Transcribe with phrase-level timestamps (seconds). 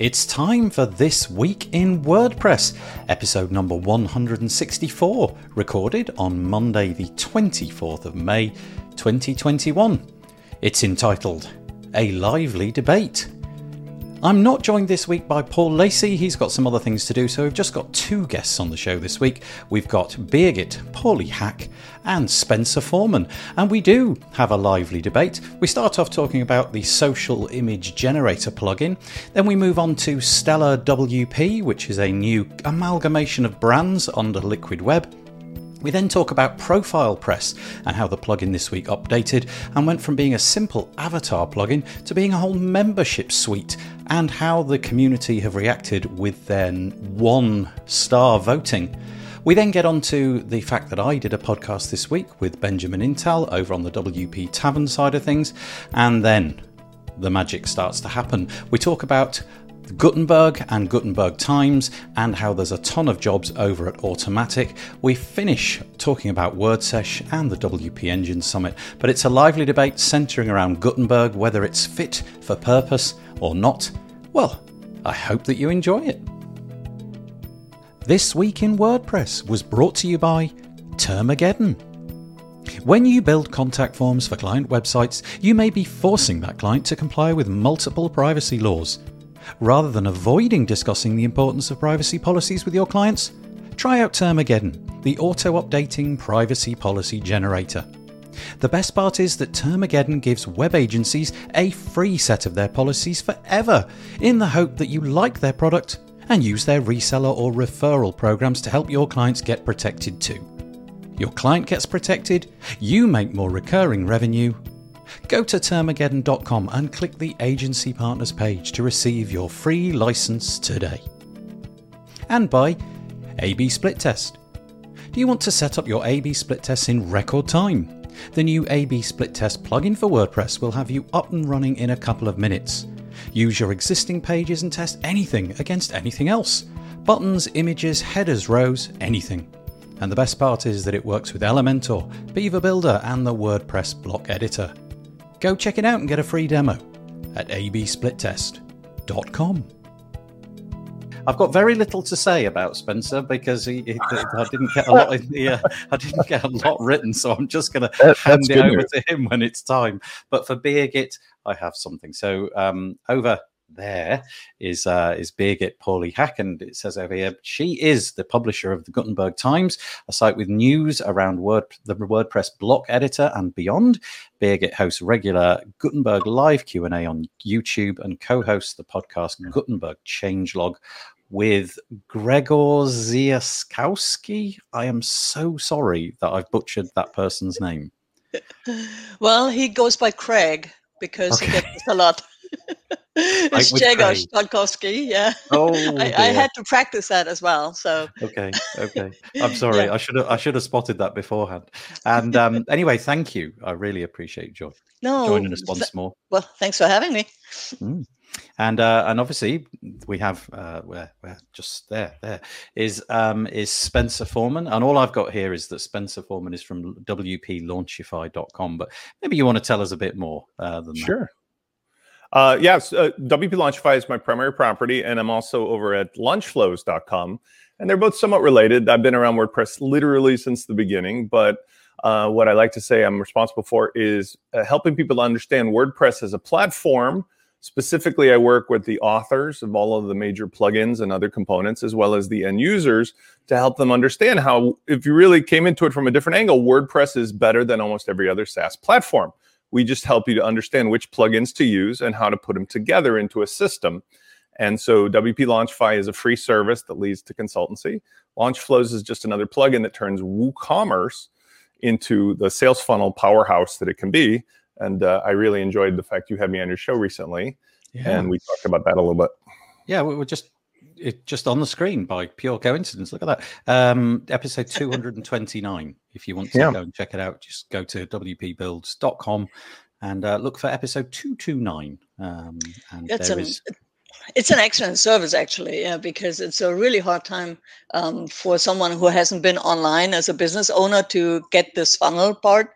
[0.00, 2.74] It's time for This Week in WordPress,
[3.10, 8.48] episode number 164, recorded on Monday, the 24th of May,
[8.96, 10.02] 2021.
[10.62, 11.50] It's entitled
[11.94, 13.29] A Lively Debate.
[14.22, 16.14] I'm not joined this week by Paul Lacey.
[16.14, 18.76] He's got some other things to do, so we've just got two guests on the
[18.76, 19.42] show this week.
[19.70, 21.70] We've got Birgit Pauli-Haack
[22.04, 23.26] and Spencer Forman.
[23.56, 25.40] and we do have a lively debate.
[25.60, 28.98] We start off talking about the social image generator plugin,
[29.32, 34.40] then we move on to Stellar WP, which is a new amalgamation of brands under
[34.40, 35.19] Liquid Web.
[35.82, 37.54] We then talk about Profile Press
[37.86, 41.84] and how the plugin this week updated and went from being a simple avatar plugin
[42.04, 43.76] to being a whole membership suite,
[44.08, 48.94] and how the community have reacted with their one star voting.
[49.44, 52.60] We then get on to the fact that I did a podcast this week with
[52.60, 55.54] Benjamin Intal over on the WP Tavern side of things,
[55.94, 56.60] and then
[57.18, 58.48] the magic starts to happen.
[58.70, 59.40] We talk about
[59.96, 64.76] Gutenberg and Gutenberg Times, and how there's a ton of jobs over at Automattic.
[65.02, 69.98] We finish talking about WordSesh and the WP Engine Summit, but it's a lively debate
[69.98, 73.90] centering around Gutenberg, whether it's fit for purpose or not.
[74.32, 74.62] Well,
[75.04, 76.20] I hope that you enjoy it.
[78.06, 80.50] This Week in WordPress was brought to you by
[80.96, 81.76] Termageddon.
[82.84, 86.96] When you build contact forms for client websites, you may be forcing that client to
[86.96, 89.00] comply with multiple privacy laws.
[89.58, 93.32] Rather than avoiding discussing the importance of privacy policies with your clients,
[93.76, 97.84] try out Termageddon, the auto updating privacy policy generator.
[98.60, 103.20] The best part is that Termageddon gives web agencies a free set of their policies
[103.20, 103.86] forever,
[104.20, 108.62] in the hope that you like their product and use their reseller or referral programs
[108.62, 110.46] to help your clients get protected too.
[111.18, 114.54] Your client gets protected, you make more recurring revenue,
[115.28, 121.00] Go to termageddon.com and click the Agency Partners page to receive your free license today.
[122.28, 122.76] And by
[123.38, 124.38] AB Split Test.
[125.12, 128.00] Do you want to set up your AB Split Tests in record time?
[128.32, 131.90] The new AB Split Test plugin for WordPress will have you up and running in
[131.90, 132.86] a couple of minutes.
[133.32, 136.66] Use your existing pages and test anything against anything else
[137.04, 139.50] buttons, images, headers, rows, anything.
[140.00, 144.00] And the best part is that it works with Elementor, Beaver Builder, and the WordPress
[144.00, 144.72] block editor.
[145.40, 146.78] Go check it out and get a free demo
[147.34, 149.64] at absplittest.com.
[151.26, 154.92] I've got very little to say about Spencer because he, he, I didn't get a
[154.92, 155.14] lot.
[155.14, 155.58] In the, uh,
[155.90, 159.02] I didn't get a lot written, so I'm just going to hand it over to
[159.06, 160.00] him when it's time.
[160.30, 162.12] But for Birgit, I have something.
[162.12, 163.38] So um, over
[163.74, 164.22] there
[164.58, 168.84] is uh, is Birgit Pauli-Haack, and it says over here she is the publisher of
[168.84, 174.00] the Gutenberg Times, a site with news around Word the WordPress block editor and beyond.
[174.40, 179.96] Birgit hosts regular Gutenberg live Q and A on YouTube and co-hosts the podcast Gutenberg
[180.06, 180.76] Changelog
[181.30, 184.58] with Gregor Ziaskowski.
[184.72, 187.92] I am so sorry that I've butchered that person's name.
[189.18, 190.70] Well, he goes by Craig
[191.00, 191.46] because okay.
[191.46, 192.22] he gets a lot.
[193.20, 195.06] it's Jago Stankowski.
[195.08, 195.32] Yeah.
[195.52, 197.74] Oh, I, I, had to practice that as well.
[197.74, 198.08] So.
[198.22, 198.50] Okay.
[198.78, 199.10] Okay.
[199.42, 199.84] I'm sorry.
[199.84, 199.92] yeah.
[199.92, 200.26] I should have.
[200.26, 201.64] I should have spotted that beforehand.
[202.04, 203.52] And um, anyway, thank you.
[203.64, 204.72] I really appreciate you
[205.02, 206.12] no, joining us once th- more.
[206.30, 207.26] Well, thanks for having me.
[207.74, 208.06] Mm.
[208.58, 209.66] And uh, and obviously
[210.06, 212.40] we have uh, where where just there there
[212.76, 216.62] is um, is Spencer Forman, and all I've got here is that Spencer Forman is
[216.62, 218.78] from WPLaunchify.com.
[218.78, 218.92] But
[219.22, 221.20] maybe you want to tell us a bit more uh, than sure.
[221.20, 221.28] That.
[222.32, 227.40] Uh, yes, uh, WP Launchify is my primary property, and I'm also over at launchflows.com.
[227.78, 228.88] And they're both somewhat related.
[228.88, 231.58] I've been around WordPress literally since the beginning, but
[232.04, 236.22] uh, what I like to say I'm responsible for is uh, helping people understand WordPress
[236.22, 237.24] as a platform.
[237.60, 241.82] Specifically, I work with the authors of all of the major plugins and other components,
[241.82, 243.12] as well as the end users,
[243.48, 246.62] to help them understand how, if you really came into it from a different angle,
[246.62, 249.32] WordPress is better than almost every other SaaS platform.
[249.70, 252.66] We just help you to understand which plugins to use and how to put them
[252.66, 254.02] together into a system.
[254.58, 258.02] And so WP Launchify is a free service that leads to consultancy.
[258.38, 261.28] Launchflows is just another plugin that turns WooCommerce
[261.80, 264.42] into the sales funnel powerhouse that it can be.
[264.78, 267.58] And uh, I really enjoyed the fact you had me on your show recently,
[267.92, 268.18] yeah.
[268.18, 269.30] and we talked about that a little bit.
[269.86, 270.50] Yeah, we were just
[271.00, 273.12] it just on the screen by pure coincidence.
[273.12, 273.42] Look at that.
[273.66, 275.94] Um, episode 229.
[276.14, 276.72] if you want to yeah.
[276.72, 279.48] go and check it out, just go to wpbuilds.com
[280.02, 281.98] and uh, look for episode 229.
[282.18, 282.58] Um,
[282.92, 283.62] and it's, an, is...
[284.34, 287.58] it's an excellent service, actually, yeah, because it's a really hard time
[287.94, 292.34] um, for someone who hasn't been online as a business owner to get this funnel
[292.34, 292.70] part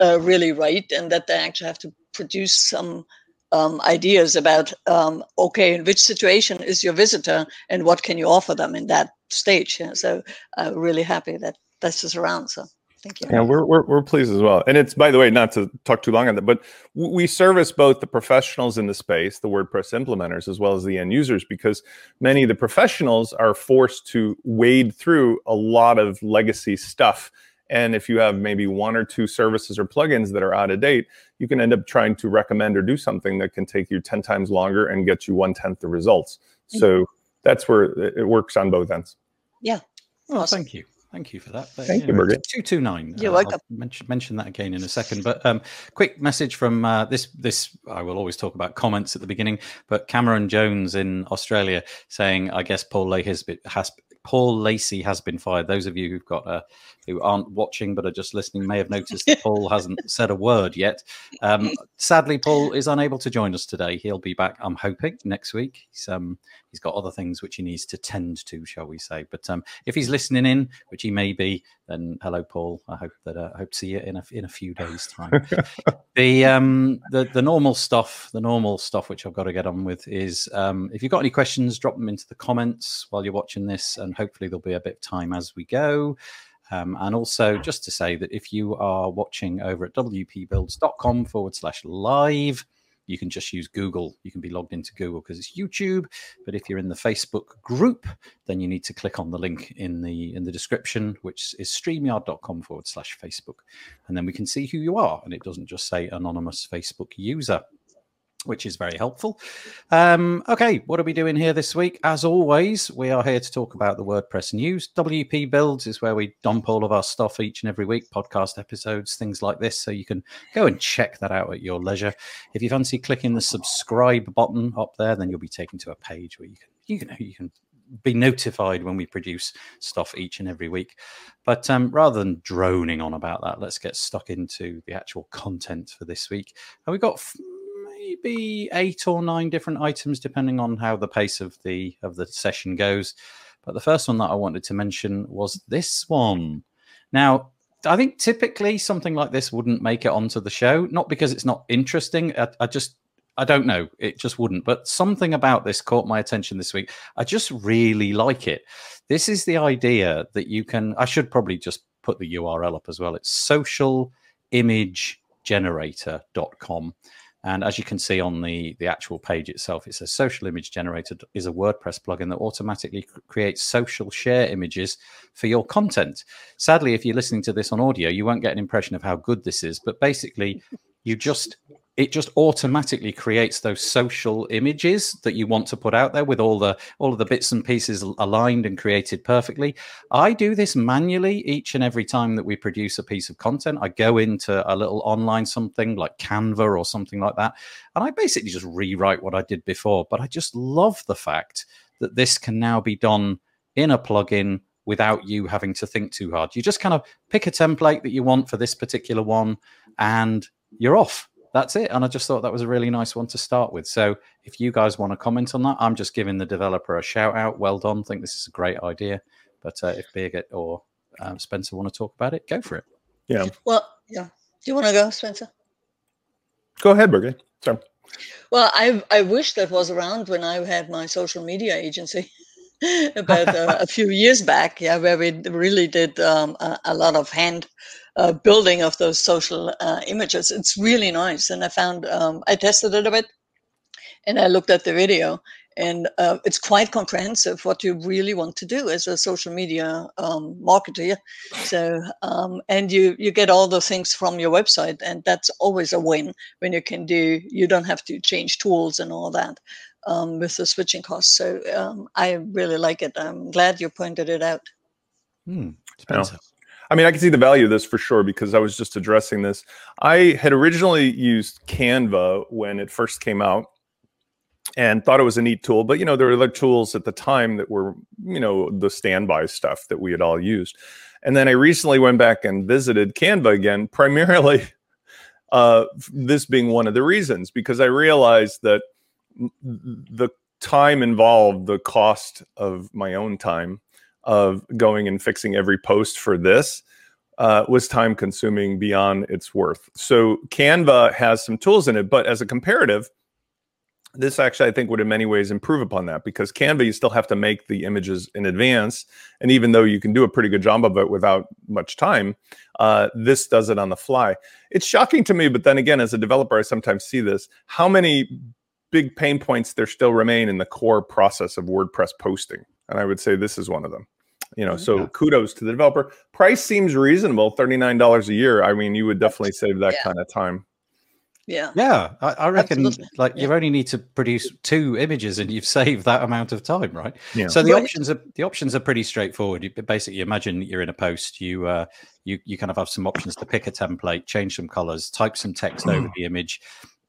[0.00, 3.04] uh, really right and that they actually have to produce some
[3.52, 8.26] um, ideas about um, okay, in which situation is your visitor and what can you
[8.26, 9.78] offer them in that stage.
[9.80, 10.22] Yeah, so
[10.56, 12.48] I'm really happy that this is around.
[12.48, 12.66] So.
[13.02, 13.28] Thank you.
[13.30, 14.62] Yeah, we're, we're, we're pleased as well.
[14.66, 16.62] And it's, by the way, not to talk too long on that, but
[16.94, 20.98] we service both the professionals in the space, the WordPress implementers, as well as the
[20.98, 21.82] end users, because
[22.20, 27.32] many of the professionals are forced to wade through a lot of legacy stuff.
[27.70, 30.80] And if you have maybe one or two services or plugins that are out of
[30.80, 31.06] date,
[31.38, 34.22] you can end up trying to recommend or do something that can take you 10
[34.22, 36.38] times longer and get you one tenth the results.
[36.66, 37.06] So
[37.42, 39.16] that's where it works on both ends.
[39.62, 39.80] Yeah.
[40.28, 40.58] Well, awesome.
[40.58, 40.84] thank you.
[41.12, 41.70] Thank you for that.
[41.76, 42.42] But, Thank you, Birgit.
[42.48, 43.16] Two two nine.
[43.18, 43.60] You're uh, welcome.
[43.68, 45.24] I'll mention, mention that again in a second.
[45.24, 45.60] But um,
[45.94, 47.26] quick message from uh, this.
[47.32, 49.58] This I will always talk about comments at the beginning.
[49.88, 53.90] But Cameron Jones in Australia saying, I guess Paul Lacey has, has
[54.22, 55.66] Paul Lacey has been fired.
[55.66, 56.60] Those of you who've got uh,
[57.06, 60.34] who aren't watching but are just listening may have noticed that Paul hasn't said a
[60.34, 61.02] word yet.
[61.42, 63.96] Um, sadly, Paul is unable to join us today.
[63.96, 65.88] He'll be back, I'm hoping, next week.
[65.90, 66.38] He's um,
[66.70, 69.26] he's got other things which he needs to tend to, shall we say?
[69.30, 72.80] But um, if he's listening in, which he may be, then hello, Paul.
[72.88, 75.06] I hope that uh, I hope to see you in a in a few days'
[75.06, 75.46] time.
[76.14, 79.84] the um the the normal stuff, the normal stuff which I've got to get on
[79.84, 83.32] with is um, if you've got any questions, drop them into the comments while you're
[83.32, 86.16] watching this, and hopefully there'll be a bit of time as we go.
[86.70, 91.54] Um, and also, just to say that if you are watching over at wpbuilds.com forward
[91.54, 92.64] slash live,
[93.10, 94.16] you can just use Google.
[94.22, 96.06] You can be logged into Google because it's YouTube.
[96.46, 98.06] But if you're in the Facebook group,
[98.46, 101.70] then you need to click on the link in the in the description, which is
[101.70, 103.56] streamyard.com forward slash Facebook.
[104.06, 105.20] And then we can see who you are.
[105.24, 107.62] And it doesn't just say anonymous Facebook user
[108.44, 109.38] which is very helpful.
[109.90, 112.00] Um, okay, what are we doing here this week?
[112.04, 114.88] As always, we are here to talk about the WordPress news.
[114.96, 118.58] WP Builds is where we dump all of our stuff each and every week, podcast
[118.58, 119.78] episodes, things like this.
[119.78, 120.22] So you can
[120.54, 122.14] go and check that out at your leisure.
[122.54, 125.96] If you fancy clicking the subscribe button up there, then you'll be taken to a
[125.96, 127.50] page where you can you can you can
[128.04, 130.98] be notified when we produce stuff each and every week.
[131.44, 135.94] But um, rather than droning on about that, let's get stuck into the actual content
[135.98, 136.54] for this week.
[136.86, 137.20] And we've got
[138.10, 142.26] maybe eight or nine different items, depending on how the pace of the of the
[142.26, 143.14] session goes.
[143.64, 146.64] But the first one that I wanted to mention was this one.
[147.12, 147.50] Now,
[147.84, 151.44] I think typically something like this wouldn't make it onto the show, not because it's
[151.44, 152.36] not interesting.
[152.38, 152.96] I, I just
[153.36, 153.88] I don't know.
[153.98, 154.64] It just wouldn't.
[154.64, 156.90] But something about this caught my attention this week.
[157.16, 158.62] I just really like it.
[159.08, 160.94] This is the idea that you can.
[160.96, 163.14] I should probably just put the URL up as well.
[163.14, 163.30] It's
[164.50, 166.94] socialimagegenerator.com.
[167.42, 170.70] And as you can see on the, the actual page itself, it says Social Image
[170.70, 174.98] Generator is a WordPress plugin that automatically creates social share images
[175.32, 176.24] for your content.
[176.58, 179.16] Sadly, if you're listening to this on audio, you won't get an impression of how
[179.16, 179.80] good this is.
[179.82, 180.62] But basically,
[181.04, 181.56] you just
[182.00, 186.40] it just automatically creates those social images that you want to put out there with
[186.40, 189.76] all the all of the bits and pieces aligned and created perfectly.
[190.10, 193.78] I do this manually each and every time that we produce a piece of content.
[193.82, 197.54] I go into a little online something like canva or something like that
[197.94, 201.66] and i basically just rewrite what i did before but i just love the fact
[202.00, 203.38] that this can now be done
[203.76, 206.56] in a plugin without you having to think too hard.
[206.56, 209.56] You just kind of pick a template that you want for this particular one
[209.98, 210.46] and
[210.78, 211.90] you're off that's it.
[211.90, 213.86] And I just thought that was a really nice one to start with.
[213.86, 217.02] So if you guys want to comment on that, I'm just giving the developer a
[217.02, 217.58] shout out.
[217.58, 218.04] Well done.
[218.04, 219.20] Think this is a great idea.
[219.62, 220.82] But uh, if Birgit or
[221.20, 222.84] um, Spencer want to talk about it, go for it.
[223.28, 223.46] Yeah.
[223.64, 224.24] Well, yeah.
[224.24, 225.48] Do you want to go, Spencer?
[226.80, 227.40] Go ahead, Birgit.
[227.62, 227.78] Sorry.
[228.50, 232.30] Well, I I wish that was around when I had my social media agency.
[233.16, 237.14] about uh, a few years back, yeah, where we really did um, a, a, lot
[237.14, 237.66] of hand
[238.16, 240.50] uh, building of those social uh, images.
[240.50, 243.26] It's really nice, and I found um, I tested it a bit,
[244.26, 245.42] and I looked at the video,
[245.76, 250.06] and uh, it's quite comprehensive what you really want to do as a social media
[250.16, 251.16] um, marketer.
[251.56, 255.92] So, um, and you you get all the things from your website, and that's always
[255.92, 257.42] a win when you can do.
[257.46, 259.60] You don't have to change tools and all that
[260.06, 261.36] um, with the switching costs.
[261.36, 263.12] So um, I really like it.
[263.16, 264.62] I'm glad you pointed it out.
[265.46, 265.70] Hmm.
[266.90, 268.96] I mean, I can see the value of this for sure because I was just
[268.96, 269.64] addressing this.
[270.02, 273.66] I had originally used Canva when it first came out
[274.76, 277.04] and thought it was a neat tool, but you know, there were other tools at
[277.04, 280.76] the time that were, you know, the standby stuff that we had all used.
[281.22, 284.66] And then I recently went back and visited Canva again, primarily
[285.52, 288.82] uh, this being one of the reasons because I realized that
[289.62, 290.28] the
[290.60, 293.80] time involved, the cost of my own time
[294.24, 296.82] of going and fixing every post for this
[297.38, 299.88] uh, was time consuming beyond its worth.
[299.94, 303.08] So Canva has some tools in it, but as a comparative,
[304.14, 307.10] this actually i think would in many ways improve upon that because canva you still
[307.10, 309.06] have to make the images in advance.
[309.40, 312.34] And even though you can do a pretty good job of it without much time
[312.80, 314.34] uh, this does it on the fly.
[314.70, 317.48] It's shocking to me but then again as a developer i sometimes see this.
[317.66, 318.40] How many
[318.90, 323.04] big pain points there still remain in the core process of wordpress posting and i
[323.04, 324.06] would say this is one of them
[324.56, 325.06] you know so yeah.
[325.12, 329.52] kudos to the developer price seems reasonable $39 a year i mean you would definitely
[329.52, 330.02] save that yeah.
[330.02, 330.64] kind of time
[331.50, 331.72] yeah.
[331.74, 332.10] Yeah.
[332.20, 333.08] I, I reckon Absolutely.
[333.18, 333.42] like yeah.
[333.42, 337.14] you only need to produce two images and you've saved that amount of time, right?
[337.34, 337.48] Yeah.
[337.48, 337.82] So the right.
[337.82, 339.64] options are the options are pretty straightforward.
[339.64, 341.86] You basically imagine you're in a post, you uh
[342.24, 345.36] you you kind of have some options to pick a template, change some colors, type
[345.36, 346.60] some text over the image.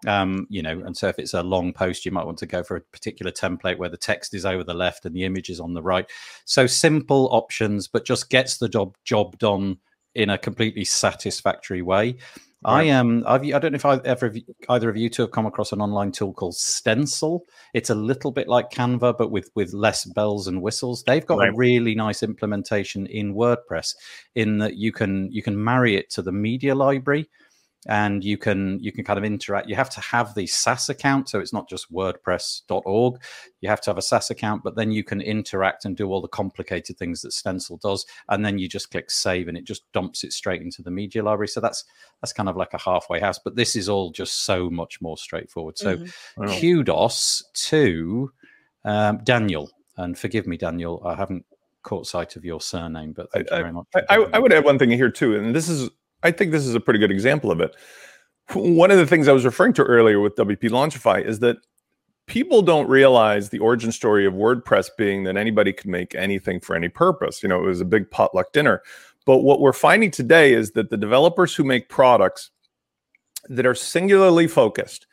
[0.07, 2.63] Um, you know, and so if it's a long post, you might want to go
[2.63, 5.59] for a particular template where the text is over the left and the image is
[5.59, 6.09] on the right.
[6.45, 9.77] So simple options, but just gets the job job done
[10.15, 12.17] in a completely satisfactory way.
[12.63, 13.19] I am.
[13.19, 14.31] Um, I've, I don't know if I've ever
[14.69, 17.43] either of you two have come across an online tool called Stencil.
[17.73, 21.03] It's a little bit like Canva, but with with less bells and whistles.
[21.03, 21.49] They've got right.
[21.49, 23.95] a really nice implementation in WordPress,
[24.35, 27.27] in that you can you can marry it to the media library
[27.87, 31.29] and you can you can kind of interact you have to have the sas account.
[31.29, 33.21] So it's not just wordpress.org
[33.61, 36.21] you have to have a sas account but then you can interact and do all
[36.21, 38.05] the complicated things that stencil does.
[38.29, 41.23] And then you just click save and it just dumps it straight into the media
[41.23, 41.47] library.
[41.47, 41.83] So that's
[42.21, 45.17] that's kind of like a halfway house but this is all just so much more
[45.17, 45.77] straightforward.
[45.77, 46.45] So mm-hmm.
[46.45, 46.59] wow.
[46.59, 48.31] kudos to
[48.85, 49.71] um, daniel.
[49.97, 51.45] And forgive me daniel i haven't
[51.83, 54.53] caught sight of your surname but thank I, you very much I, I, I would
[54.53, 55.89] add one thing here too and this is
[56.23, 57.75] I think this is a pretty good example of it.
[58.53, 61.57] One of the things I was referring to earlier with WP Launchify is that
[62.27, 66.75] people don't realize the origin story of WordPress being that anybody could make anything for
[66.75, 67.41] any purpose.
[67.41, 68.81] You know, it was a big potluck dinner.
[69.25, 72.51] But what we're finding today is that the developers who make products
[73.49, 75.07] that are singularly focused,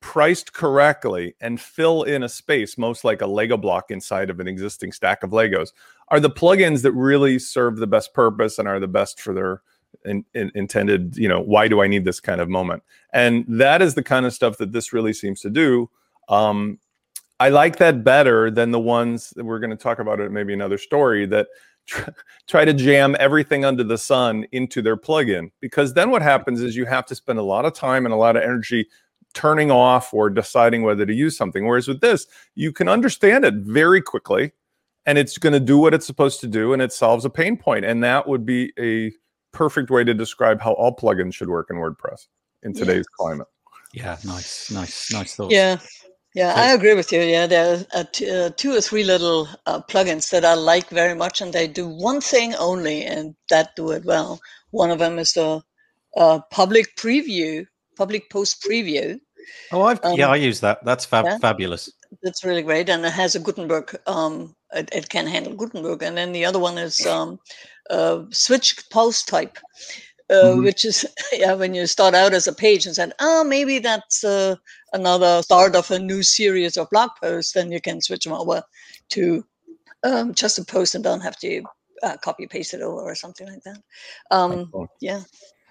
[0.00, 4.48] priced correctly, and fill in a space, most like a Lego block inside of an
[4.48, 5.70] existing stack of Legos,
[6.08, 9.62] are the plugins that really serve the best purpose and are the best for their
[10.04, 12.82] in, in, intended you know why do i need this kind of moment?
[13.12, 15.90] And that is the kind of stuff that this really seems to do.
[16.28, 16.78] Um,
[17.40, 20.52] i like that better than the ones that we're going to talk about it maybe
[20.52, 21.48] another story that
[21.86, 22.10] tr-
[22.46, 25.50] try to jam everything under the sun into their plugin.
[25.60, 28.16] Because then what happens is you have to spend a lot of time and a
[28.16, 28.86] lot of energy
[29.34, 31.66] turning off or deciding whether to use something.
[31.66, 34.52] Whereas with this you can understand it very quickly
[35.06, 37.56] and it's going to do what it's supposed to do and it solves a pain
[37.56, 39.12] point and that would be a
[39.54, 42.26] perfect way to describe how all plugins should work in WordPress
[42.62, 43.16] in today's yeah.
[43.16, 43.46] climate.
[43.94, 45.54] Yeah, nice, nice, nice thoughts.
[45.54, 45.78] Yeah,
[46.34, 47.20] yeah, I agree with you.
[47.20, 51.14] Yeah, there are t- uh, two or three little uh, plugins that I like very
[51.14, 54.40] much, and they do one thing only, and that do it well.
[54.72, 55.62] One of them is the
[56.16, 59.20] uh, public preview, public post preview.
[59.70, 60.84] Oh, I've um, yeah, I use that.
[60.84, 61.88] That's fab- yeah, fabulous.
[62.24, 63.96] That's really great, and it has a Gutenberg.
[64.08, 67.38] Um, it, it, can handle Gutenberg, and then the other one is um,
[67.90, 69.58] uh, switch post type,
[70.30, 70.64] uh, mm-hmm.
[70.64, 74.24] which is yeah when you start out as a page and said, oh maybe that's
[74.24, 74.56] uh,
[74.92, 78.62] another start of a new series of blog posts, then you can switch them over
[79.10, 79.44] to
[80.04, 81.62] um, just a post and don't have to
[82.02, 83.78] uh, copy paste it over or something like that.
[84.30, 85.22] Um, yeah.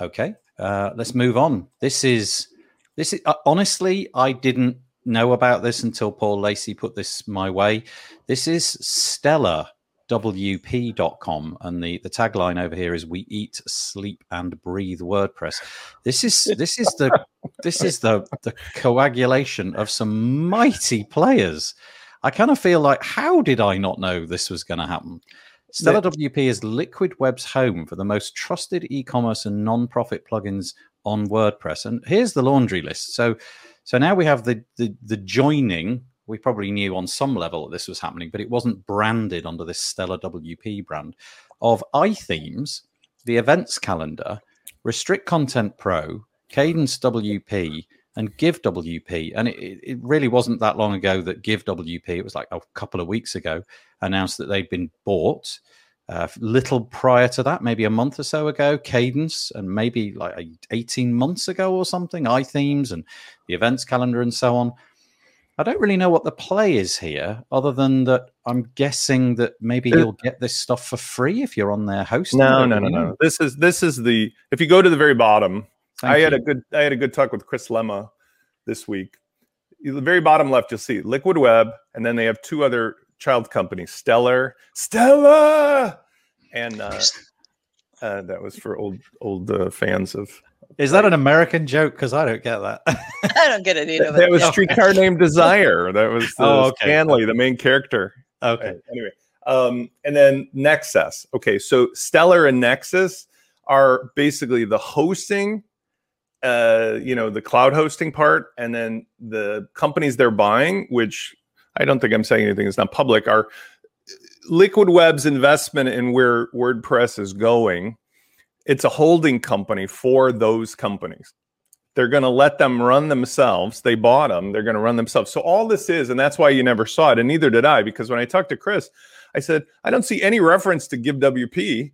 [0.00, 0.34] Okay.
[0.58, 1.68] Uh, let's move on.
[1.80, 2.48] This is
[2.96, 7.50] this is uh, honestly, I didn't know about this until Paul Lacey put this my
[7.50, 7.84] way.
[8.26, 9.66] This is Stellar
[10.20, 15.56] wp.com and the the tagline over here is we eat sleep and breathe wordpress.
[16.04, 17.24] This is this is the
[17.62, 21.74] this is the the coagulation of some mighty players.
[22.22, 25.20] I kind of feel like how did i not know this was going to happen
[25.72, 31.28] stellar wp is liquid web's home for the most trusted e-commerce and non-profit plugins on
[31.28, 31.84] wordpress.
[31.84, 33.14] And here's the laundry list.
[33.14, 33.36] So
[33.84, 37.72] so now we have the the, the joining we probably knew on some level that
[37.72, 41.16] this was happening, but it wasn't branded under this Stellar WP brand
[41.60, 42.82] of iThemes,
[43.24, 44.40] the events calendar,
[44.84, 47.86] Restrict Content Pro, Kadence WP,
[48.16, 49.32] and Give WP.
[49.34, 52.60] And it, it really wasn't that long ago that Give WP, it was like a
[52.74, 53.62] couple of weeks ago,
[54.00, 55.58] announced that they'd been bought.
[56.08, 60.46] uh, little prior to that, maybe a month or so ago, Kadence, and maybe like
[60.70, 63.04] 18 months ago or something, iThemes and
[63.46, 64.72] the events calendar and so on.
[65.58, 69.52] I don't really know what the play is here, other than that I'm guessing that
[69.60, 72.34] maybe you'll get this stuff for free if you're on their host.
[72.34, 73.16] No, no, no, no.
[73.20, 75.66] This is this is the if you go to the very bottom.
[76.00, 76.24] Thank I you.
[76.24, 78.08] had a good I had a good talk with Chris Lema
[78.64, 79.18] this week.
[79.82, 83.50] The very bottom left, you'll see Liquid Web, and then they have two other child
[83.50, 86.00] companies, Stellar, Stella,
[86.54, 87.00] and uh,
[88.00, 90.30] uh, that was for old old uh, fans of
[90.78, 91.94] is that an American joke?
[91.94, 92.82] Because I don't get that.
[92.86, 94.12] I don't get it either.
[94.12, 95.92] that was Streetcar Named Desire.
[95.92, 96.86] That was the oh, okay.
[96.86, 98.14] Stanley, the main character.
[98.42, 98.74] Okay.
[98.90, 99.10] Anyway,
[99.46, 101.26] um, and then Nexcess.
[101.34, 103.26] Okay, so Stellar and Nexcess
[103.66, 105.62] are basically the hosting,
[106.42, 111.34] uh, you know, the cloud hosting part, and then the companies they're buying, which
[111.76, 113.48] I don't think I'm saying anything that's not public, are
[114.48, 117.96] Liquid Web's investment in where WordPress is going
[118.66, 121.32] it's a holding company for those companies.
[121.94, 123.82] They're going to let them run themselves.
[123.82, 124.52] They bought them.
[124.52, 125.30] They're going to run themselves.
[125.30, 127.82] So all this is, and that's why you never saw it, and neither did I,
[127.82, 128.88] because when I talked to Chris,
[129.34, 131.92] I said I don't see any reference to GiveWP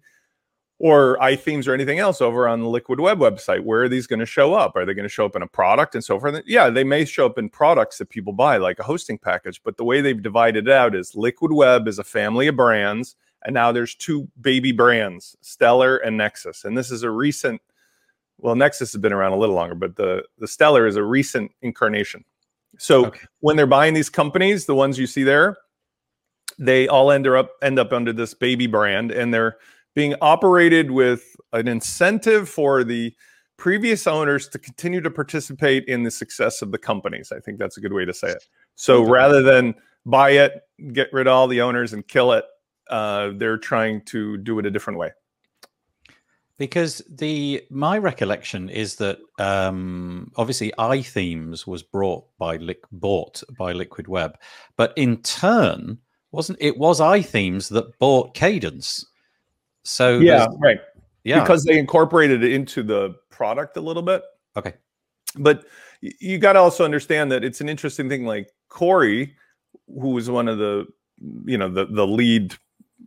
[0.81, 3.65] or iThemes or anything else over on the Liquid Web website.
[3.65, 4.77] Where are these going to show up?
[4.77, 6.41] Are they going to show up in a product and so forth?
[6.47, 9.61] Yeah, they may show up in products that people buy, like a hosting package.
[9.65, 13.17] But the way they've divided it out is Liquid Web is a family of brands
[13.45, 16.65] and now there's two baby brands, Stellar and Nexcess.
[16.65, 17.61] And this is a recent,
[18.39, 21.53] well, Nexcess has been around a little longer, but the, the Stellar is a recent
[21.63, 22.25] incarnation.
[22.79, 23.21] So okay.
[23.41, 25.57] when they're buying these companies, the ones you see there,
[26.59, 29.57] they all end up end up under this baby brand, and they're
[29.95, 33.15] being operated with an incentive for the
[33.57, 37.33] previous owners to continue to participate in the success of the companies.
[37.33, 38.45] I think that's a good way to say it.
[38.77, 39.75] So rather than
[40.07, 42.45] buy it, get rid of all the owners and kill it,
[42.91, 45.11] uh, they're trying to do it a different way.
[46.57, 52.59] Because the my recollection is that um, obviously iThemes was brought by
[52.91, 54.37] bought by Liquid Web,
[54.77, 55.99] but in turn
[56.33, 59.05] wasn't it was iThemes that bought Kadence.
[59.85, 60.81] So yeah, right.
[61.25, 64.23] Yeah, because they incorporated it into the product a little bit.
[64.57, 64.75] Okay,
[65.37, 65.65] but
[66.01, 68.25] you got to also understand that it's an interesting thing.
[68.25, 69.37] Like Cory,
[69.87, 70.87] who was one of the
[71.45, 72.55] you know the the lead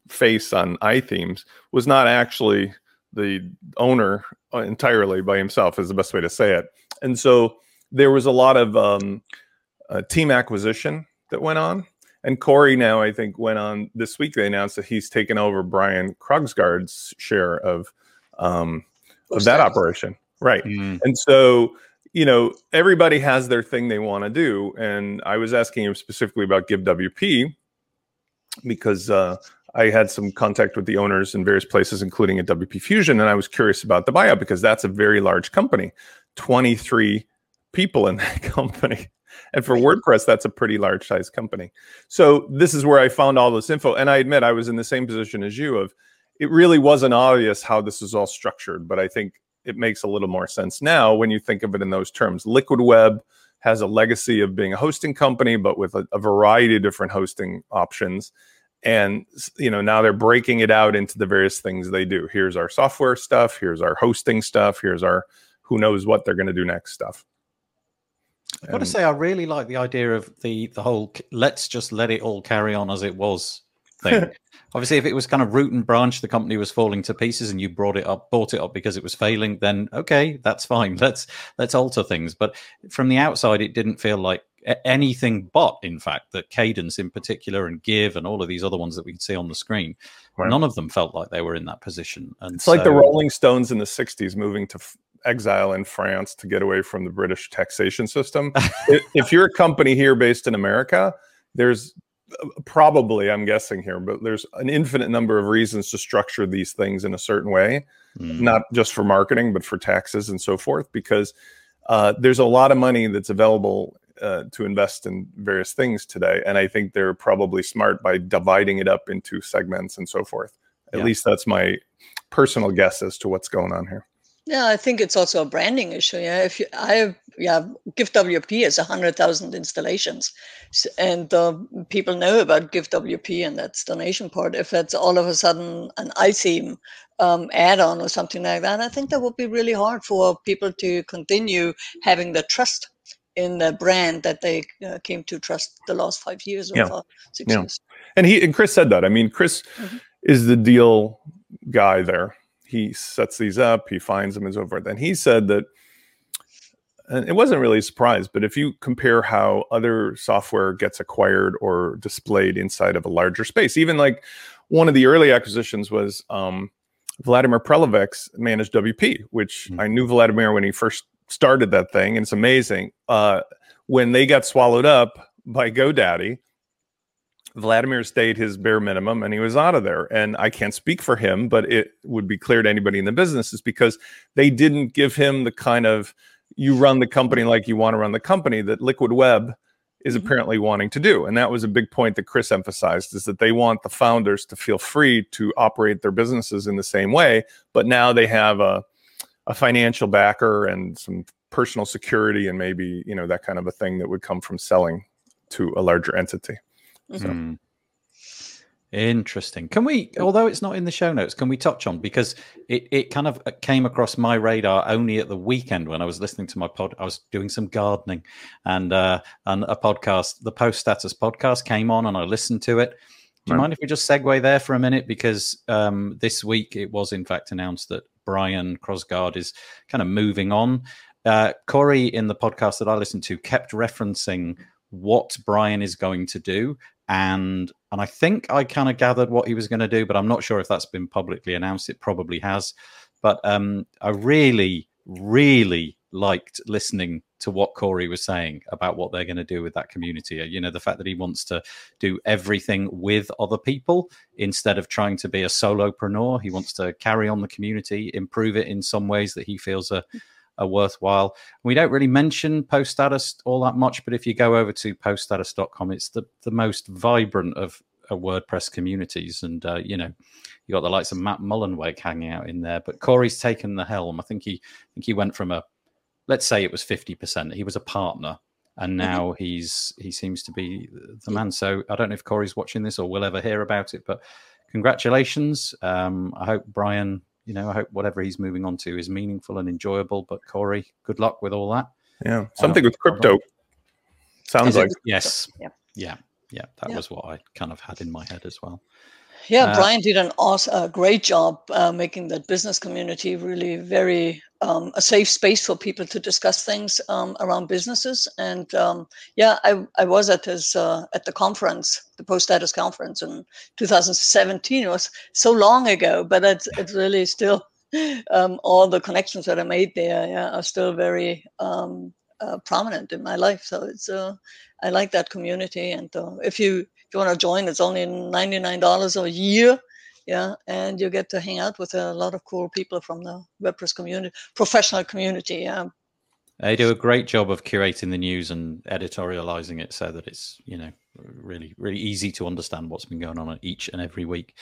[0.09, 2.73] face on iThemes was not actually
[3.13, 4.23] the owner
[4.53, 6.67] entirely by himself is the best way to say it.
[7.01, 7.57] And so
[7.91, 9.21] there was a lot of um,
[9.89, 11.85] uh, team acquisition that went on.
[12.23, 15.63] And cory now i think went on this week they announced that he's taken over
[15.63, 17.91] brian krogsgard's share of
[18.37, 18.85] um,
[19.31, 20.15] of that operation.
[20.39, 20.63] Right.
[20.63, 20.99] Mm.
[21.03, 21.75] and so
[22.13, 24.71] you know everybody has their thing they want to do.
[24.77, 27.55] And i was asking him specifically about GiveWP
[28.65, 29.37] because uh,
[29.75, 33.29] I had some contact with the owners in various places, including at WP Fusion, and
[33.29, 35.91] I was curious about the buyout because that's a very large company,
[36.35, 37.25] 23
[37.71, 39.07] people in that company.
[39.53, 41.71] And for WordPress, that's a pretty large size company.
[42.09, 43.95] So this is where I found all this info.
[43.95, 45.93] And I admit I was in the same position as you of
[46.39, 50.07] it really wasn't obvious how this is all structured, but I think it makes a
[50.07, 52.45] little more sense now when you think of it in those terms.
[52.45, 53.21] Liquid Web
[53.59, 57.11] has a legacy of being a hosting company, but with a, a variety of different
[57.11, 58.31] hosting options
[58.83, 59.25] and
[59.57, 62.27] you know now they're breaking it out into the various things they do.
[62.31, 65.25] Here's our software stuff here's our hosting stuff here's our
[65.61, 67.25] who knows what they're going to do next stuff.
[68.63, 71.91] I've got to say i really like the idea of the the whole let's just
[71.91, 73.61] let it all carry on as it was
[74.01, 74.31] thing.
[74.73, 77.51] Obviously if it was kind of root and branch the company was falling to pieces
[77.51, 80.65] and you brought it up bought it up because it was failing then okay that's
[80.65, 80.95] fine.
[81.01, 82.33] Let's let's alter things.
[82.35, 82.55] But
[82.89, 84.43] from the outside it didn't feel like
[84.85, 88.77] anything but, in fact, that Kadence in particular and Give and all of these other
[88.77, 89.95] ones that we can see on the screen,
[90.37, 90.49] right.
[90.49, 92.35] none of them felt like they were in that position.
[92.41, 95.83] And it's so, like the Rolling Stones in the '60s moving to f- exile in
[95.83, 98.51] France to get away from the British taxation system.
[99.13, 101.13] if you're a company here based in America,
[101.55, 101.93] there's
[102.41, 106.71] uh, probably i'm guessing here but there's an infinite number of reasons to structure these
[106.71, 107.85] things in a certain way
[108.17, 108.39] mm.
[108.39, 111.33] not just for marketing but for taxes and so forth because
[111.89, 116.41] uh, there's a lot of money that's available uh, to invest in various things today.
[116.45, 120.57] And I think they're probably smart by dividing it up into segments and so forth.
[120.93, 121.05] At yeah.
[121.05, 121.77] least that's my
[122.29, 124.05] personal guess as to what's going on here.
[124.47, 126.17] Yeah, I think it's also a branding issue.
[126.17, 130.33] Yeah, if you, I have, yeah, GiveWP is a hundred thousand installations,
[130.97, 131.57] and uh,
[131.89, 134.55] people know about GiveWP and that's donation part.
[134.55, 136.77] If it's all of a sudden an iTheme
[137.19, 140.73] um, add-on or something like that, I think that would be really hard for people
[140.73, 142.89] to continue having the trust
[143.35, 146.99] in the brand that they uh, came to trust the last five years or yeah.
[147.33, 147.59] six yeah.
[147.59, 147.79] years.
[148.15, 149.05] And he and Chris said that.
[149.05, 149.97] I mean, Chris, mm-hmm.
[150.23, 151.19] is the deal
[151.69, 152.35] guy there.
[152.65, 154.85] He sets these up, he finds them, and so forth.
[154.87, 155.65] And he said that,
[157.09, 161.55] and it wasn't really a surprise, but if you compare how other software gets acquired
[161.59, 164.23] or displayed inside of a larger space, even like
[164.69, 166.71] one of the early acquisitions was um,
[167.23, 169.81] Vladimir Prelovac's managed WP, which mm-hmm.
[169.81, 172.91] I knew Vladimir when he first started that thing, and it's amazing.
[173.07, 173.41] Uh,
[173.87, 176.37] when they got swallowed up by GoDaddy,
[177.55, 180.07] Vladimir stayed his bare minimum and he was out of there.
[180.13, 183.11] And I can't speak for him, but it would be clear to anybody in the
[183.11, 183.97] business is because
[184.35, 186.13] they didn't give him the kind of
[186.55, 189.53] you run the company like you want to run the company that Liquid Web
[190.03, 190.25] is mm-hmm.
[190.25, 191.25] apparently wanting to do.
[191.25, 194.45] And that was a big point that Chris emphasized is that they want the founders
[194.47, 198.59] to feel free to operate their businesses in the same way, but now they have
[198.59, 198.83] a
[199.47, 203.71] a financial backer and some personal security and maybe, you know, that kind of a
[203.71, 205.05] thing that would come from selling
[205.49, 206.57] to a larger entity.
[207.11, 207.27] So.
[207.27, 207.59] Mm.
[208.91, 209.69] Interesting.
[209.69, 212.35] Can we, although it's not in the show notes, can we touch on because
[212.67, 216.05] it, it kind of uh, came across my radar only at the weekend when I
[216.05, 216.93] was listening to my pod.
[216.99, 218.21] I was doing some gardening,
[218.65, 222.79] and uh, and a podcast, the Post Status podcast, came on, and I listened to
[222.79, 222.89] it.
[223.45, 223.61] Do you right.
[223.61, 225.07] mind if we just segue there for a minute?
[225.07, 229.53] Because um, this week it was in fact announced that Brian Krogsgard is
[229.89, 230.83] kind of moving on.
[231.25, 234.57] Uh, Cory in the podcast that I listened to kept referencing
[234.89, 236.77] what Brian is going to do
[237.11, 240.15] and and I think I kind of gathered what he was going to do, but
[240.15, 241.89] I'm not sure if that's been publicly announced.
[241.89, 242.73] It probably has,
[243.21, 249.25] but um, I really, really liked listening to what Cory was saying about what they're
[249.25, 250.35] going to do with that community.
[250.35, 251.61] You know, the fact that he wants to
[251.99, 256.41] do everything with other people instead of trying to be a solopreneur.
[256.41, 259.91] He wants to carry on the community, improve it in some ways that he feels
[259.91, 260.03] are
[260.57, 261.35] are worthwhile.
[261.63, 264.93] We don't really mention post status all that much, but if you go over to
[264.93, 269.43] poststatus.com, it's the, the most vibrant of WordPress communities.
[269.43, 270.11] And, uh, you know,
[270.67, 273.85] you got the likes of Matt Mullenweg hanging out in there, but Cory's taken the
[273.85, 274.19] helm.
[274.19, 275.63] I think he, I think he went from a,
[276.31, 277.53] let's say it was 50%.
[277.53, 278.39] He was a partner
[278.77, 279.11] and mm-hmm.
[279.11, 279.43] now mm-hmm.
[279.43, 280.89] he's, he seems to be
[281.25, 281.51] the man.
[281.51, 284.21] So I don't know if Cory's watching this or will ever hear about it, but
[284.71, 285.75] congratulations.
[285.81, 289.57] Um, I hope Brian you know, I hope whatever he's moving on to is meaningful
[289.57, 290.23] and enjoyable.
[290.23, 291.89] But Cory, good luck with all that.
[292.25, 293.39] Yeah, something with crypto.
[294.47, 296.15] Sounds like yes, yeah, yeah,
[296.51, 296.65] yeah.
[296.81, 296.95] That yeah.
[296.95, 298.81] was what I kind of had in my head as well.
[299.49, 303.77] Yeah, uh, Brian did an awesome, a great job uh, making the business community really
[303.77, 308.27] very um, a safe space for people to discuss things um, around businesses.
[308.37, 312.71] And um, yeah, I, I was at his uh, at the conference, the Post Status
[312.71, 313.45] conference in
[313.77, 314.83] 2017.
[314.83, 317.63] It was so long ago, but it's it's really still
[318.31, 323.11] um, all the connections that I made there yeah, are still very um, uh, prominent
[323.11, 323.63] in my life.
[323.63, 324.35] So it's uh,
[324.83, 325.91] I like that community.
[325.91, 329.79] And uh, if you you want to join, it's only $99 a year.
[330.27, 333.43] Yeah, and you get to hang out with a lot of cool people from the
[333.61, 335.55] WordPress community, professional community.
[335.55, 335.87] Yeah.
[336.59, 340.61] They do a great job of curating the news and editorializing it so that it's,
[340.63, 344.55] you know, really, really easy to understand what's been going on each and every week.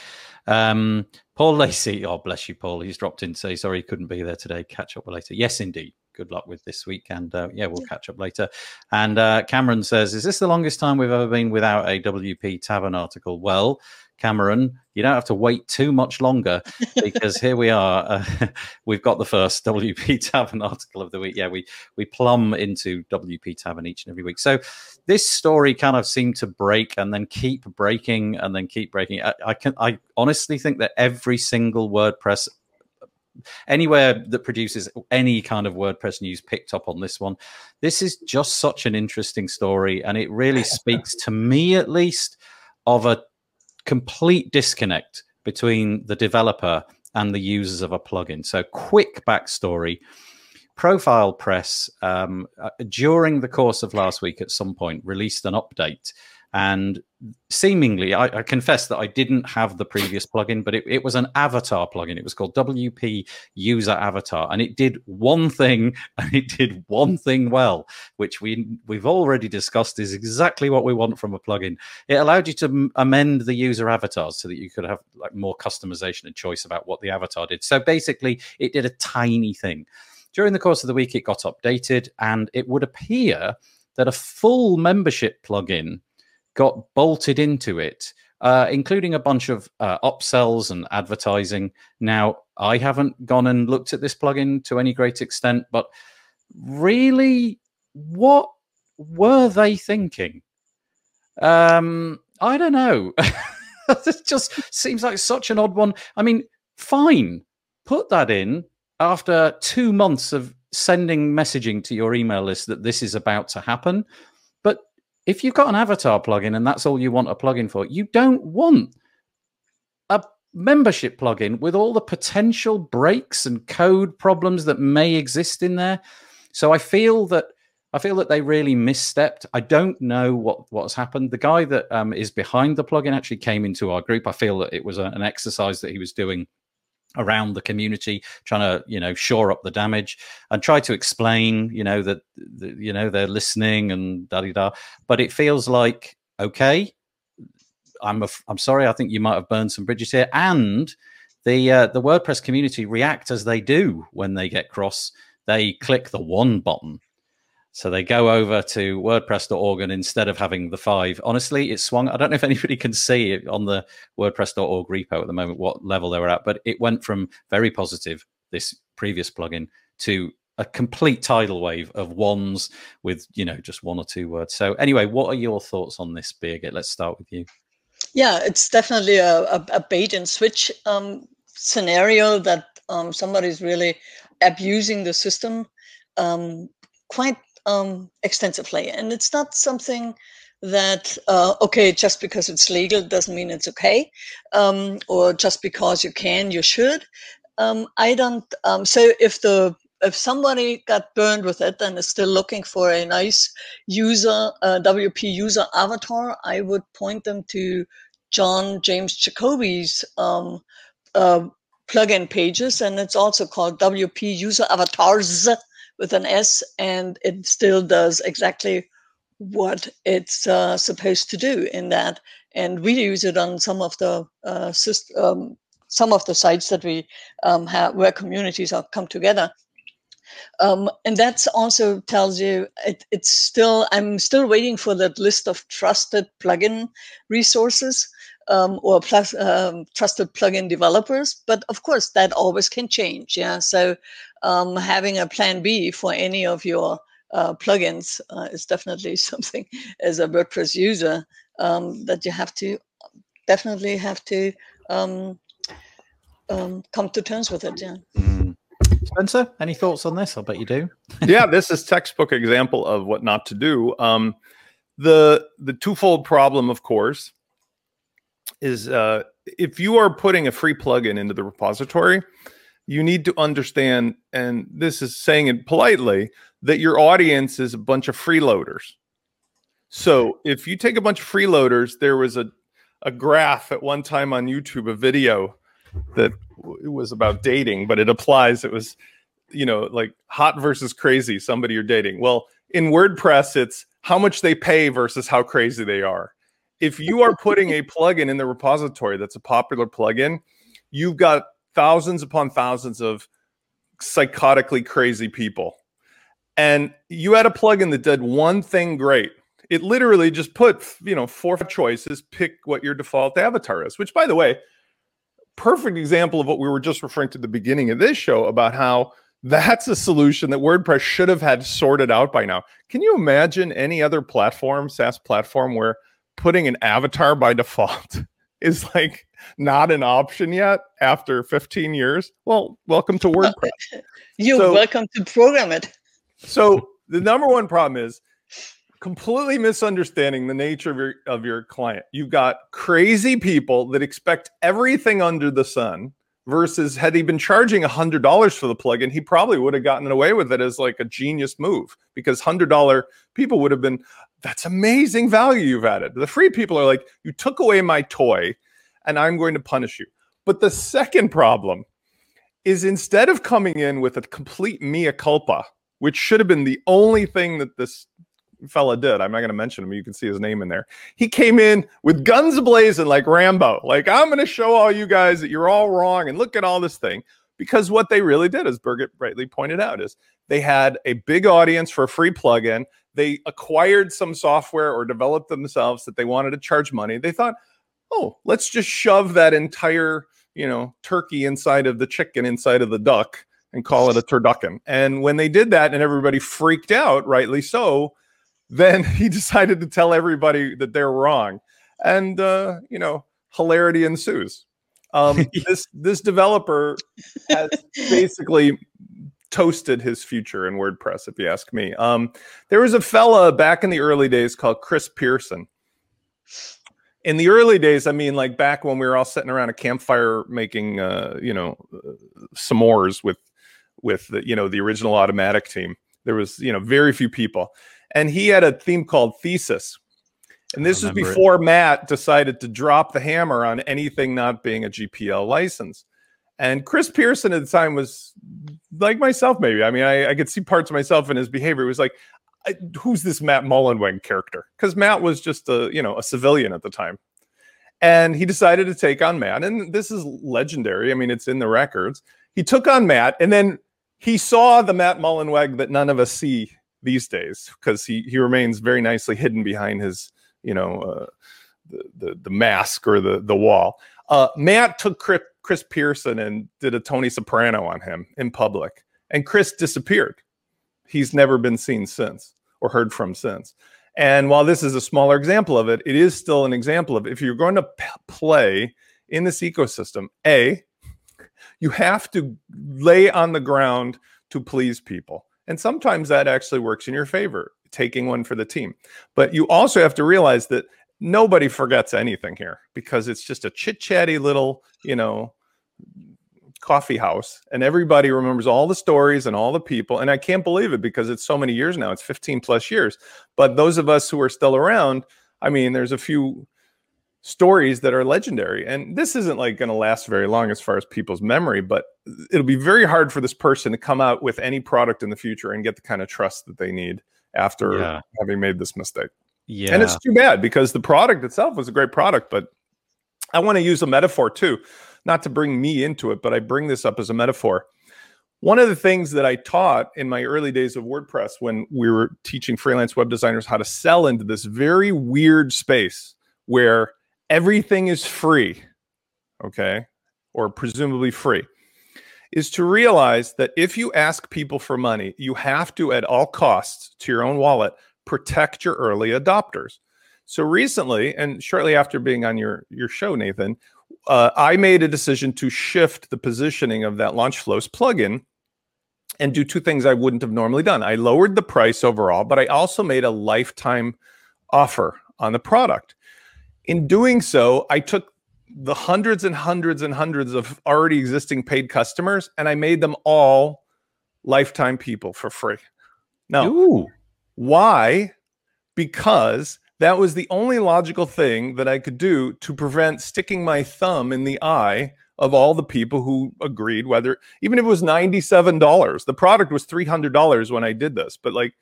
[0.48, 2.80] Um, Paul Lacey, oh, bless you, Paul.
[2.80, 4.64] He's dropped in to say, sorry, he couldn't be there today.
[4.64, 5.34] Catch up later.
[5.34, 7.06] Yes, indeed good luck with this week.
[7.10, 8.50] And uh, yeah, we'll catch up later.
[8.92, 12.62] And uh, Cameron says, Is this the longest time we've ever been without a WP
[12.62, 13.40] Tavern article?
[13.40, 13.80] Well,
[14.18, 16.62] Cameron, you don't have to wait too much longer
[17.02, 18.04] because here we are.
[18.06, 18.48] Uh,
[18.86, 21.38] we've got the first WP Tavern article of the week.
[21.38, 24.40] Yeah, we we plumb into WP Tavern each and every week.
[24.40, 24.60] So
[25.08, 29.24] this story kind of seemed to break and then keep breaking and then keep breaking.
[29.24, 32.50] I, I can I honestly think that every single WordPress
[33.68, 37.36] anywhere that produces any kind of WordPress news picked up on this one.
[37.82, 42.38] This is just such an interesting story, and it really speaks to me, at least,
[42.86, 43.24] of a
[43.86, 46.84] complete disconnect between the developer
[47.16, 48.46] and the users of a plugin.
[48.46, 50.00] So, quick backstory.
[50.76, 55.54] Profile Press, um, uh, during the course of last week, at some point, released an
[55.54, 56.14] update
[56.54, 57.02] and
[57.50, 61.16] seemingly I, I, confess that i didn't have the previous plugin but it, it, was
[61.16, 62.18] an avatar plugin.
[62.18, 67.18] It was called wp user avatar and it did one thing and it did one
[67.18, 71.78] thing well which we we've already discussed is exactly what we want from a plugin.
[72.08, 75.56] It allowed you to amend the user avatars so that you could have like more
[75.58, 77.64] customization and choice about what the avatar did.
[77.64, 79.86] So basically it did a tiny thing.
[80.34, 83.56] During the course of the week it got updated and it would appear
[83.96, 86.00] that a full membership plugin
[86.54, 91.72] got bolted into it, uh, including a bunch of uh, upsells and advertising.
[92.00, 95.88] Now, I haven't gone and looked at this plugin to any great extent, but
[96.56, 97.60] really,
[97.94, 98.50] what
[98.98, 100.42] were they thinking?
[101.42, 103.14] Um, I don't know.
[103.90, 105.94] it just seems like such an odd one.
[106.16, 106.44] I mean,
[106.78, 107.44] fine,
[107.86, 108.66] put that in
[109.00, 113.62] after two months of sending messaging to your email list that this is about to
[113.62, 114.06] happen.
[115.26, 118.06] If you've got an avatar plugin and that's all you want a plugin for, you
[118.06, 118.96] don't want
[120.10, 125.76] a membership plugin with all the potential breaks and code problems that may exist in
[125.76, 126.00] there.
[126.52, 127.46] So I feel that
[127.92, 129.46] I feel that they really misstepped.
[129.54, 131.32] I don't know what what's happened.
[131.32, 134.28] The guy that um, is behind the plugin actually came into our group.
[134.28, 136.48] I feel that it was a, an exercise that he was doing
[137.18, 140.18] around the community trying to you know shore up the damage
[140.52, 142.22] and try to explain you know that
[142.60, 144.72] you know they're listening and da da da.
[145.08, 146.92] but it feels like okay
[148.04, 150.30] i'm a, i'm sorry i think you might have burned some bridges here.
[150.34, 150.94] And
[151.46, 155.12] the uh, the wordpress community react as they do when they get cross.
[155.48, 157.00] They click the one button
[157.72, 162.10] so they go over to WordPress.org, and instead of having the five, honestly, it swung.
[162.10, 163.86] I don't know if anybody can see it on the
[164.20, 167.72] WordPress.org repo at the moment what level they were at, but it went from very
[167.72, 169.68] positive this previous plugin
[170.00, 172.70] to a complete tidal wave of ones
[173.04, 174.54] with you know just one or two words.
[174.54, 176.74] So anyway, what are your thoughts on this, Birgit?
[176.74, 177.46] Let's start with you.
[178.14, 183.96] Yeah, it's definitely a, a, a bait and switch um, scenario that um, somebody's really
[184.42, 185.68] abusing the system
[186.18, 186.70] um,
[187.10, 187.38] quite
[187.70, 188.90] um, extensively.
[188.90, 190.16] And it's not something
[190.62, 194.12] that, uh, okay, just because it's legal doesn't mean it's okay,
[194.54, 197.06] um, or just because you can, you should.
[197.58, 198.46] Um, I don't.
[198.64, 202.90] Um, so if the if somebody got burned with it and is still looking for
[202.90, 203.52] a nice
[203.86, 207.86] user uh, WP user avatar, I would point them to
[208.32, 210.62] John James Jacoby's um,
[211.16, 211.48] uh,
[211.90, 215.50] plugin pages, and it's also called WP User Avatars
[216.00, 218.90] with an S, and it still does exactly
[219.38, 222.20] what it's uh, supposed to do in that.
[222.56, 225.58] And we use it on some of the uh, system, um,
[225.88, 227.08] some of the sites that we
[227.44, 229.52] um, have where communities have come together.
[230.60, 235.48] Um, and that also tells you it, it's still i'm still waiting for that list
[235.48, 236.88] of trusted plugin
[237.30, 238.08] resources
[238.50, 241.42] um, or plus, um, trusted plugin developers.
[241.48, 243.38] But of course, that always can change.
[243.38, 243.60] Yeah.
[243.60, 243.96] So
[244.44, 247.00] um, having a plan B for any of your
[247.32, 249.66] uh, plugins uh, is definitely something
[250.02, 251.26] as a WordPress user
[251.60, 252.78] um, that you have to
[253.48, 254.54] definitely have to
[254.90, 255.40] um,
[256.50, 257.82] um, come to terms with it.
[257.82, 257.96] Yeah.
[258.18, 258.56] Mm.
[259.06, 260.38] Spencer, any thoughts on this?
[260.38, 260.90] I bet you do.
[261.26, 263.96] yeah, this is textbook example of what not to do.
[264.00, 264.36] Um,
[264.98, 267.32] the the twofold problem, of course,
[268.62, 269.24] is uh,
[269.58, 272.22] if you are putting a free plugin into the repository,
[272.88, 277.78] you need to understand, and this is saying it politely, that your audience is a
[277.78, 278.94] bunch of freeloaders.
[279.90, 282.46] So if you take a bunch of freeloaders, there was a,
[283.04, 285.56] a graph at one time on YouTube, a video
[286.16, 286.32] that
[286.84, 288.64] it was about dating, but it applies.
[288.66, 288.98] It was,
[289.50, 292.20] you know, like hot versus crazy, somebody you're dating.
[292.20, 296.34] Well, in WordPress, it's how much they pay versus how crazy they are
[296.80, 300.40] if you are putting a plugin in the repository that's a popular plugin,
[300.92, 303.28] you've got thousands upon thousands of
[304.02, 305.76] psychotically crazy people.
[306.58, 309.32] And you had a plugin that did one thing great.
[309.70, 314.14] It literally just put, you know, four choices, pick what your default avatar is, which
[314.14, 314.58] by the way,
[315.56, 318.46] perfect example of what we were just referring to at the beginning of this show
[318.46, 319.12] about how
[319.44, 322.64] that's a solution that WordPress should have had sorted out by now.
[322.90, 325.98] Can you imagine any other platform, SaaS platform, where
[326.40, 328.24] putting an avatar by default
[328.62, 332.32] is like not an option yet after 15 years.
[332.46, 334.02] Well, welcome to WordPress.
[334.38, 335.92] You're so, welcome to program it.
[336.38, 338.22] so the number one problem is
[339.02, 342.06] completely misunderstanding the nature of your of your client.
[342.14, 346.14] You've got crazy people that expect everything under the sun
[346.48, 350.34] versus had he been charging $100 for the plugin, he probably would have gotten away
[350.34, 353.04] with it as like a genius move because $100
[353.36, 354.00] people would have been,
[354.42, 356.14] that's amazing value you've added.
[356.16, 358.56] The free people are like, you took away my toy
[359.06, 360.06] and I'm going to punish you.
[360.46, 361.84] But the second problem
[362.66, 365.64] is instead of coming in with a complete mea culpa,
[366.00, 368.08] which should have been the only thing that this
[368.68, 369.22] fella did.
[369.22, 369.94] I'm not going to mention him.
[369.94, 370.88] You can see his name in there.
[371.16, 373.82] He came in with guns blazing like Rambo.
[373.84, 376.64] Like, I'm going to show all you guys that you're all wrong and look at
[376.64, 377.24] all this thing.
[377.58, 380.16] Because what they really did, as Birgit rightly pointed out, is
[380.48, 382.86] they had a big audience for a free plugin
[383.20, 387.18] they acquired some software or developed themselves that they wanted to charge money.
[387.18, 387.56] They thought,
[388.12, 392.90] oh, let's just shove that entire, you know, turkey inside of the chicken inside of
[392.90, 394.80] the duck and call it a turducken.
[394.86, 398.14] And when they did that and everybody freaked out, rightly so,
[398.70, 401.60] then he decided to tell everybody that they're wrong.
[402.04, 404.66] And uh, you know, hilarity ensues.
[405.14, 406.98] Um, this this developer
[407.50, 408.78] has basically
[409.52, 411.94] toasted his future in WordPress, if you ask me.
[411.96, 412.32] Um,
[412.70, 415.68] there was a fella back in the early days called Chris Pearson.
[417.24, 419.74] In the early days, I mean, like back when we were all sitting around a
[419.74, 422.12] campfire making, uh, you know, uh,
[422.56, 423.38] s'mores with,
[424.02, 425.96] with the, you know, the original automattic team.
[426.26, 427.70] There was, you know, very few people,
[428.16, 429.98] and he had a theme called Thesis.
[430.76, 431.62] And this was before it.
[431.62, 436.06] Matt decided to drop the hammer on anything not being a GPL license.
[436.60, 438.34] And Chris Pearson at the time was
[439.00, 439.82] like myself, maybe.
[439.82, 441.84] I mean, I, I could see parts of myself in his behavior.
[441.84, 442.14] It was like,
[442.68, 444.66] I, who's this Matt Mullenweg character?
[444.76, 447.18] Because Matt was just a you know a civilian at the time,
[448.02, 449.64] and he decided to take on Matt.
[449.64, 451.12] And this is legendary.
[451.12, 452.22] I mean, it's in the records.
[452.56, 453.80] He took on Matt, and then
[454.18, 456.72] he saw the Matt Mullenweg that none of us see
[457.04, 460.32] these days because he he remains very nicely hidden behind his
[460.64, 461.26] you know uh,
[461.90, 464.00] the, the the mask or the the wall.
[464.30, 469.46] Uh, Matt took Chris, Pearson and did a Tony Soprano on him in public, and
[469.46, 470.42] Chris disappeared.
[471.08, 473.74] He's never been seen since or heard from since.
[474.18, 477.26] And while this is a smaller example of it, it is still an example of
[477.26, 478.94] if you're going to p- play
[479.30, 480.84] in this ecosystem, A,
[481.80, 485.46] you have to lay on the ground to please people.
[485.70, 488.96] And sometimes that actually works in your favor, taking one for the team.
[489.36, 490.86] But you also have to realize that
[491.22, 495.54] nobody forgets anything here because it's just a chit chatty little, you know,
[496.82, 500.20] coffee house and everybody remembers all the stories and all the people.
[500.20, 502.12] And i can't believe it because it's so many years now.
[502.12, 503.18] It's 15 plus years.
[503.56, 505.24] But those of us who are still around
[505.62, 506.66] i mean there's a few
[507.42, 510.98] stories that are legendary and this isn't like going to last very long as far
[510.98, 512.06] as people's memory but
[512.52, 515.38] it'll be very hard for this person to come out with any product in the
[515.38, 517.22] future and get the kind of trust that they need
[517.56, 518.22] after yeah.
[518.40, 519.30] having made this mistake
[519.68, 522.68] yeah and it's too bad because the product itself was a great product but
[523.54, 524.78] i want to use a metaphor too
[525.26, 527.86] not to bring me into it, but I bring this up as a metaphor.
[528.62, 532.12] One of the things that I taught in my early days of WordPress when we
[532.12, 537.14] were teaching freelance web designers how to sell into this very weird space where
[537.50, 538.84] everything is free,
[539.64, 540.06] okay,
[540.54, 541.64] or presumably free,
[542.52, 546.46] is to realize that if you ask people for money, you have to, at all
[546.46, 547.94] costs to your own wallet,
[548.26, 550.00] protect your early adopters.
[550.46, 553.78] So recently, and shortly after being on your, your show, Nathan,
[554.28, 558.44] uh, I made a decision to shift the positioning of that Launchflows plugin
[559.40, 561.04] and do two things I wouldn't have normally done.
[561.04, 564.16] I lowered the price overall, but I also made a lifetime
[564.72, 566.16] offer on the product.
[566.90, 568.34] In doing so, I took
[568.76, 573.16] the hundreds and hundreds and hundreds of already existing paid customers and I made them
[573.24, 573.84] all
[574.44, 575.78] lifetime people for free.
[576.50, 577.06] Now, Ooh.
[577.54, 578.32] why?
[578.96, 583.84] Because that was the only logical thing that I could do to prevent sticking my
[583.84, 588.02] thumb in the eye of all the people who agreed, whether even if it was
[588.02, 591.38] $97, the product was $300 when I did this.
[591.38, 591.76] But like,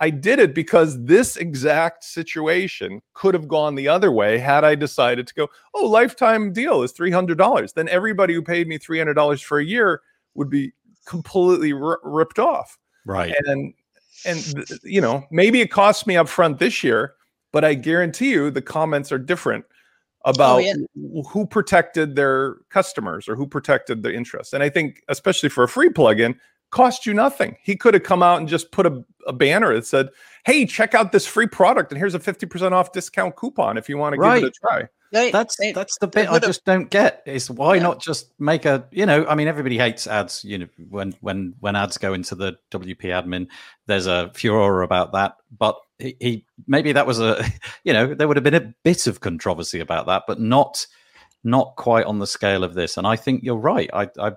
[0.00, 4.74] I did it because this exact situation could have gone the other way had I
[4.74, 7.72] decided to go, oh, lifetime deal is $300.
[7.72, 10.02] Then everybody who paid me $300 for a year
[10.34, 10.72] would be
[11.06, 12.76] completely r- ripped off.
[13.06, 13.34] Right.
[13.46, 13.72] And,
[14.26, 17.14] and, you know, maybe it cost me up front this year,
[17.52, 19.64] but I guarantee you the comments are different
[20.26, 20.74] oh, about oh, yeah.
[21.30, 24.52] who protected their customers or who protected their interests.
[24.52, 26.36] And I think, especially for a free plugin,
[26.76, 27.56] cost you nothing.
[27.62, 30.10] He could have come out and just put a, a banner that said,
[30.44, 33.88] "Hey, check out this free product, and here's a fifty percent off discount coupon if
[33.88, 34.40] you want to right.
[34.40, 37.82] give it a try." that's that's the bit I just don't get is why yeah.
[37.82, 41.54] not just make a you know I mean everybody hates ads you know when when
[41.60, 43.46] when ads go into the WP admin
[43.86, 47.42] there's a furor about that but he, he maybe that was a
[47.84, 50.86] you know there would have been a bit of controversy about that but not
[51.44, 54.32] not quite on the scale of this and I think you're right I I,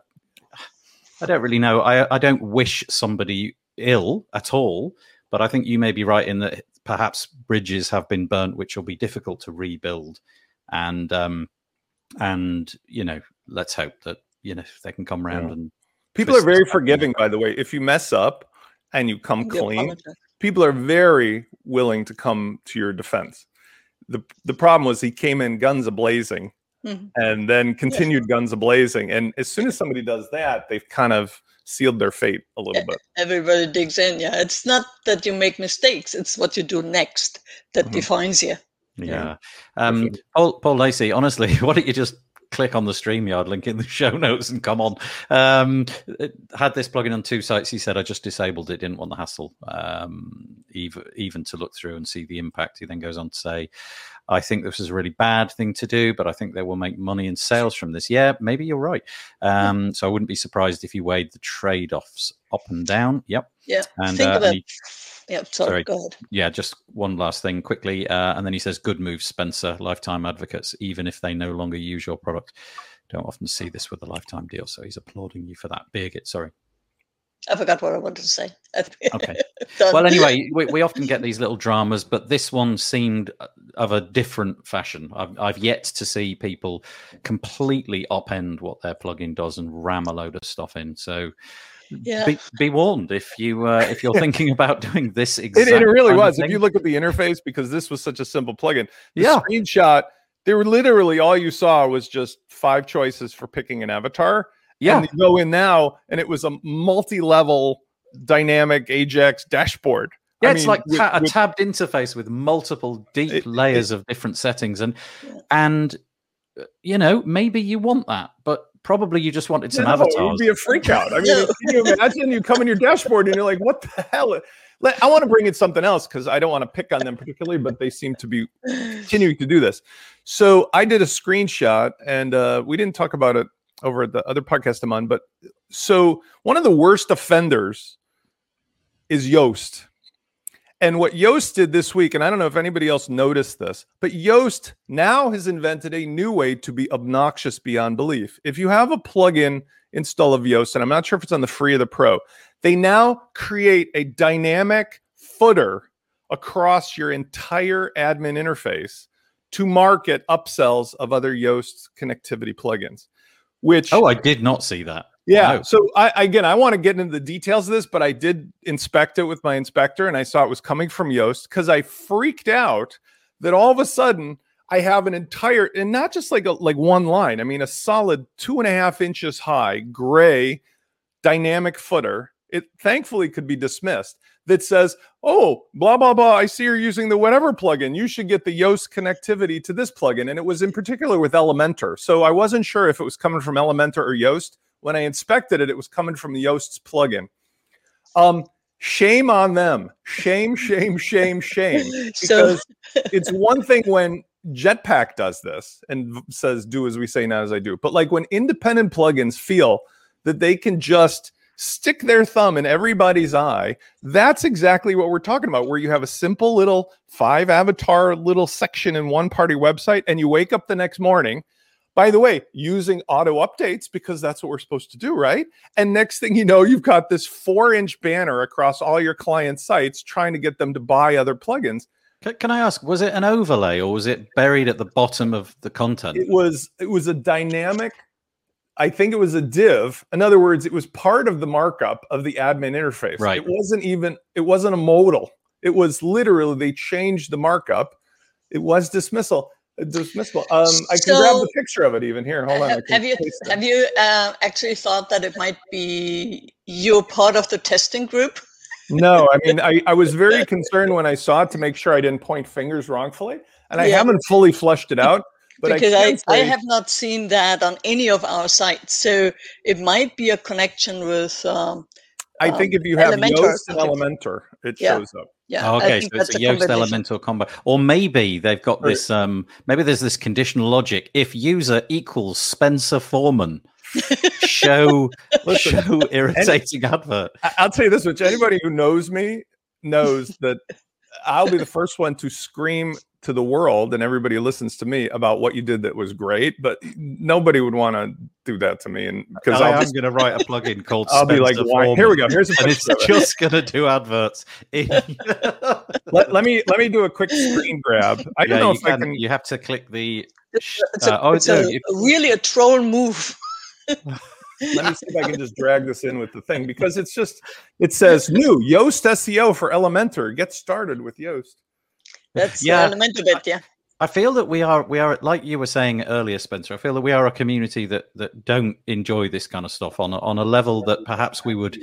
[1.22, 4.96] I don't really know I I don't wish somebody ill at all
[5.32, 8.76] but I think you may be right in that perhaps bridges have been burnt which
[8.76, 10.20] will be difficult to rebuild
[10.72, 11.48] and um,
[12.20, 15.54] and you know, let's hope that you know they can come around yeah.
[15.54, 15.72] and
[16.16, 17.14] people are very forgiving.
[17.18, 18.50] By the way, if you mess up
[18.94, 19.96] and you come clean,
[20.40, 23.46] people are very willing to come to your defense.
[24.08, 26.52] the The problem was he came in guns a blazing.
[26.86, 27.08] Mm-hmm.
[27.16, 28.28] And then continued yes.
[28.28, 29.12] guns a blazing.
[29.12, 32.86] And as soon as somebody does that, they've kind of sealed their fate a little
[32.86, 32.98] bit.
[33.18, 34.20] Everybody digs in.
[34.20, 34.40] Yeah.
[34.40, 37.40] It's not that you make mistakes, it's what you do next
[37.74, 37.94] that mm-hmm.
[37.94, 38.56] defines you.
[38.96, 39.38] Yeah.
[39.78, 42.16] Um, Paul, Paul Lacey, honestly, why don't you just
[42.52, 44.96] click on the StreamYard link in the show notes and come on.
[45.30, 45.86] Um,
[46.56, 47.70] had this plugin on two sites.
[47.70, 51.76] He said, I just disabled it, didn't want the hassle, um, even, even to look
[51.76, 52.80] through and see the impact.
[52.80, 53.70] He then goes on to say,
[54.28, 56.76] I think this is a really bad thing to do, but I think they will
[56.76, 58.10] make money and sales from this.
[58.10, 59.04] Yeah, maybe you're right.
[59.42, 63.24] Um, so I wouldn't be surprised if you weighed the trade offs up and down.
[63.28, 63.52] Yep.
[63.68, 63.82] Yeah.
[63.98, 64.66] And, Think uh, of he-
[65.28, 65.84] Yeah, sorry, sorry.
[65.84, 66.16] go ahead.
[66.32, 68.08] yeah, just one last thing quickly.
[68.08, 71.78] Uh, and then he says, Good move, Spencer, lifetime advocates, even if they no longer
[71.78, 72.54] use your product.
[73.10, 74.68] Don't often see this with a lifetime deal.
[74.68, 75.84] So he's applauding you for that.
[75.92, 76.52] Big it, sorry.
[77.50, 78.50] I forgot what I wanted to say.
[79.16, 79.36] Okay.
[79.80, 83.92] Well, anyway, we, we often get these little dramas, but this one seemed uh, of
[83.92, 85.10] a different fashion.
[85.16, 86.84] I've, I've yet to see people
[87.24, 90.96] completely upend what their plugin does and ram a load of stuff in.
[90.96, 91.32] So
[91.90, 92.26] yeah.
[92.26, 95.70] be, be warned if you uh, if you're thinking about doing this It, exact.
[95.70, 96.40] it really kind of was.
[96.40, 99.40] If you look at the interface, because this was such a simple plugin, the Yeah.
[99.50, 100.04] screenshot,
[100.46, 104.48] there were literally all you saw was just five choices for picking an avatar.
[104.80, 107.80] yeah, And you go in now, and it was a multi-level
[108.26, 110.12] dynamic Ajax dashboard.
[110.42, 113.46] Yeah, I it's mean, like with- ta- a with- tabbed interface with multiple deep It-
[113.46, 114.94] layers of different settings, and
[115.52, 115.96] and
[116.60, 120.16] uh, you know maybe you want that, but probably you just wanted some No, avatars.
[120.16, 121.14] It would be a freak out.
[121.14, 124.02] I mean, can you imagine you come in your dashboard and you're like, what the
[124.12, 124.40] hell?
[125.02, 127.18] I want to bring in something else because I don't want to pick on them
[127.18, 129.82] particularly, but they seem to be continuing to do this.
[130.24, 133.48] So I did a screenshot and uh, we didn't talk about it
[133.84, 135.22] over at the other podcast I'm on, but
[135.70, 137.98] so one of the worst offenders
[139.10, 139.86] is Yoast.
[140.82, 143.86] And what Yoast did this week, and I don't know if anybody else noticed this,
[144.00, 148.40] but Yoast now has invented a new way to be obnoxious beyond belief.
[148.46, 151.42] If you have a plugin install of Yoast, and I'm not sure if it's on
[151.42, 152.20] the free or the pro,
[152.62, 155.84] they now create a dynamic footer
[156.30, 159.08] across your entire admin interface
[159.52, 163.08] to market upsells of other Yoast connectivity plugins.
[163.62, 165.08] Which oh, I did not see that.
[165.30, 165.62] Yeah.
[165.62, 168.52] So I again, I want to get into the details of this, but I did
[168.64, 171.84] inspect it with my inspector, and I saw it was coming from Yoast because I
[171.84, 172.98] freaked out
[173.40, 176.78] that all of a sudden I have an entire and not just like a like
[176.78, 177.40] one line.
[177.40, 180.62] I mean, a solid two and a half inches high gray
[181.22, 182.32] dynamic footer.
[182.50, 184.18] It thankfully could be dismissed.
[184.48, 186.34] That says, "Oh, blah blah blah.
[186.34, 187.96] I see you're using the whatever plugin.
[187.96, 191.34] You should get the Yoast connectivity to this plugin." And it was in particular with
[191.34, 192.00] Elementor.
[192.00, 194.58] So I wasn't sure if it was coming from Elementor or Yoast.
[194.82, 197.28] When I inspected it, it was coming from the Yoast's plugin.
[198.16, 198.46] Um,
[198.80, 199.92] shame on them.
[200.04, 202.12] Shame, shame, shame, shame.
[202.16, 202.66] so Because
[203.14, 207.54] it's one thing when Jetpack does this and says, do as we say, not as
[207.54, 207.78] I do.
[207.78, 209.80] But like when independent plugins feel
[210.24, 215.50] that they can just stick their thumb in everybody's eye, that's exactly what we're talking
[215.50, 220.04] about, where you have a simple little five avatar little section in one party website
[220.08, 221.44] and you wake up the next morning.
[222.00, 225.46] By the way, using auto updates because that's what we're supposed to do, right?
[225.76, 229.60] And next thing you know, you've got this four inch banner across all your client
[229.60, 231.88] sites trying to get them to buy other plugins.
[232.40, 235.54] Can I ask, was it an overlay or was it buried at the bottom of
[235.60, 236.16] the content?
[236.16, 237.92] it was it was a dynamic
[238.78, 242.06] i think it was a div in other words it was part of the markup
[242.12, 243.40] of the admin interface Right.
[243.40, 245.32] it wasn't even it wasn't a modal
[245.62, 247.96] it was literally they changed the markup
[248.52, 249.52] it was dismissal
[249.86, 253.04] dismissal um i can grab So- the picture of it even here hold on have,
[253.04, 253.16] you
[253.50, 258.40] have you uh, actually thought that it might be you're part of the testing group?
[258.90, 261.94] no i mean I, I was very concerned when i saw it to make sure
[261.94, 263.98] i didn't point fingers wrongfully and i Yeah.
[263.98, 265.24] haven't fully flushed it out
[265.62, 268.94] but because I, I, I, have not seen that on any of our sites.
[268.94, 269.32] So
[269.66, 271.86] it might be a connection with um,
[272.40, 273.78] I um, think if you have Yoast and.
[273.78, 274.98] Elementor, it Yeah.
[274.98, 275.28] shows up.
[275.50, 275.70] Yeah.
[275.72, 279.10] Oh, okay, so it's a Yoast Elementor combo, or maybe they've got this.
[279.10, 283.60] Um, maybe there's this conditional logic: if user equals Spencer Forman,
[284.42, 285.10] show
[285.46, 287.32] Listen, show irritating advert.
[287.44, 289.42] I- I'll tell you this much: anybody who knows me
[289.82, 290.60] knows that
[291.26, 295.10] I'll be the first one to scream to the world and everybody listens to me
[295.10, 296.62] about what you did that was great.
[296.62, 298.14] But nobody would want to
[298.46, 301.08] do that to me, and because I'm going to write a plugin called.
[301.12, 301.96] I'll be like, Spencer why?
[301.96, 302.28] Here we go.
[302.30, 303.20] Here's a and it's picture of it.
[303.20, 304.46] just going to do adverts.
[306.12, 308.20] Let, let me let me do a quick screen grab.
[308.38, 309.14] I don't yeah, know you, if I can, can.
[309.14, 310.28] you have to click the.
[310.54, 313.38] It's a, uh, oh, it's no, a, you- really a troll move.
[314.62, 317.14] Let me see if I can just drag this in with the thing because it's
[317.14, 317.42] just
[317.80, 320.36] it says new Yoast SEO for Elementor.
[320.36, 321.56] Get started with Yoast.
[322.34, 322.82] That's Yeah.
[322.82, 322.86] yeah.
[322.88, 323.28] element of.
[323.46, 323.60] Yeah.
[324.02, 326.74] I feel that we are we are like you were saying earlier, Spencer.
[326.74, 330.00] I feel that we are a community that that don't enjoy this kind of stuff
[330.00, 331.78] on a, on a level that perhaps we would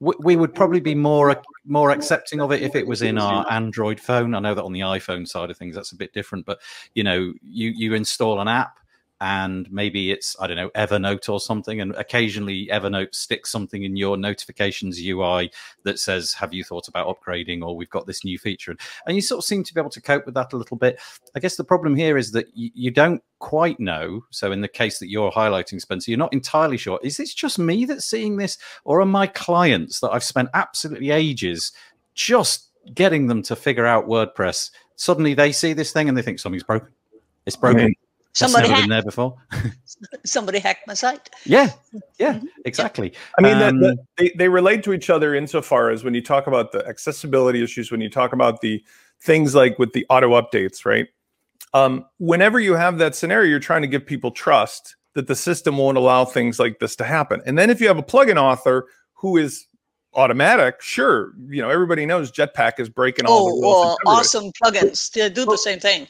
[0.00, 3.50] we, we would probably be more more accepting of it if it was in our
[3.50, 4.34] Android phone.
[4.34, 6.60] I know that on the iPhone side of things that's a bit different, but
[6.94, 8.78] you know, you you install an app
[9.22, 13.94] and maybe it's I don't know Evernote or something, and occasionally Evernote sticks something in
[13.94, 15.52] your notifications UI
[15.84, 18.74] that says, "Have you thought about upgrading?" or "We've got this new feature,"
[19.06, 21.00] and you sort of seem to be able to cope with that a little bit.
[21.36, 24.24] I guess the problem here is that you, don't quite know.
[24.30, 26.98] So in the case that you're highlighting, Spencer, you're not entirely sure.
[27.04, 31.12] Is this just me that's seeing this, or are my clients that I've spent absolutely
[31.12, 31.70] ages
[32.14, 34.72] just getting them to figure out WordPress?
[34.96, 36.88] Suddenly they see this thing and they think something's broken.
[37.46, 37.94] It's broken.
[38.40, 39.36] I mean, somebody never hacked, been there before.
[40.24, 41.28] somebody hacked my site.
[41.44, 41.70] Yeah,
[42.18, 42.46] yeah, mm-hmm.
[42.64, 43.12] exactly.
[43.38, 46.22] I mean, um, the, the, they they relate to each other insofar as when you
[46.22, 48.82] talk about the accessibility issues, when you talk about the
[49.20, 51.08] things like with the auto updates, right?
[51.74, 55.76] Um, whenever you have that scenario, you're trying to give people trust that the system
[55.76, 57.42] won't allow things like this to happen.
[57.44, 59.66] And then if you have a plugin author who is
[60.14, 63.98] Automattic, sure, you know everybody knows Jetpack is breaking all oh, the rules.
[64.04, 65.10] Oh, awesome plugins!
[65.10, 66.06] They do the same thing.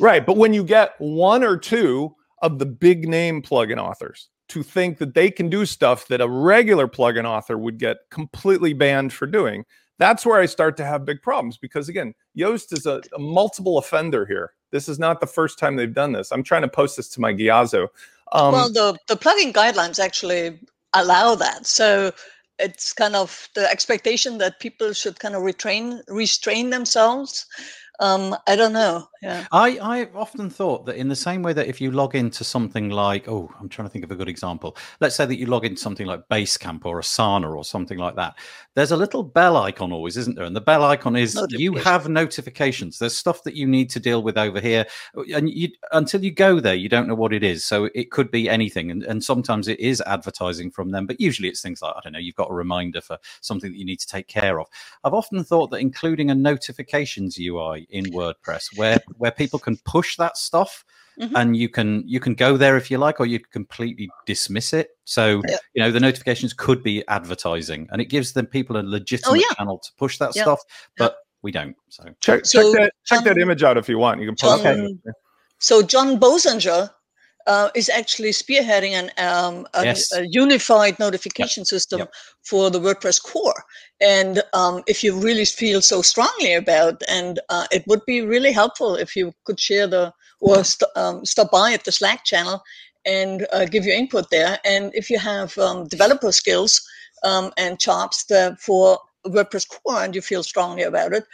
[0.00, 0.24] Right.
[0.24, 4.98] But when you get one or two of the big name plugin authors to think
[4.98, 9.26] that they can do stuff that a regular plugin author would get completely banned for
[9.26, 9.64] doing,
[9.98, 13.76] that's where I start to have big problems because again, Yoast is a, a multiple
[13.76, 14.54] offender here.
[14.72, 16.32] This is not the first time they've done this.
[16.32, 17.88] I'm trying to post this to my Ghiazo.
[18.32, 20.58] Um, well, the, the plugin guidelines actually
[20.94, 21.66] allow that.
[21.66, 22.12] So
[22.58, 27.46] it's kind of the expectation that people should kind of retrain, restrain themselves
[28.00, 29.06] um, I don't know.
[29.22, 29.46] Yeah.
[29.52, 32.88] I, I've often thought that in the same way that if you log into something
[32.88, 34.78] like, oh, I'm trying to think of a good example.
[35.00, 38.38] Let's say that you log into something like Basecamp or Asana or something like that.
[38.74, 40.46] There's a little bell icon always, isn't there?
[40.46, 42.98] And the bell icon is you have notifications.
[42.98, 44.86] There's stuff that you need to deal with over here.
[45.34, 47.66] And you, until you go there, you don't know what it is.
[47.66, 48.90] So it could be anything.
[48.90, 52.14] And, and sometimes it is advertising from them, but usually it's things like, I don't
[52.14, 54.68] know, you've got a reminder for something that you need to take care of.
[55.04, 60.16] I've often thought that including a notifications UI in WordPress where where people can push
[60.16, 60.84] that stuff
[61.20, 61.34] mm-hmm.
[61.36, 64.90] and you can you can go there if you like or you completely dismiss it.
[65.04, 65.56] So yeah.
[65.74, 69.34] you know the notifications could be advertising and it gives them people a legitimate oh,
[69.34, 69.54] yeah.
[69.56, 70.42] channel to push that yeah.
[70.42, 70.60] stuff,
[70.96, 71.76] but we don't.
[71.88, 74.20] So check, so, check that check that image out if you want.
[74.20, 75.00] You can post John,
[75.58, 76.90] So John Bossenger
[77.50, 80.12] uh, is actually spearheading an, um, a, yes.
[80.12, 81.66] a, unified notification yep.
[81.66, 82.12] system yep.
[82.44, 83.64] for the WordPress core.
[84.00, 88.52] And um, if you really feel so strongly about, and uh, it would be really
[88.52, 92.62] helpful if you could share the or st- um, stop by at the Slack channel
[93.04, 94.60] and uh, give your input there.
[94.64, 96.80] And if you have um, developer skills
[97.24, 98.24] um, and chops
[98.60, 101.24] for WordPress core and you feel strongly about it,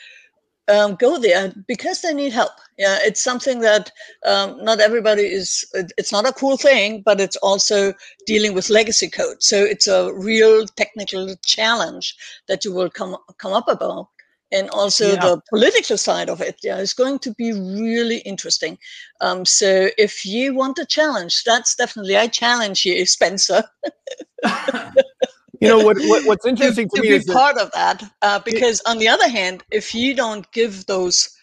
[0.69, 2.53] um, go there because they need help.
[2.79, 3.91] Yeah, it's something that
[4.25, 5.64] um, not everybody is.
[5.97, 7.93] It's not a cool thing, but it's also
[8.27, 9.43] dealing with legacy code.
[9.43, 12.14] So it's a real technical challenge
[12.49, 14.09] that you will come come up about,
[14.53, 15.21] and also yeah.
[15.21, 16.57] the political side of it.
[16.62, 18.79] Yeah, is going to be really interesting.
[19.21, 23.64] Um, so if you want a challenge, that's definitely I challenge you, Spencer.
[25.61, 27.72] you know what, what what's interesting to, to, to me be is part that, of
[27.72, 31.36] that uh, because on the other hand if you don't give those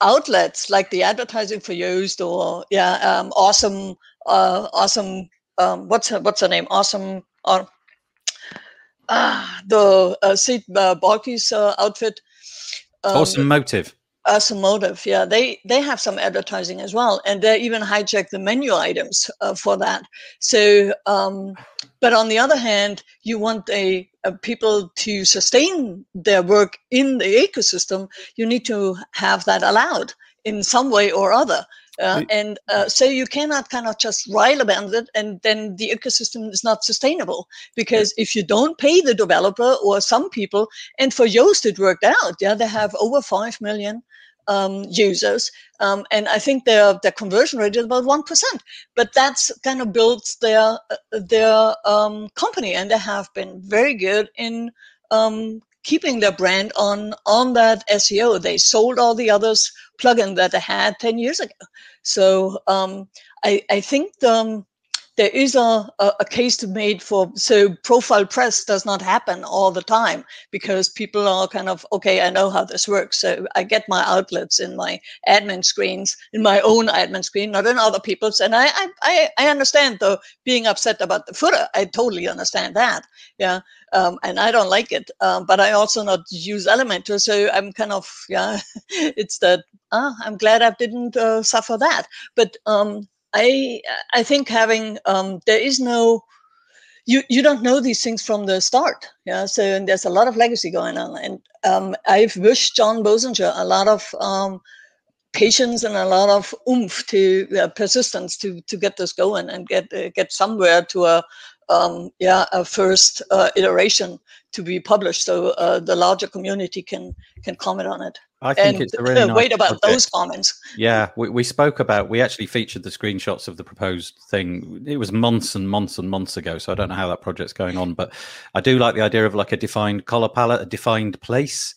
[0.00, 3.96] outlets like the advertising for Yoast or yeah um, awesome
[4.26, 6.66] uh, awesome um, what's her, what's her name?
[6.70, 7.64] Awesome uh,
[9.08, 12.20] uh, the uh, Sid uh, Balkhi's uh, outfit
[13.04, 13.94] um, Awesome Motive
[14.26, 18.38] awesome motive yeah they they have some advertising as well and they even hijack the
[18.38, 20.02] menu items uh, for that.
[20.38, 21.54] So um,
[22.00, 27.18] but on the other hand, you want a, a, people to sustain their work in
[27.18, 28.08] the ecosystem.
[28.36, 31.66] You need to have that allowed in some way or other.
[32.00, 35.90] Uh, and uh, so you cannot kind of just rile about it and then the
[35.90, 40.68] ecosystem is not sustainable because if you don't pay the developer or some people
[41.00, 44.00] and for yoast it worked out yeah they have over 5 million
[44.48, 45.50] um, users.
[45.80, 48.62] Um, and I think their their conversion rate is about one percent.
[48.96, 53.94] But that's kind of built their uh, their um, company, and they have been very
[53.94, 54.72] good in
[55.10, 58.40] um, keeping their brand on on that SEO.
[58.40, 59.70] They sold all the others
[60.00, 61.54] plugin that they had ten years ago.
[62.02, 63.08] So um,
[63.44, 64.64] I I think the
[65.18, 70.24] there is a, a, case made for so ProfilePress does not happen all the time
[70.52, 73.18] because people are kind of okay i know how this works.
[73.18, 77.66] So i get my outlets in my admin screens in my own admin screen not
[77.66, 78.38] in other people's.
[78.40, 78.68] And i
[79.02, 81.66] i, I understand though being upset about the footer.
[81.74, 83.02] I totally understand that
[83.38, 83.60] yeah
[83.92, 87.20] um, and i don't like it um, but i also not use elementor.
[87.20, 92.04] So i'm kind of yeah it's that uh, i'm glad i didn't uh, suffer that.
[92.36, 93.80] But um, I
[94.14, 96.22] I think having um, there is no
[97.06, 99.08] you you don't know these things from the start.
[99.24, 103.52] Yeah, so there's a lot of legacy going on, and um, I've wished John Bossenger
[103.54, 104.60] a lot of um,
[105.32, 109.68] patience and a lot of oomph to uh, persistence to to get this going and
[109.68, 111.22] get uh, get somewhere to a
[111.68, 114.18] um, yeah a first uh, iteration
[114.52, 117.14] to be published so uh, the larger community can
[117.44, 119.82] can comment on it I think and it's a really nice wait about project.
[119.82, 122.08] those comments Yeah, we, we spoke about.
[122.08, 124.84] We actually featured the screenshots of the proposed thing.
[124.86, 127.52] It was months and months and months ago, so I don't know how that project's
[127.52, 127.94] going on.
[127.94, 128.12] But
[128.54, 131.74] I do like the idea of like a defined color palette, a defined place.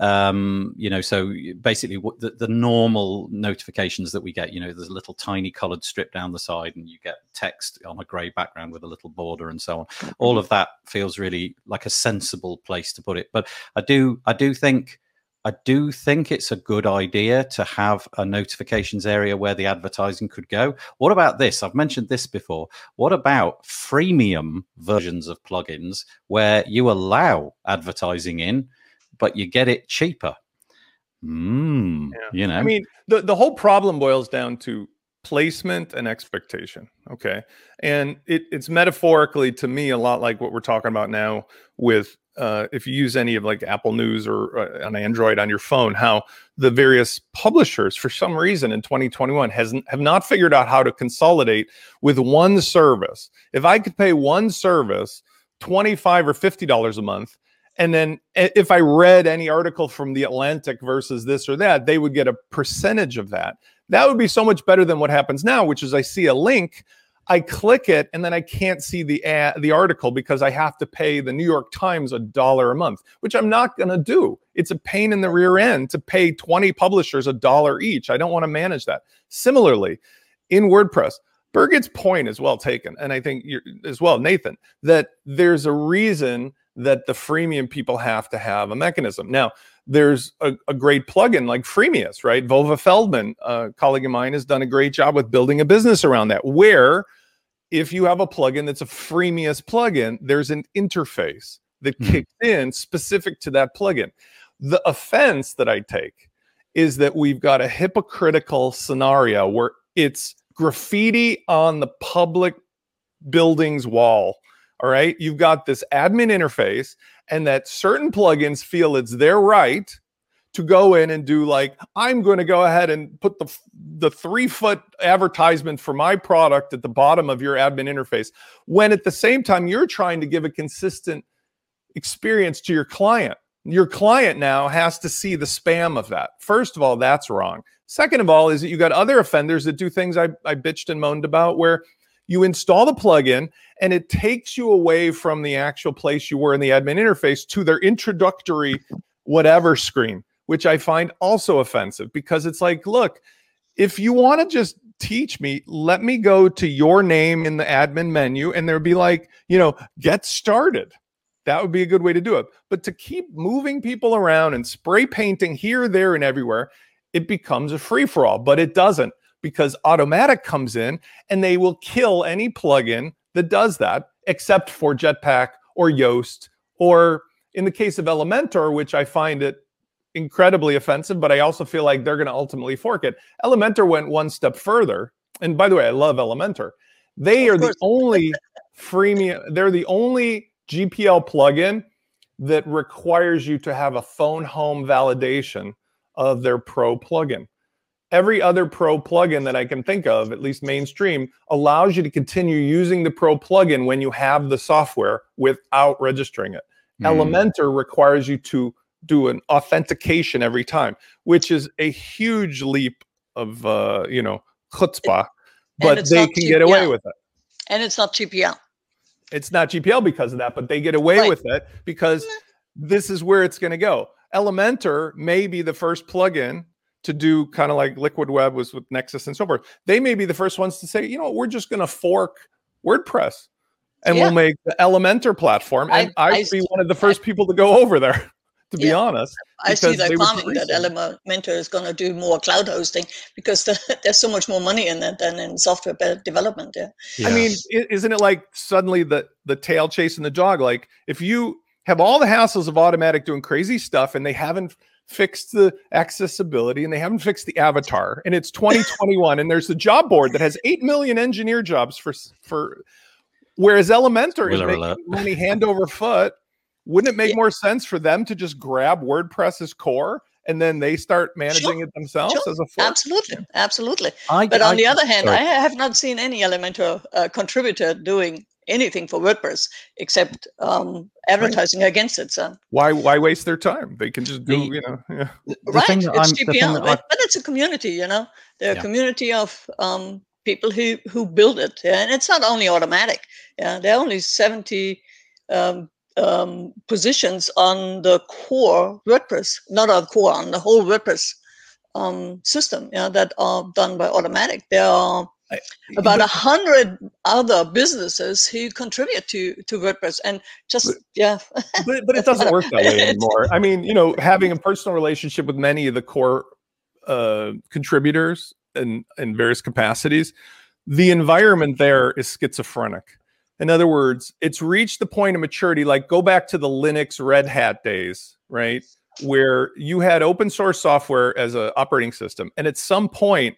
[0.00, 1.30] Um, you know, so
[1.60, 5.84] basically, the, the normal notifications that we get, you know, there's a little tiny colored
[5.84, 9.10] strip down the side, and you get text on a grey background with a little
[9.10, 10.12] border and so on.
[10.18, 13.28] All of that feels really like a sensible place to put it.
[13.32, 13.46] But
[13.76, 14.98] I do, I do think.
[15.44, 20.28] I do think it's a good idea to have a notifications area where the advertising
[20.28, 20.74] could go.
[20.98, 21.62] What about this?
[21.62, 22.68] I've mentioned this before.
[22.96, 28.68] What about freemium versions of plugins where you allow advertising in,
[29.18, 30.34] but you get it cheaper?
[31.24, 32.28] Mm, Yeah.
[32.32, 34.88] You know, I mean, the, the whole problem boils down to
[35.24, 36.88] placement and expectation.
[37.10, 37.42] Okay.
[37.82, 42.16] And it, it's metaphorically to me a lot like what we're talking about now with
[42.40, 45.58] uh, if you use any of like Apple News or uh, on Android on your
[45.58, 46.22] phone, how
[46.56, 50.90] the various publishers, for some reason in 2021, has have not figured out how to
[50.90, 51.68] consolidate
[52.00, 53.30] with one service.
[53.52, 55.22] If I could pay one service
[55.60, 57.36] 25 or 50 dollars a month
[57.76, 61.98] and then if i read any article from the atlantic versus this or that they
[61.98, 63.56] would get a percentage of that
[63.88, 66.34] that would be so much better than what happens now which is i see a
[66.34, 66.84] link
[67.30, 70.76] i click it and then i can't see the ad, the article because i have
[70.76, 73.96] to pay the new york times a dollar a month which i'm not going to
[73.96, 78.10] do it's a pain in the rear end to pay 20 publishers a dollar each
[78.10, 79.98] i don't want to manage that similarly
[80.50, 81.14] in wordpress
[81.52, 83.44] Birgit's point is well taken, and I think
[83.84, 88.76] as well, Nathan, that there's a reason that the freemium people have to have a
[88.76, 89.30] mechanism.
[89.30, 89.50] Now,
[89.86, 92.46] there's a, a great plugin like Freemius, right?
[92.46, 96.04] Vova Feldman, a colleague of mine, has done a great job with building a business
[96.04, 96.44] around that.
[96.44, 97.04] Where,
[97.70, 102.04] if you have a plugin that's a Freemius plugin, there's an interface that Hmm.
[102.10, 104.10] kicks in specific to that plugin.
[104.60, 106.28] The offense that I take
[106.74, 112.54] is that we've got a hypocritical scenario where it's graffiti on the public
[113.28, 114.36] building's wall.
[114.80, 115.16] All right.
[115.18, 116.96] You've got this admin interface,
[117.28, 119.98] and that certain plugins feel it's their right
[120.54, 123.52] to go in and do like, I'm going to go ahead and put the,
[123.98, 128.28] the three foot advertisement for my product at the bottom of your admin interface.
[128.66, 131.24] When at the same time, you're trying to give a consistent
[131.94, 133.38] experience to your client.
[133.64, 136.30] Your client now has to see the spam of that.
[136.40, 137.62] First of all, that's wrong.
[137.86, 140.88] Second of all, is that you got other offenders that do things I, I bitched
[140.88, 141.82] and moaned about where
[142.26, 146.54] you install the plugin and it takes you away from the actual place you were
[146.54, 148.80] in the admin interface to their introductory
[149.24, 153.20] whatever screen, which I find also offensive because it's like, look,
[153.76, 157.64] if you want to just teach me, let me go to your name in the
[157.64, 160.92] admin menu and there'd be like, you know, get started.
[161.46, 162.46] That would be a good way to do it.
[162.68, 166.72] But to keep moving people around and spray painting here, there, and everywhere,
[167.12, 168.40] it becomes a free for all.
[168.40, 170.98] But it doesn't because Automattic comes in
[171.28, 176.48] and they will kill any plugin that does that, except for Jetpack or Yoast,
[176.80, 177.22] or
[177.54, 179.58] in the case of Elementor, which I find it
[180.14, 183.16] incredibly offensive, but I also feel like they're going to ultimately fork it.
[183.44, 185.12] Elementor went one step further.
[185.40, 186.72] And by the way, I love Elementor.
[187.16, 187.76] They Of are the course.
[187.80, 188.32] only
[188.78, 191.84] freemium, they're the only GPL plugin
[192.38, 195.74] that requires you to have a phone home validation
[196.14, 197.46] of their pro plugin.
[198.10, 202.10] Every other pro plugin that I can think of, at least mainstream, allows you to
[202.10, 206.62] continue using the pro plugin when you have the software without registering it.
[206.98, 207.06] Hmm.
[207.06, 208.74] Elementor requires you to
[209.06, 213.04] do an authentication every time, which is a huge leap
[213.36, 214.42] of uh, you know
[214.74, 215.26] chutzpah,
[215.78, 217.12] but they can cheap, get away with it.
[217.68, 218.56] and it's not GPL.
[219.32, 221.28] It's not GPL because of that, but they get away Right.
[221.28, 222.26] with it because
[222.76, 224.08] this is where it's going to go.
[224.34, 226.64] Elementor may be the first plugin
[227.04, 229.62] to do kind of like Liquid Web was with Nexcess and so forth.
[229.86, 231.86] They may be the first ones to say, you know, what, we're just going to
[231.86, 232.36] fork
[232.86, 233.46] WordPress
[234.04, 234.24] and Yeah.
[234.24, 235.90] we'll make the Elementor platform.
[235.92, 238.30] And I- I, I would be one of the first people to go over there,
[238.70, 238.96] to be Yeah.
[238.96, 239.34] honest.
[239.64, 240.96] I see because they're planning that recent.
[241.26, 243.04] Elementor is going to do more cloud hosting
[243.36, 246.76] because the, there's so much more money in it than in software development.
[246.76, 247.28] Yeah.
[247.28, 250.60] I mean, isn't it like suddenly the the tail chasing the dog?
[250.60, 254.76] Like if you have all the hassles of Automattic doing crazy stuff and they haven't
[255.06, 259.74] fixed the accessibility and they haven't fixed the avatar and it's 2021 and there's a
[259.74, 262.12] job board that has 8 million engineer jobs for
[262.42, 262.84] for
[263.56, 266.34] whereas Elementor is Spoiler making money hand over foot
[266.86, 267.36] wouldn't it make Yeah.
[267.36, 271.84] more sense for them to just grab WordPress's core and then they start managing Sure,
[271.84, 272.42] it themselves sure.
[272.52, 272.88] as a fork?
[272.88, 274.12] Absolutely, absolutely.
[274.28, 275.38] I, But on I- the other hand, sorry.
[275.38, 281.82] I have not seen any Elementor uh, contributor doing anything for WordPress except um, advertising
[281.82, 282.30] against it.
[282.30, 283.96] So Why why waste their time?
[283.98, 285.28] They can just do, The- you know, yeah.
[285.46, 288.26] the right, it's I'm, the thing GPL, that but, but it's a community, you know.
[288.58, 288.78] They're Yeah.
[288.78, 292.00] a community of um, people who who build it, yeah?
[292.02, 293.18] and it's not only Automattic.
[293.58, 295.02] Yeah, there are only seventy
[295.50, 301.34] um, um, positions on the core WordPress, not on core, on the whole WordPress
[301.94, 304.62] um, system, yeah, that are done by Automattic.
[304.70, 305.28] There are
[305.96, 311.38] about a hundred other businesses who contribute to to WordPress, and just But- yeah,
[311.86, 313.52] but, but it doesn't work that way anymore.
[313.52, 316.44] I mean, you know, having a personal relationship with many of the core
[317.06, 320.32] uh, contributors in in various capacities,
[320.86, 323.04] the environment there is schizophrenic.
[323.60, 325.84] In other words, it's reached the point of maturity.
[325.84, 328.84] Like go back to the Linux Red Hat days, right,
[329.22, 333.56] where you had open source software as an operating system, and at some point.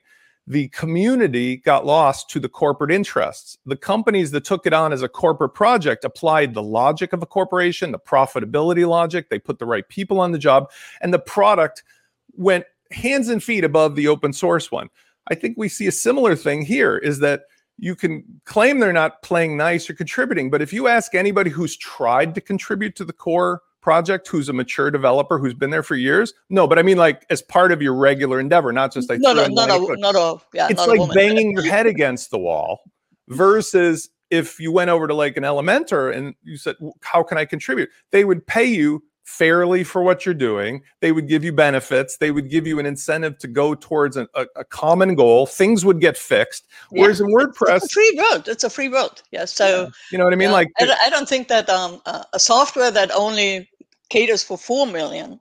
[0.48, 3.57] The community got lost to the corporate interests.
[3.64, 7.26] The companies that took it on as a corporate project applied the logic of a
[7.26, 9.30] corporation, the profitability logic.
[9.30, 10.68] They put the right people on the job,
[11.00, 11.84] and the product
[12.32, 14.88] went hands and feet above the open source one.
[15.28, 17.42] I think we see a similar thing here is that
[17.78, 21.76] you can claim they're not playing nice or contributing, but if you ask anybody who's
[21.76, 25.96] tried to contribute to the core project, who's a mature developer who's been there for
[25.96, 29.20] years, no, but I mean like as part of your regular endeavor, not just like
[29.20, 31.64] not threw a in not line a code not a yeah, it's like banging your
[31.68, 32.80] head against the wall
[33.28, 37.44] versus if you went over to like an elementor and you said how can i
[37.44, 37.90] contribute?
[38.12, 39.02] They would pay you
[39.38, 42.86] fairly for what you're doing they would give you benefits they would give you an
[42.86, 47.20] incentive to go towards a, a, a common goal things would get fixed Yeah, whereas
[47.20, 48.48] in WordPress, It's a free road.
[48.48, 49.14] It's a free road.
[49.30, 49.46] Yeah.
[49.46, 52.00] So you know what i mean yeah, like I, don't- I don't think that um,
[52.04, 53.70] uh, a software that only
[54.10, 55.40] caters for four million,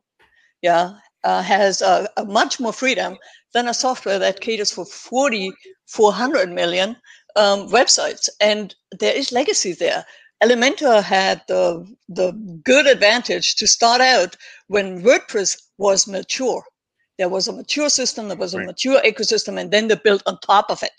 [0.61, 3.17] yeah, uh, has uh, a much more freedom
[3.53, 5.51] than a software that caters for 40,
[5.87, 6.95] 400 million
[7.35, 8.29] um, websites.
[8.39, 10.05] And there is legacy there.
[10.43, 12.31] Elementor had the the
[12.63, 14.35] good advantage to start out
[14.67, 16.63] when WordPress was mature.
[17.17, 18.67] There was a mature system, there was a Right.
[18.67, 20.97] mature ecosystem, and then they built on top of it.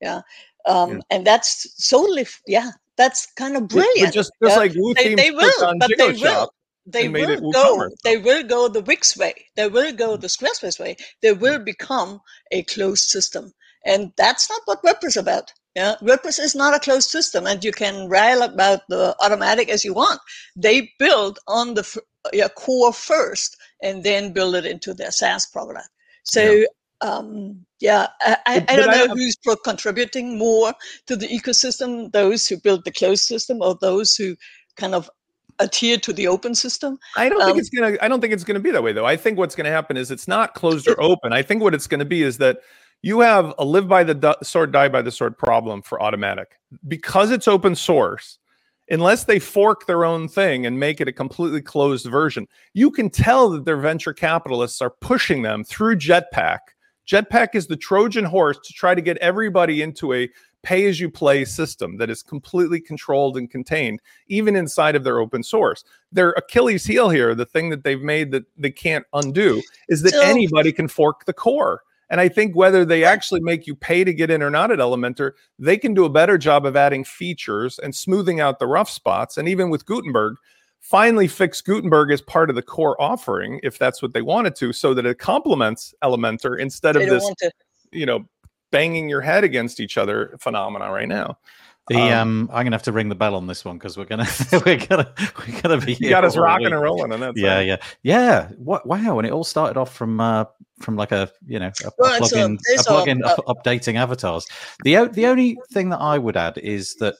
[0.00, 0.20] Yeah.
[0.66, 0.98] Um, Yeah.
[1.10, 4.12] And that's solely, yeah, that's kind of but brilliant.
[4.14, 4.62] just just yeah.
[4.62, 6.52] like Wu They, they will, but they will.
[6.84, 7.88] They and made it will go.
[8.04, 9.34] They will go the Wix way.
[9.56, 10.20] They will go Mm.
[10.20, 10.96] the Squarespace way.
[11.22, 12.20] They will become
[12.50, 13.52] a closed system,
[13.86, 15.52] and that's not what WordPress is about.
[15.74, 19.84] Yeah, WordPress is not a closed system, and you can rail about the Automattic as
[19.84, 20.20] you want.
[20.54, 21.96] They build on the f-
[22.32, 25.88] yeah, core first, and then build it into their SaaS product.
[26.24, 26.64] So.
[27.04, 30.72] Um, yeah, I, I, I don't but I- know who's contributing more
[31.08, 34.36] to the ecosystem, those who build the closed system or those who
[34.76, 35.10] kind of
[35.58, 37.00] adhere to the open system.
[37.16, 37.96] I don't think Um, it's gonna.
[38.00, 39.04] I don't think it's gonna be that way, though.
[39.04, 41.32] I think what's gonna happen is it's not closed or open.
[41.32, 42.60] I think what it's gonna be is that
[43.02, 46.46] you have a live by the du- sword, die by the sword problem for Automattic
[46.88, 48.38] because it's open source.
[48.90, 53.08] Unless they fork their own thing and make it a completely closed version, you can
[53.10, 56.58] tell that their venture capitalists are pushing them through Jetpack.
[57.06, 60.28] Jetpack is the Trojan horse to try to get everybody into a
[60.62, 65.18] pay as you play system that is completely controlled and contained, even inside of their
[65.18, 69.62] open source their Achilles heel here, the thing that they've made that they can't undo,
[69.88, 71.82] is that So- anybody can fork the core.
[72.12, 74.80] And I think whether they actually make you pay to get in or not at
[74.80, 78.90] Elementor, they can do a better job of adding features and smoothing out the rough
[78.90, 79.38] spots.
[79.38, 80.36] And even with Gutenberg,
[80.78, 84.74] finally fix Gutenberg as part of the core offering, if that's what they wanted to,
[84.74, 87.26] so that it complements Elementor instead of this,
[87.92, 88.28] you know,
[88.70, 91.38] banging your head against each other phenomena right now.
[91.88, 94.04] The Um, um, I'm gonna have to ring the bell on this one because we're
[94.04, 94.26] gonna
[94.64, 95.94] we're gonna we're gonna be.
[95.94, 96.72] You got us rocking week.
[96.74, 97.66] and rolling, and that's Yeah, it.
[97.66, 98.48] yeah, yeah.
[98.56, 98.86] What?
[98.86, 99.18] Wow!
[99.18, 100.44] And it all started off from uh,
[100.80, 103.64] from like a you know a, Well, a plugin, a it's, um, plugin uh, up-
[103.64, 104.46] updating avatars.
[104.84, 107.16] The the only thing that I would add is that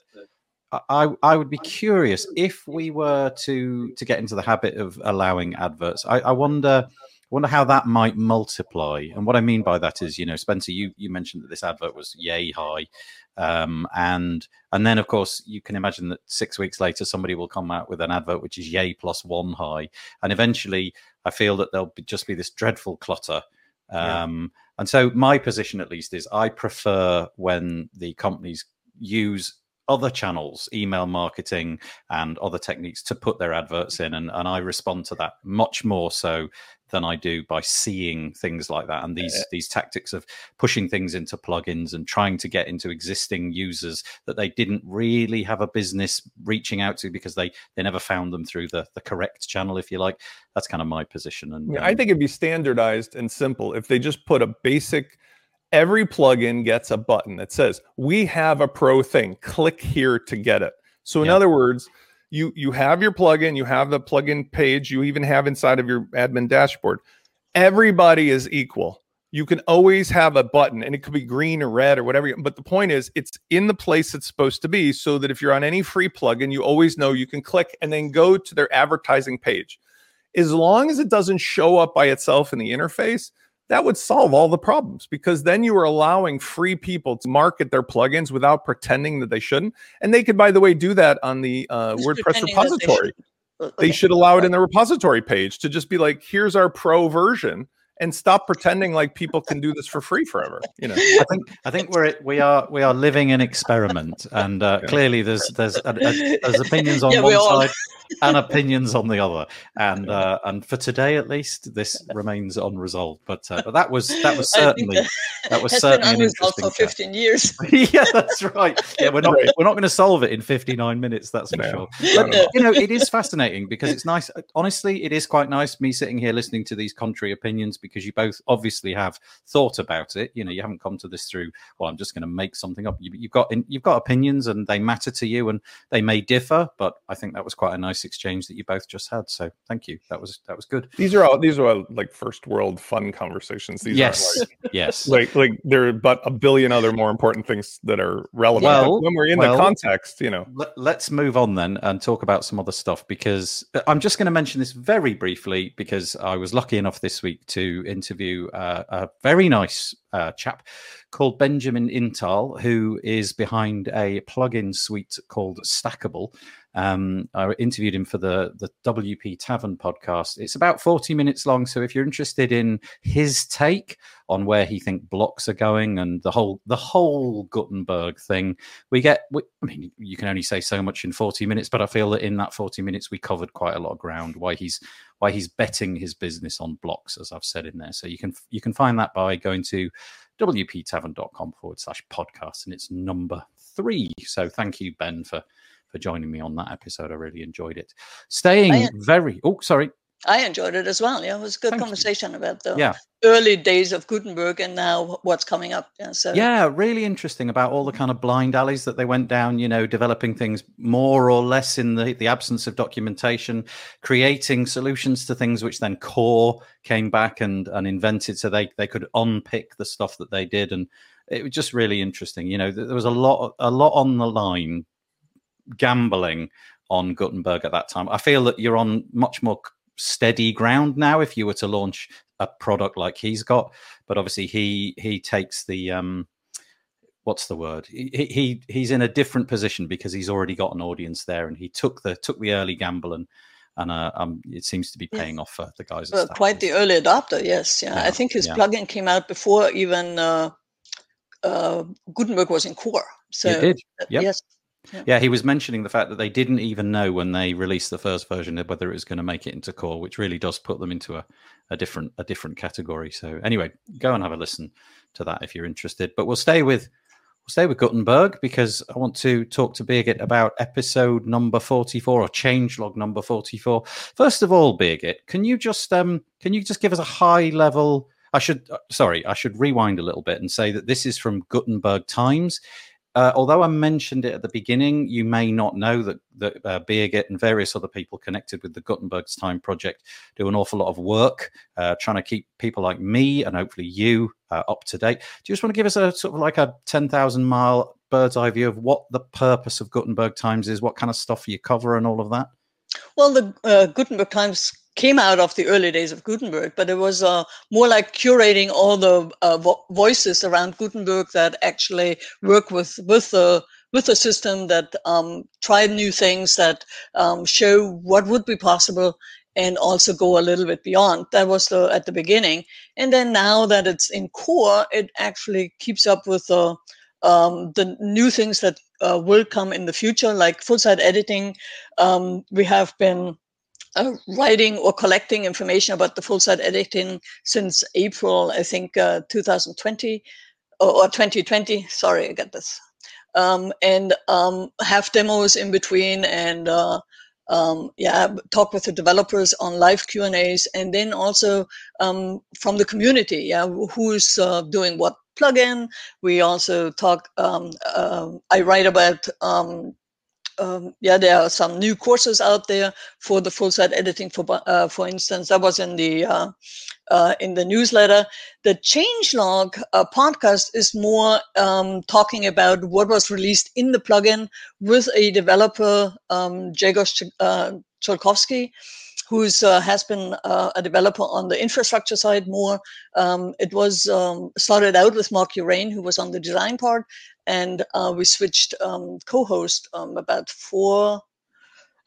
[0.71, 4.75] I- I I would be curious if we were to to get into the habit
[4.77, 6.05] of allowing adverts.
[6.05, 6.87] I, I wonder
[7.31, 9.07] wonder how that might multiply.
[9.15, 11.63] And what I mean by that is, you know, Spencer, you you mentioned that this
[11.63, 12.85] advert was yay high,
[13.37, 17.47] um, and and then of course you can imagine that six weeks later somebody will
[17.47, 19.89] come out with an advert which is yay plus one high,
[20.21, 20.93] and eventually
[21.25, 23.41] I feel that there'll be, just be this dreadful clutter.
[23.91, 24.23] Yeah.
[24.23, 28.65] Um, And so my position, at least, is I prefer when the companies
[28.99, 29.53] use
[29.87, 31.79] other channels, email marketing
[32.09, 34.13] and other techniques to put their adverts in.
[34.15, 36.47] And, and I respond to that much more so
[36.93, 40.25] than I do by seeing things like that and these these tactics of
[40.57, 45.43] pushing things into plugins and trying to get into existing users that they didn't really
[45.43, 49.01] have a business reaching out to because they they never found them through the the
[49.01, 50.21] correct channel, if you like.
[50.53, 51.53] That's kind of my position.
[51.53, 54.53] And yeah, um, I think it'd be standardized and simple if they just put a
[54.63, 55.17] basic
[55.71, 60.37] every plugin gets a button that says we have a pro thing click here to
[60.37, 60.73] get it
[61.03, 61.35] so in yeah.
[61.35, 61.89] other words
[62.33, 65.87] you you have your plugin, you have the plugin page, you even have inside of
[65.87, 66.99] your admin dashboard.
[67.53, 69.03] Everybody is equal.
[69.29, 72.35] You can always have a button and it could be green or red or whatever.
[72.35, 75.43] But the point is, it's in the place it's supposed to be so that if
[75.43, 78.55] you're on any free plugin, you always know you can click and then go to
[78.55, 79.79] their advertising page.
[80.35, 83.29] As long as it doesn't show up by itself in the interface,
[83.73, 87.71] that would solve all the problems because then you are allowing free people to market
[87.71, 89.73] their plugins without pretending that they shouldn't.
[89.99, 93.13] And they could, by the way, do that on the uh, WordPress repository.
[93.59, 93.73] They should.
[93.79, 97.07] they should allow it in the repository page to just be like, here's our pro
[97.07, 97.67] version
[97.99, 100.61] and stop pretending like people can do this for free forever.
[100.77, 104.61] You know, I think I think we're we are we are living an experiment, and
[104.63, 104.87] uh, yeah.
[104.87, 107.69] clearly there's there's a, a, there's opinions on yeah, one side
[108.21, 109.45] and opinions on the other,
[109.77, 113.21] and uh, and for today at least this remains unresolved.
[113.25, 115.09] But uh, but that was that was certainly that,
[115.49, 116.63] that was certainly an interesting.
[116.63, 117.55] For fifteen years.
[117.71, 118.79] yeah, that's right.
[118.99, 121.31] Yeah, we're not we're not going to solve it in fifty nine minutes.
[121.31, 121.71] That's for no.
[121.71, 122.15] sure.
[122.15, 124.29] But you know, it is fascinating because it's nice.
[124.55, 128.13] Honestly, it is quite nice me sitting here listening to these contrary opinions because you
[128.13, 130.31] both obviously have thought about it.
[130.33, 132.87] You know, you haven't come to this through, well, I'm just going to make something
[132.87, 132.97] up.
[132.99, 135.61] You, have got you've got opinions and they matter to you and
[135.91, 138.87] they may differ, but I think that was quite a nice exchange that you both
[138.87, 139.29] just had.
[139.29, 139.99] So thank you.
[140.09, 140.89] That was that was good.
[140.97, 143.81] These are all these are all like first world fun conversations.
[143.81, 145.07] These yes, like, yes.
[145.07, 148.63] Like like there are but a billion other more important things that are relevant.
[148.63, 150.47] Well, when we're in well, the context, you know.
[150.75, 154.17] Let, us move on then and talk about some other stuff because uh, I'm just
[154.17, 158.47] going to mention this very briefly because I was lucky enough this week to interview
[158.49, 160.67] uh, a very nice uh, chap
[161.11, 166.33] called Benjamin Intal, who is behind a plugin suite called Stackable.
[166.75, 170.39] Um, I interviewed him for the the WP Tavern podcast.
[170.39, 173.97] It's about forty minutes long, so if you're interested in his take
[174.29, 178.57] on where he think blocks are going and the whole the whole Gutenberg thing,
[178.89, 179.25] we get.
[179.31, 182.09] We, I mean, you can only say so much in forty minutes, but I feel
[182.11, 184.35] that in that forty minutes we covered quite a lot of ground.
[184.35, 184.79] Why he's
[185.23, 187.93] why he's betting his business on blocks, as I've said in there.
[187.93, 189.89] So you can you can find that by going to
[190.37, 194.11] wptavern.com forward slash podcast, and it's number three.
[194.19, 195.41] So thank you, Ben, for
[195.87, 197.09] for joining me on that episode.
[197.09, 197.93] I really enjoyed it.
[198.27, 199.91] Staying very oh sorry.
[200.25, 201.23] I enjoyed it as well.
[201.23, 202.37] Yeah, it was a good Thank conversation you.
[202.37, 202.93] about the yeah.
[203.23, 205.89] early days of Gutenberg and now what's coming up.
[205.99, 209.27] Yeah, so yeah, really interesting about all the kind of blind alleys that they went
[209.27, 209.59] down.
[209.59, 213.65] You know, developing things more or less in the the absence of documentation,
[214.01, 218.87] creating solutions to things which then Core came back and and invented, so they they
[218.87, 220.87] could unpick the stuff that they did, and
[221.27, 222.47] it was just really interesting.
[222.47, 224.85] You know, there was a lot a lot on the line,
[225.77, 226.49] gambling
[226.89, 228.07] on Gutenberg at that time.
[228.09, 229.59] I feel that you're on much more
[229.95, 233.73] steady ground now if you were to launch a product like he's got.
[234.07, 236.27] But obviously, he he takes the um,
[237.23, 237.87] what's the word?
[237.87, 241.57] He, he he's in a different position because he's already got an audience there, and
[241.57, 243.27] he took the took the early gamble and
[243.77, 246.11] and uh, um, it seems to be paying off for the guys.
[246.11, 247.81] Well, quite the early adopter, yes.
[247.81, 248.53] Yeah, yeah I think his yeah.
[248.53, 250.51] plugin came out before even uh,
[251.43, 251.83] uh,
[252.13, 253.05] Gutenberg was in core.
[253.31, 253.81] So it did.
[254.09, 254.23] Yep.
[254.23, 254.41] yes,
[254.91, 255.03] yeah.
[255.05, 255.19] yeah.
[255.19, 258.27] he was mentioning the fact that they didn't even know when they released the first
[258.27, 260.91] version whether it was going to make it into core, which really does put them
[260.91, 261.25] into a,
[261.69, 263.11] a different a different category.
[263.11, 264.71] So anyway, go and have a listen
[265.13, 266.11] to that if you're interested.
[266.17, 266.89] But we'll stay with
[267.43, 272.21] we'll stay with Gutenberg because I want to talk to Birgit about episode number 44
[272.21, 273.83] or changelog number 44.
[274.15, 277.49] First of all, Birgit, can you just um can you just give us a high
[277.49, 281.05] level I should uh, sorry, I should rewind a little bit and say that this
[281.05, 282.59] is from Gutenberg Times.
[283.15, 286.79] Uh, although I mentioned it at the beginning, you may not know that that uh,
[286.79, 290.03] Birgit and various other people connected with the Gutenberg's Time project
[290.35, 293.85] do an awful lot of work uh, trying to keep people like me and hopefully
[293.85, 295.19] you uh, up to date.
[295.19, 297.97] Do you just want to give us a sort of like a ten thousand mile
[298.09, 301.47] bird's eye view of what the purpose of Gutenberg Times is, what kind of stuff
[301.47, 302.47] you cover, and all of that?
[303.15, 306.97] Well, the uh, Gutenberg Times came out of the early days of Gutenberg, but it
[306.97, 312.71] was uh, more like curating all the uh, vo- voices around Gutenberg that actually work
[312.71, 316.83] with with the with the system that um, try new things that
[317.15, 319.17] um, show what would be possible
[319.55, 321.25] and also go a little bit beyond.
[321.31, 322.63] That was the at the beginning,
[322.97, 326.75] and then now that it's in core, it actually keeps up with the
[327.21, 331.55] um, the new things that uh, will come in the future, like full site editing.
[331.97, 333.37] Um, we have been
[333.95, 339.21] uh, writing or collecting information about the full site editing since April, I think, uh,
[339.29, 340.23] 2020
[340.79, 341.85] or, or, 2020.
[341.89, 342.79] Sorry, I got this.
[343.35, 346.99] Um, and um, have demos in between and uh,
[347.49, 351.67] um, yeah, talk with the developers on live Q and A's, and then also
[351.99, 353.43] um, from the community.
[353.43, 355.87] Yeah, who's uh, doing what plugin?
[356.21, 357.29] We also talk.
[357.37, 359.27] Um, uh, I write about
[360.59, 364.29] um, yeah, there are some new courses out there for the full site editing.
[364.29, 366.51] For uh, for instance, that was in the uh,
[367.11, 368.25] uh, in the newsletter.
[368.63, 374.47] The changelog uh, podcast is more um, talking about what was released in the plugin
[374.79, 377.71] with a developer, um, Grzegorz uh,
[378.03, 378.71] Ziółkowski,
[379.29, 382.79] who uh, has been uh, a developer on the infrastructure side more.
[383.15, 387.05] Um, it was um, started out with Mark Uraine, who was on the design part,
[387.47, 391.21] and uh, we switched um, co-host um, about four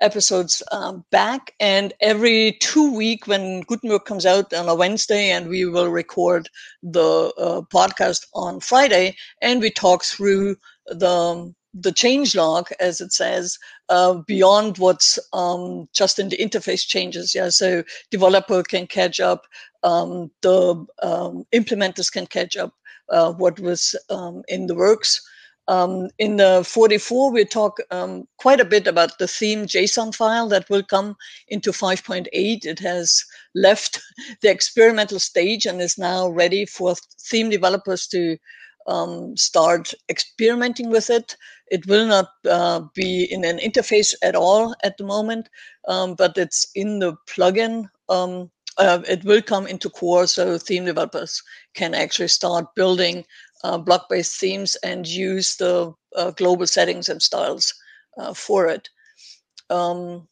[0.01, 5.49] episodes um, back and every two week when gutenberg comes out on a wednesday and
[5.49, 6.51] we will record
[6.83, 10.55] the uh, podcast on friday and we talk through
[10.87, 13.59] the the change log as it says
[13.91, 19.47] uh, beyond what's um, just in the interface changes yeah so developer can catch up
[19.83, 22.73] um, the um, implementers can catch up
[23.11, 25.21] uh, what was um, in the works.
[25.69, 30.49] Um, in the 44, we talk um, quite a bit about the theme JSON file
[30.49, 31.17] that will come
[31.49, 32.29] into 5.8.
[32.33, 33.25] It has
[33.55, 34.01] left
[34.43, 38.37] the experimental stage and is now ready for theme developers to
[38.87, 41.37] um, start experimenting with it.
[41.69, 45.49] It will not uh, be in an interface at all at the moment,
[45.89, 50.85] um, but it's in the plugin um, uh, it will come into core so theme
[50.85, 51.43] developers
[51.75, 53.25] can actually start building
[53.65, 57.73] uh, block-based themes and use the uh, global settings and styles
[58.19, 58.89] uh, for it.
[59.71, 60.29] Um,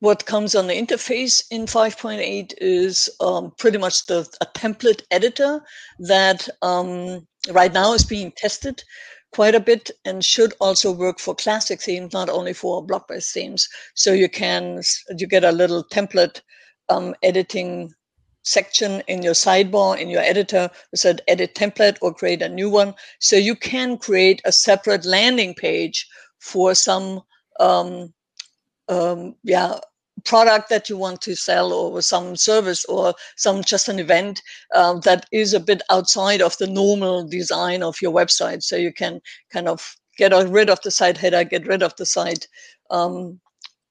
[0.00, 5.60] what comes on the interface in 5.8 is um, pretty much the a template editor
[5.98, 8.82] that um, right now is being tested
[9.32, 13.68] quite a bit and should also work for classic themes, not only for block-based themes.
[13.94, 14.82] So you can
[15.16, 16.40] you get a little template
[16.88, 17.92] um, editing
[18.42, 22.94] section in your sidebar in your editor said edit template or create a new one
[23.20, 27.20] so you can create a separate landing page for some
[27.60, 28.12] um,
[28.88, 29.78] um, yeah
[30.24, 34.42] product that you want to sell or some service or some just an event
[34.74, 38.62] um, that is a bit outside of the normal design of your website.
[38.62, 42.04] So you can kind of get rid of the site header get rid of the
[42.04, 42.48] site
[42.90, 43.40] um,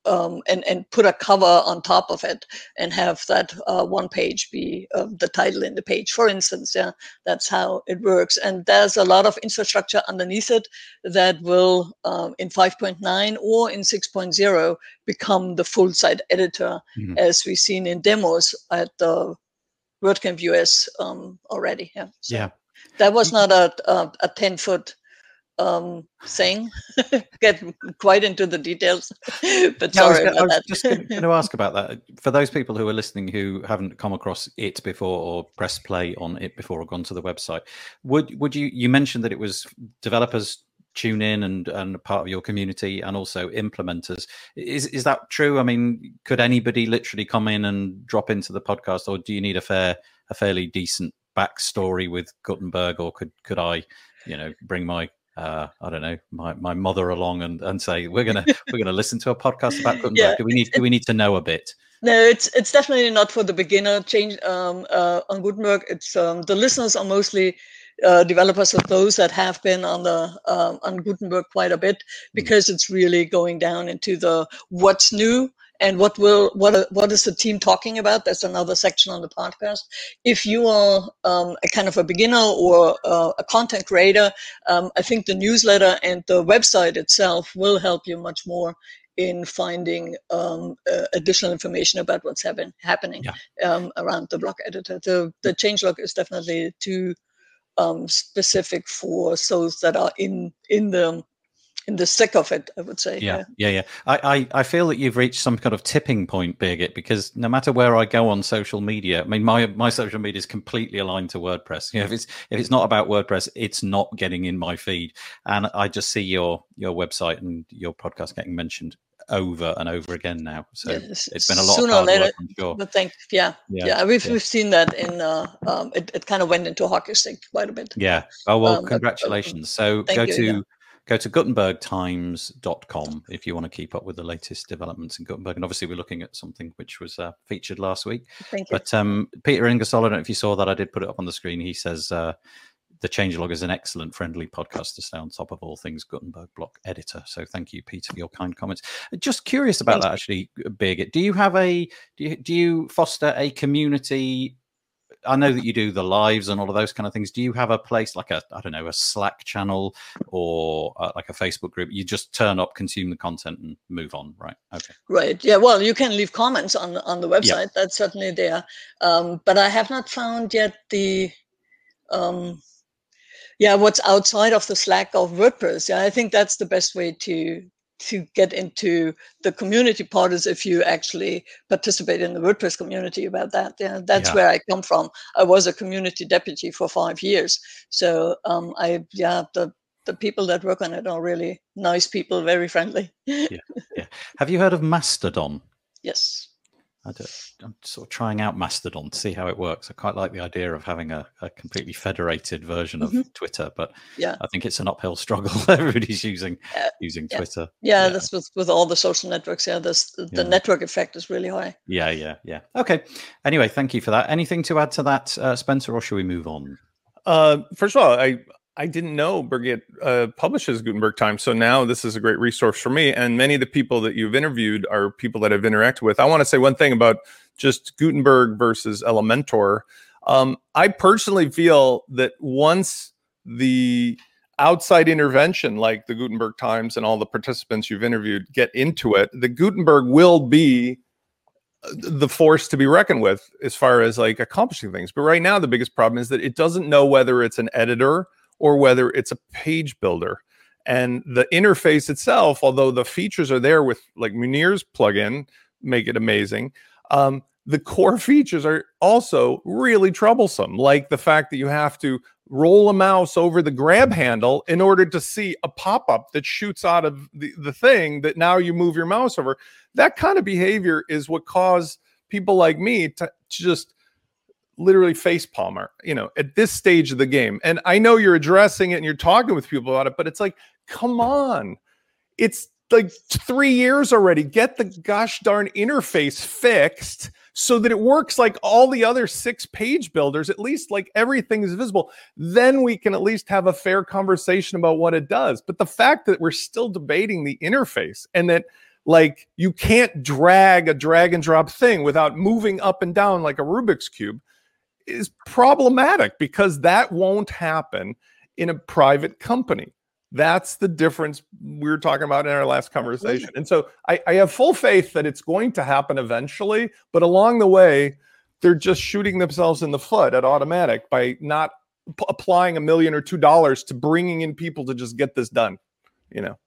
[0.07, 2.45] um, and and put a cover on top of it
[2.77, 6.11] and have that uh, one page be uh, the title in the page.
[6.11, 6.91] For instance yeah
[7.25, 8.37] that's how it works.
[8.37, 10.67] And there's a lot of infrastructure underneath it
[11.03, 17.17] that will um, in 5.9 or in 6.0 become the full site editor mm-hmm.
[17.17, 19.35] as we've seen in demos at the
[20.03, 22.07] WordCamp US um, already yeah.
[22.21, 22.49] So yeah.
[22.97, 24.95] that was not a, a, a 10 foot
[25.59, 26.69] um, thing.
[27.41, 27.63] Get
[27.99, 29.41] quite into the details, but
[29.95, 32.01] yeah, sorry I was, I was just going to ask about that.
[32.19, 36.15] For those people who are listening who haven't come across it before or pressed play
[36.15, 37.61] on it before or gone to the website,
[38.03, 38.69] would would you?
[38.73, 39.65] You mentioned that it was
[40.01, 40.63] developers
[40.97, 44.27] tune in and and part of your community and also implementers.
[44.55, 45.59] Is is that true?
[45.59, 49.41] I mean, could anybody literally come in and drop into the podcast, or do you
[49.41, 49.95] need a fair
[50.29, 53.83] a fairly decent backstory with Gutenberg, or could could I,
[54.25, 58.07] you know, bring my uh, I don't know, my, my mother along and, and say
[58.07, 60.17] we're gonna we're gonna listen to a podcast about Gutenberg.
[60.17, 61.69] Yeah, do we need do we need to know a bit?
[62.01, 64.01] No, it's it's definitely not for the beginner.
[64.01, 65.83] Change um, uh, on Gutenberg.
[65.89, 67.55] It's um, the listeners are mostly
[68.05, 71.97] uh, developers of those that have been on the um, on Gutenberg quite a bit
[71.97, 72.35] hmm.
[72.35, 72.73] because mm.
[72.73, 75.49] it's really going down into the what's new
[75.79, 78.25] and what will what what is the team talking about?
[78.25, 79.81] That's another section on the podcast.
[80.23, 84.31] If you are um, a kind of a beginner or uh, a content creator
[84.67, 88.75] um, i think the newsletter and the website itself will help you much more
[89.17, 93.67] in finding um, uh, additional information about what's happen, happening yeah.
[93.67, 94.99] Um, around the block editor.
[95.03, 97.15] The, the changelog is definitely too
[97.79, 101.23] um, specific for those that are in in the
[101.87, 103.19] in the thick of it, I would say.
[103.19, 103.69] Yeah, yeah, yeah.
[103.69, 103.81] yeah.
[104.05, 107.47] I, I, I, feel that you've reached some kind of tipping point, Birgit, because no
[107.47, 110.99] matter where I go on social media, I mean, my my social media is completely
[110.99, 111.93] aligned to WordPress.
[111.93, 115.13] You know, if it's if it's not about WordPress, it's not getting in my feed,
[115.45, 118.97] and I just see your your website and your podcast getting mentioned
[119.29, 120.65] over and over again now.
[120.73, 122.25] So yeah, it's been a lot sooner or later.
[122.25, 122.75] Work, sure.
[122.75, 124.03] But thank yeah, yeah, yeah.
[124.03, 124.33] We've yeah.
[124.33, 127.69] we've seen that in uh, um, it, it kind of went into hockey stick quite
[127.69, 127.93] a bit.
[127.95, 128.23] Yeah.
[128.45, 129.69] Oh well, um, congratulations.
[129.69, 130.63] so go you, to
[131.07, 135.55] go to gutenbergtimes.com if you want to keep up with the latest developments in Gutenberg.
[135.55, 138.25] And obviously, we're looking at something which was uh, featured last week.
[138.43, 138.77] Thank you.
[138.77, 140.69] But um, Peter Ingersoll, I don't know if you saw that.
[140.69, 141.59] I did put it up on the screen.
[141.59, 142.33] He says uh,
[143.01, 146.49] the changelog is an excellent, friendly podcast to stay on top of all things Gutenberg
[146.55, 147.23] block editor.
[147.25, 148.81] So thank you, Peter, for your kind comments.
[149.19, 151.11] Just curious about Thank that, actually, Birgit.
[151.11, 151.85] Do you have a
[152.17, 154.57] do you, do you foster a community?
[155.27, 157.31] I know that you do the lives and all of those kind of things.
[157.31, 159.95] Do you have a place like a I don't know a Slack channel
[160.27, 161.89] or uh, like a Facebook group?
[161.91, 164.55] You just turn up, consume the content, and move on, right?
[164.73, 164.93] Okay.
[165.09, 165.43] Right.
[165.43, 165.57] Yeah.
[165.57, 167.73] Well, you can leave comments on on the website.
[167.73, 168.63] That's certainly there.
[169.01, 171.31] Um, but I have not found yet the
[172.11, 172.61] um,
[173.59, 175.89] yeah what's outside of the Slack of WordPress.
[175.89, 177.63] Yeah, I think that's the best way to
[177.99, 183.25] to get into the community part is if you actually participate in the WordPress community
[183.25, 183.73] about that.
[183.79, 184.35] Yeah, that's Yeah.
[184.35, 185.09] where I come from.
[185.35, 189.71] I was a community deputy for five years, so um, I yeah the
[190.05, 193.11] the people that work on it are really nice people, very friendly.
[193.25, 194.05] Yeah,
[194.37, 195.61] Have you heard of Mastodon?
[196.03, 196.46] yes.
[197.07, 197.31] I don't,
[197.63, 199.89] I'm sort of trying out Mastodon to see how it works.
[199.89, 203.33] I quite like the idea of having a, a completely federated version of Mhm.
[203.33, 204.35] Twitter, but Yeah.
[204.41, 205.51] I think it's an uphill struggle.
[205.69, 207.37] Everybody's using Uh, using yeah.
[207.37, 207.67] Twitter.
[207.81, 208.09] Yeah, Yeah.
[208.09, 209.65] that's with, with all the social networks.
[209.65, 210.43] Yeah, this, the Yeah.
[210.43, 211.75] network effect is really high.
[211.87, 212.59] Yeah, yeah, yeah.
[212.75, 213.03] Okay.
[213.45, 214.29] Anyway, thank you for that.
[214.29, 216.77] Anything to add to that, uh, Spencer, or should we move on?
[217.25, 218.39] Uh, first of all, I
[218.77, 222.79] I didn't know Birgit uh, publishes Gutenberg Times, so now this is a great resource
[222.79, 223.11] for me.
[223.11, 226.19] And many of the people that you've interviewed are people that I've interacted with.
[226.19, 227.17] I want to say one thing about
[227.57, 229.81] just Gutenberg versus Elementor.
[230.27, 233.13] Um, I personally feel that once
[233.45, 234.19] the
[234.59, 239.31] outside intervention, like the Gutenberg Times and all the participants you've interviewed, get into it,
[239.33, 240.99] the Gutenberg will be
[241.83, 245.11] uh, the force to be reckoned with as far as like accomplishing things.
[245.11, 248.27] But right now, the biggest problem is that it doesn't know whether it's an editor
[248.59, 250.39] or whether it's a page builder.
[250.85, 255.47] And the interface itself, although the features are there with like Munir's plugin,
[255.81, 256.71] make it amazing.
[257.11, 262.19] Um, the core features are also really troublesome, like the fact that you have to
[262.49, 266.85] roll a mouse over the grab handle in order to see a pop-up that shoots
[266.85, 269.57] out of the, the thing that now you move your mouse over.
[269.95, 271.99] That kind of behavior is what caused
[272.29, 273.93] people like me to, to just
[274.77, 277.59] literally face palmer, you know, at this stage of the game.
[277.63, 280.39] And I know you're addressing it and you're talking with people about it, but it's
[280.39, 280.55] like,
[280.87, 281.77] come on.
[282.37, 284.43] It's like three years already.
[284.43, 289.65] Get the gosh darn interface fixed so that it works like all the other six
[289.65, 292.11] page builders, at least like everything is visible.
[292.37, 295.61] Then we can at least have a fair conversation about what it does.
[295.61, 298.65] But the fact that we're still debating the interface and that
[299.05, 303.57] like you can't drag a drag and drop thing without moving up and down like
[303.57, 304.39] a Rubik's cube
[305.07, 308.15] is problematic because that won't happen
[308.57, 309.93] in a private company.
[310.31, 313.49] That's the difference we were talking about in our last conversation.
[313.55, 317.59] And so I, I have full faith that it's going to happen eventually, but along
[317.59, 318.17] the way,
[318.61, 321.71] they're just shooting themselves in the foot at Automattic by not
[322.17, 325.47] p- applying a million or two dollars to bringing in people to just get this
[325.47, 325.77] done.
[326.31, 326.59] You know,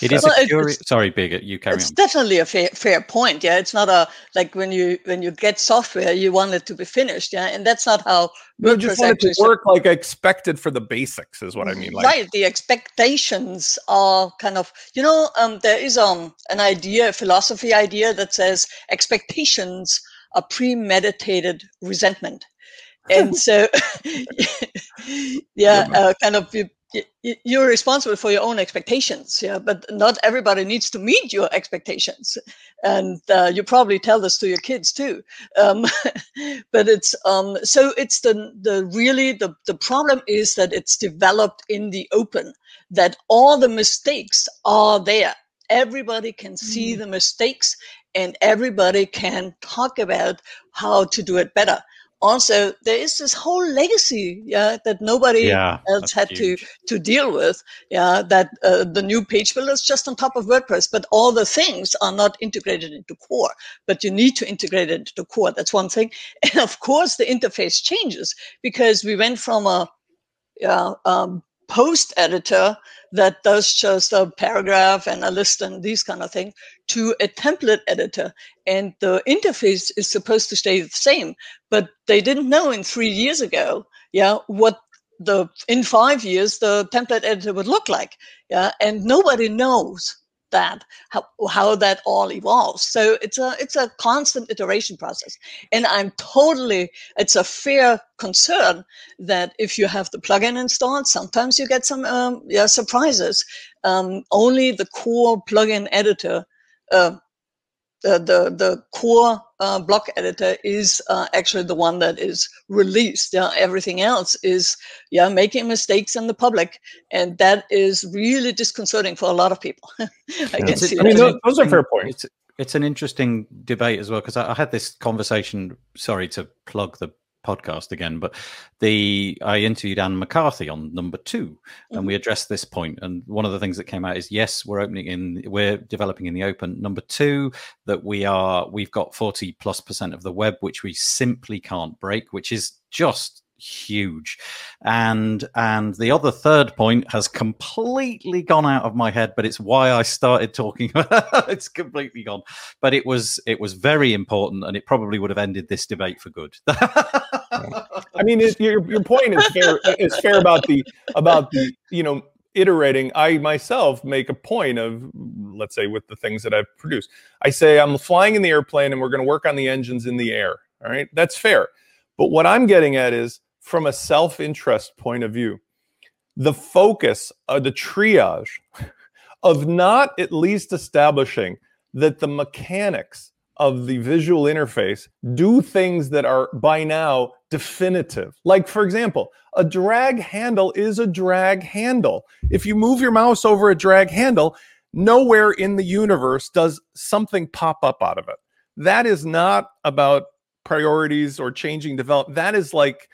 [0.00, 0.74] It is Well, a it- curious.
[0.74, 1.80] it's- Sorry, Birgit, you carry on.
[1.80, 1.94] it's on.
[1.94, 3.42] definitely a fair fair point.
[3.42, 6.74] Yeah, it's not a like when you when you get software, you want it to
[6.74, 7.32] be finished.
[7.32, 10.60] Yeah, and that's not how you just WordPress want it actually to work like expected
[10.60, 11.92] for the basics, is what I mean.
[11.92, 17.08] Like, right the expectations are kind of you know um, there is um an idea
[17.08, 20.00] a philosophy idea that says expectations
[20.36, 22.44] are premeditated resentment
[23.10, 23.68] and so
[25.56, 26.70] yeah uh, kind of you, you-
[27.44, 32.36] you're responsible for your own expectations yeah but not everybody needs to meet your expectations.
[32.82, 35.22] And uh, you probably tell this to your kids too.
[35.60, 35.82] Um,
[36.72, 41.62] but it's um, so it's the the really the the problem is that it's developed
[41.68, 42.52] in the open
[42.90, 45.34] that all the mistakes are there.
[45.70, 47.76] Everybody can see the mistakes
[48.14, 50.40] and everybody can talk about
[50.72, 51.82] how to do it better
[52.24, 56.38] also there is this whole legacy yeah that nobody Yeah, else had huge.
[56.38, 56.56] to
[56.88, 60.46] to deal with yeah that uh, the new page builder is just on top of
[60.46, 63.54] wordpress but all the things are not integrated into core
[63.86, 66.10] but you need to integrate it into core that's one thing
[66.42, 69.88] and of course the interface changes because we went from a
[70.60, 72.76] yeah, um, post editor
[73.12, 76.52] that does just a paragraph and a list and these kind of things
[76.88, 78.32] to a template editor.
[78.66, 81.34] And the interface is supposed to stay the same
[81.70, 84.78] but they didn't know in three years ago yeah what
[85.18, 88.16] the in five years the template editor would look like
[88.50, 90.16] yeah and nobody knows
[90.54, 92.82] that how, how that all evolves.
[92.82, 95.36] So it's a it's a constant iteration process.
[95.72, 96.84] And i'm totally
[97.22, 98.84] it's a fair concern
[99.18, 103.44] that if you have the plugin installed sometimes you get some um, yeah surprises.
[103.92, 106.46] Um, only the core plugin editor
[106.92, 107.16] uh,
[108.04, 113.32] the, the, the core uh, block editor is uh, actually the one that is released.
[113.32, 114.76] Yeah, everything else is
[115.10, 119.60] yeah making mistakes in the public, and that is really disconcerting for a lot of
[119.60, 119.88] people.
[120.00, 120.58] I yeah.
[120.58, 120.98] can see.
[120.98, 122.24] I mean, those, those, are fair points.
[122.24, 125.76] It's, it's an interesting debate as well because I, I had this conversation.
[125.96, 127.12] Sorry to plug the
[127.44, 128.34] podcast again, but
[128.80, 131.96] the I interviewed Anne McCarthy on number 2 mm-hmm.
[131.96, 132.98] and we addressed this point.
[133.02, 136.26] And one of the things that came out is yes, we're opening in, we're developing
[136.26, 136.80] in the open.
[136.80, 137.52] Number two,
[137.86, 141.98] that we are, we've got forty plus percent of the web which we simply can't
[142.00, 144.38] break, which is just huge.
[144.82, 149.60] And and the other third point has completely gone out of my head but it's
[149.60, 150.90] why i started talking
[151.48, 152.42] it's completely gone.
[152.80, 156.20] But it was it was very important and it probably would have ended this debate
[156.20, 156.54] for good.
[156.68, 162.02] I mean it, your, your point is fair is fair about the about the you
[162.02, 162.22] know
[162.54, 163.10] iterating.
[163.14, 167.10] I myself make a point of let's say with the things that i've produced.
[167.42, 170.06] I say i'm flying in the airplane and we're going to work on the engines
[170.06, 170.56] in the air.
[170.84, 171.08] All right?
[171.14, 171.68] That's fair
[172.16, 175.58] but what i'm getting at is from a self interest point of view.
[176.36, 178.50] The focus, uh, the triage
[179.42, 181.56] of not at least establishing
[181.94, 188.34] that the mechanics of the visual interface do things that are by now definitive.
[188.44, 192.24] Like, for example, a drag handle is a drag handle.
[192.50, 194.56] If you move your mouse over a drag handle,
[194.92, 198.36] nowhere in the universe does something pop up out of it.
[198.76, 200.24] That is not about
[200.64, 202.34] priorities or changing develop.
[202.34, 203.08] That is like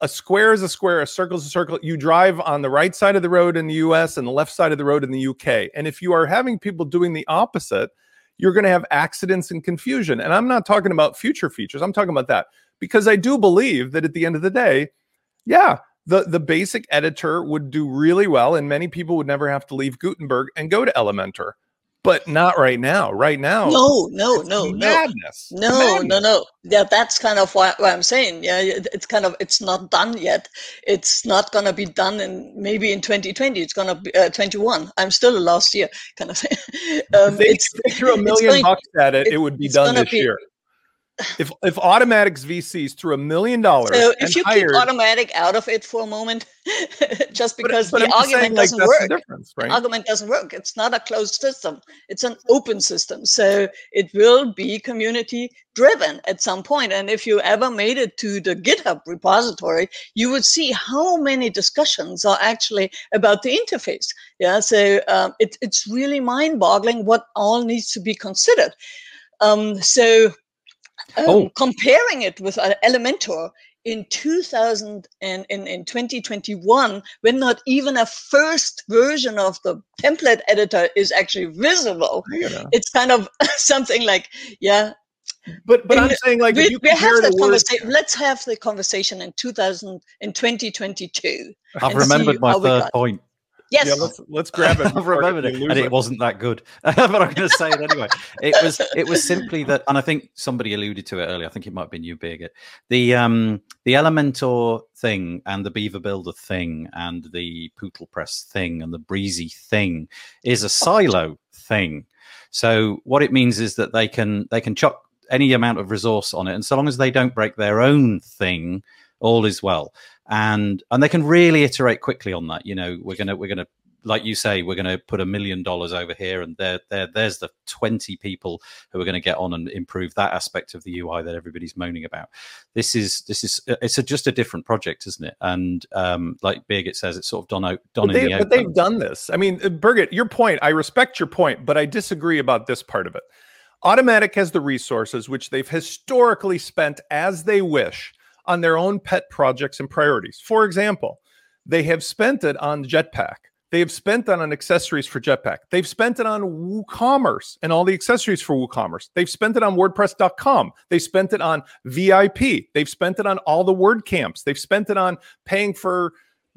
[0.00, 1.78] a square is a square, a circle is a circle.
[1.82, 4.52] You drive on the right side of the road in the US and the left
[4.52, 5.70] side of the road in the UK.
[5.74, 7.90] And if you are having people doing the opposite,
[8.36, 10.20] you're going to have accidents and confusion.
[10.20, 12.46] And I'm not talking about future features, I'm talking about that
[12.78, 14.88] because I do believe that at the end of the day,
[15.44, 19.66] yeah, the, the basic editor would do really well, and many people would never have
[19.66, 21.52] to leave Gutenberg and go to Elementor
[22.04, 23.12] but not right now.
[23.12, 25.50] Right now, no, no, no, madness.
[25.52, 26.08] no, no, madness.
[26.08, 26.44] no, no.
[26.64, 28.44] Yeah, that's kind of what, what, I'm saying.
[28.44, 30.48] Yeah, it's kind of it's not done yet.
[30.86, 33.60] It's not gonna be done in maybe in 2020.
[33.60, 34.90] It's gonna be uh, 21.
[34.96, 36.56] I'm still a last year kind of thing.
[37.14, 39.26] Um, they, it's, they threw a million bucks at it.
[39.28, 40.38] It, it would be done this be, year
[41.38, 45.56] if if Automattic's VCs threw a million dollars, so if you hired, keep Automattic out
[45.56, 46.46] of it for a moment,
[47.32, 49.10] just because but, but the I'm argument doesn't like, work,
[49.56, 49.68] right?
[49.68, 50.52] the argument doesn't work.
[50.52, 53.26] It's not a closed system; it's an open system.
[53.26, 56.92] So it will be community driven at some point.
[56.92, 61.50] And if you ever made it to the GitHub repository, you would see how many
[61.50, 64.06] discussions are actually about the interface.
[64.38, 68.72] Yeah, so um, it, it's really mind-boggling what all needs to be considered.
[69.40, 70.32] Um, so
[71.16, 71.50] um, oh.
[71.56, 73.50] comparing it with Elementor
[73.84, 80.40] in 2000 and in, in 2021 when not even a first version of the template
[80.48, 82.24] editor is actually visible
[82.72, 84.28] it's kind of something like
[84.60, 84.92] yeah
[85.64, 89.22] but but in, i'm saying like we, we have that conversation let's have the conversation
[89.22, 93.20] in 2000 in 2022 i've remembered my third point
[93.70, 93.86] Yes.
[93.86, 94.96] Yeah, let's let's grab it.
[94.96, 96.62] I remembered it, and it, it wasn't that good.
[96.82, 98.08] but I'm going to say it anyway.
[98.42, 101.46] It was it was simply that, and I think somebody alluded to it earlier.
[101.46, 102.48] I think it might have been you, Birgit.
[102.88, 108.82] The um the Elementor thing and the Beaver Builder thing and the Pootle Press thing
[108.82, 110.08] and the Brizy thing
[110.44, 112.06] is a silo thing.
[112.50, 116.32] So what it means is that they can they can chuck any amount of resource
[116.32, 118.82] on it, and so long as they don't break their own thing,
[119.20, 119.92] all is well
[120.28, 122.66] and and they can really iterate quickly on that.
[122.66, 123.66] You know, we're gonna we're gonna
[124.04, 127.06] like you say, we're going to put a million dollars over here, and there, there,
[127.06, 130.84] there's the twenty people who are going to get on and improve that aspect of
[130.84, 132.28] the UI that everybody's moaning about.
[132.74, 135.36] This is, this is, it's a, just a different project, isn't it?
[135.40, 138.38] And um, like Birgit says, it's sort of done out, done but in they, the
[138.38, 139.30] But they've done this.
[139.30, 140.60] I mean, uh, Birgit, your point.
[140.62, 143.22] I respect your point, but I disagree about this part of it.
[143.84, 148.12] Automattic has the resources which they've historically spent as they wish
[148.48, 150.40] on their own pet projects and priorities.
[150.42, 151.20] For example,
[151.64, 153.36] they have spent it on Jetpack.
[153.70, 155.58] They have spent it on accessories for Jetpack.
[155.70, 159.10] They've spent it on WooCommerce and all the accessories for WooCommerce.
[159.14, 160.72] They've spent it on WordPress.com.
[160.88, 162.72] They've spent it on VIP.
[162.72, 164.44] They've spent it on all the WordCamps.
[164.44, 166.14] They've spent it on paying for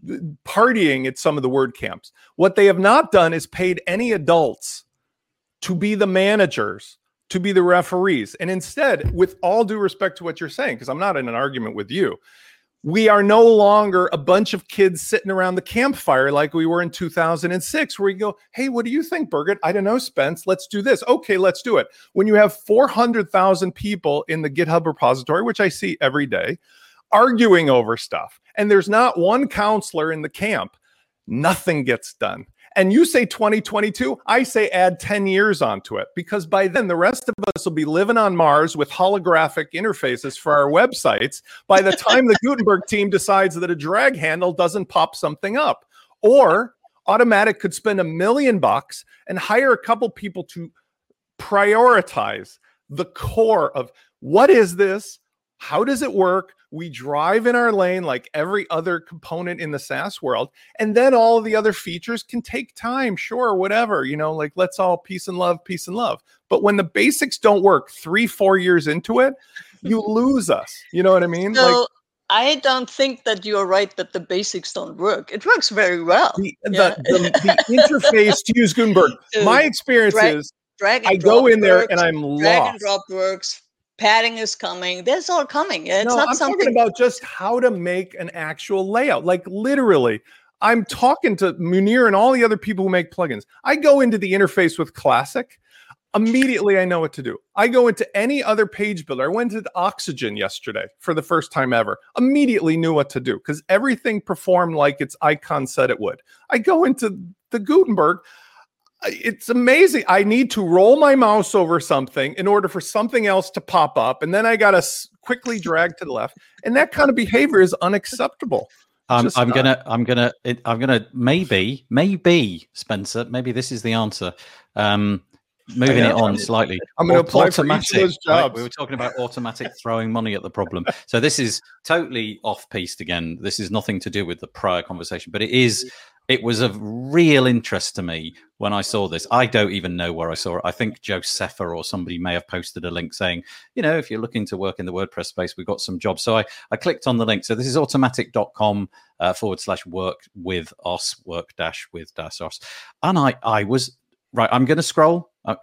[0.10, 0.16] uh,
[0.46, 2.12] partying at some of the WordCamps.
[2.38, 4.86] What they have not done is paid any adults
[5.64, 6.98] to be the managers
[7.32, 8.36] to be the referees.
[8.36, 11.36] And instead, with all due respect to what you're saying, because I'm not in an
[11.36, 12.18] argument with you,
[12.84, 16.82] we are no longer a bunch of kids sitting around the campfire like we were
[16.82, 19.58] in 2006, where you go, Hey, what do you think, Birgit?
[19.64, 20.48] I don't know, Spence.
[20.48, 21.04] Let's do this.
[21.08, 21.88] Okay, let's do it.
[22.14, 26.58] When you have 400,000 people in the GitHub repository, which I see every day,
[27.12, 30.76] arguing over stuff, and there's not one counselor in the camp,
[31.28, 32.46] nothing gets done.
[32.76, 36.96] And you say 2022, I say add 10 years onto it because by then the
[36.96, 41.82] rest of us will be living on Mars with holographic interfaces for our websites by
[41.82, 45.86] the time the Gutenberg team decides that a drag handle doesn't pop something up.
[46.22, 46.76] Or
[47.08, 50.72] Automattic could spend a million bucks and hire a couple people to
[51.40, 55.20] prioritize the core of what is this?
[55.58, 56.54] How does it work?
[56.72, 60.50] We drive in our lane like every other component in the SaaS world.
[60.80, 64.80] And then all the other features can take time, sure, whatever, you know, like let's
[64.80, 66.22] all peace and love, peace and love.
[66.50, 69.34] But when the basics don't work three, four years into it,
[69.82, 70.74] you lose us.
[70.94, 71.56] You know what I mean?
[71.56, 71.88] So like,
[72.30, 75.34] I don't think that you're right that the basics don't work.
[75.34, 76.34] It works very well.
[76.38, 76.96] The, yeah.
[76.98, 79.12] the, the, the interface to use Gutenberg.
[79.44, 82.42] My experience drag, is drag I go in there and I'm drag lost.
[82.42, 83.62] Drag and drop works
[84.02, 85.04] padding is coming.
[85.04, 85.86] That's all coming.
[85.86, 89.26] It's no, not I'm something talking about just how to make an actual layout.
[89.26, 90.22] Like literally,
[90.60, 93.44] I'm talking to Munir and all the other people who make plugins.
[93.64, 95.60] I go into the interface with Classic.
[96.16, 97.38] Immediately, I know what to do.
[97.56, 99.26] I go into any other page builder.
[99.26, 102.00] I went to Oxygen yesterday for the first time ever.
[102.18, 106.22] Immediately knew what to do because everything performed like its icon said it would.
[106.50, 107.18] I go into
[107.52, 108.18] the Gutenberg
[109.04, 110.04] it's amazing.
[110.08, 113.98] I need to roll my mouse over something in order for something else to pop
[113.98, 114.84] up, and then I got to
[115.22, 116.38] quickly drag to the left.
[116.64, 118.70] And that kind of behavior is unacceptable.
[119.10, 119.56] Um, I'm not.
[119.56, 124.34] gonna, I'm gonna, it, I'm gonna maybe, maybe Spencer, maybe this is the answer.
[124.76, 125.24] Um,
[125.76, 126.80] moving it on slightly.
[126.98, 128.50] I'm going to apply Automattic, for each of those jobs.
[128.50, 128.54] Right?
[128.54, 130.86] We were talking about Automattic throwing money at the problem.
[131.06, 133.38] So this is totally off piste again.
[133.42, 135.92] This is nothing to do with the prior conversation, but it is
[136.32, 139.28] it was of real interest to me when I saw this.
[139.32, 140.62] I don't even know where I saw it.
[140.64, 143.44] I think Josepha or somebody may have posted a link saying,
[143.76, 146.22] you know, if you're looking to work in the WordPress space, we've got some jobs.
[146.22, 147.44] So I, I clicked on the link.
[147.44, 148.90] So this is automattic.com
[149.20, 152.62] uh, forward slash work with us, work dash with dash us.
[153.04, 153.98] And I, I was,
[154.32, 155.32] right, I'm going to scroll.
[155.44, 155.56] Uh,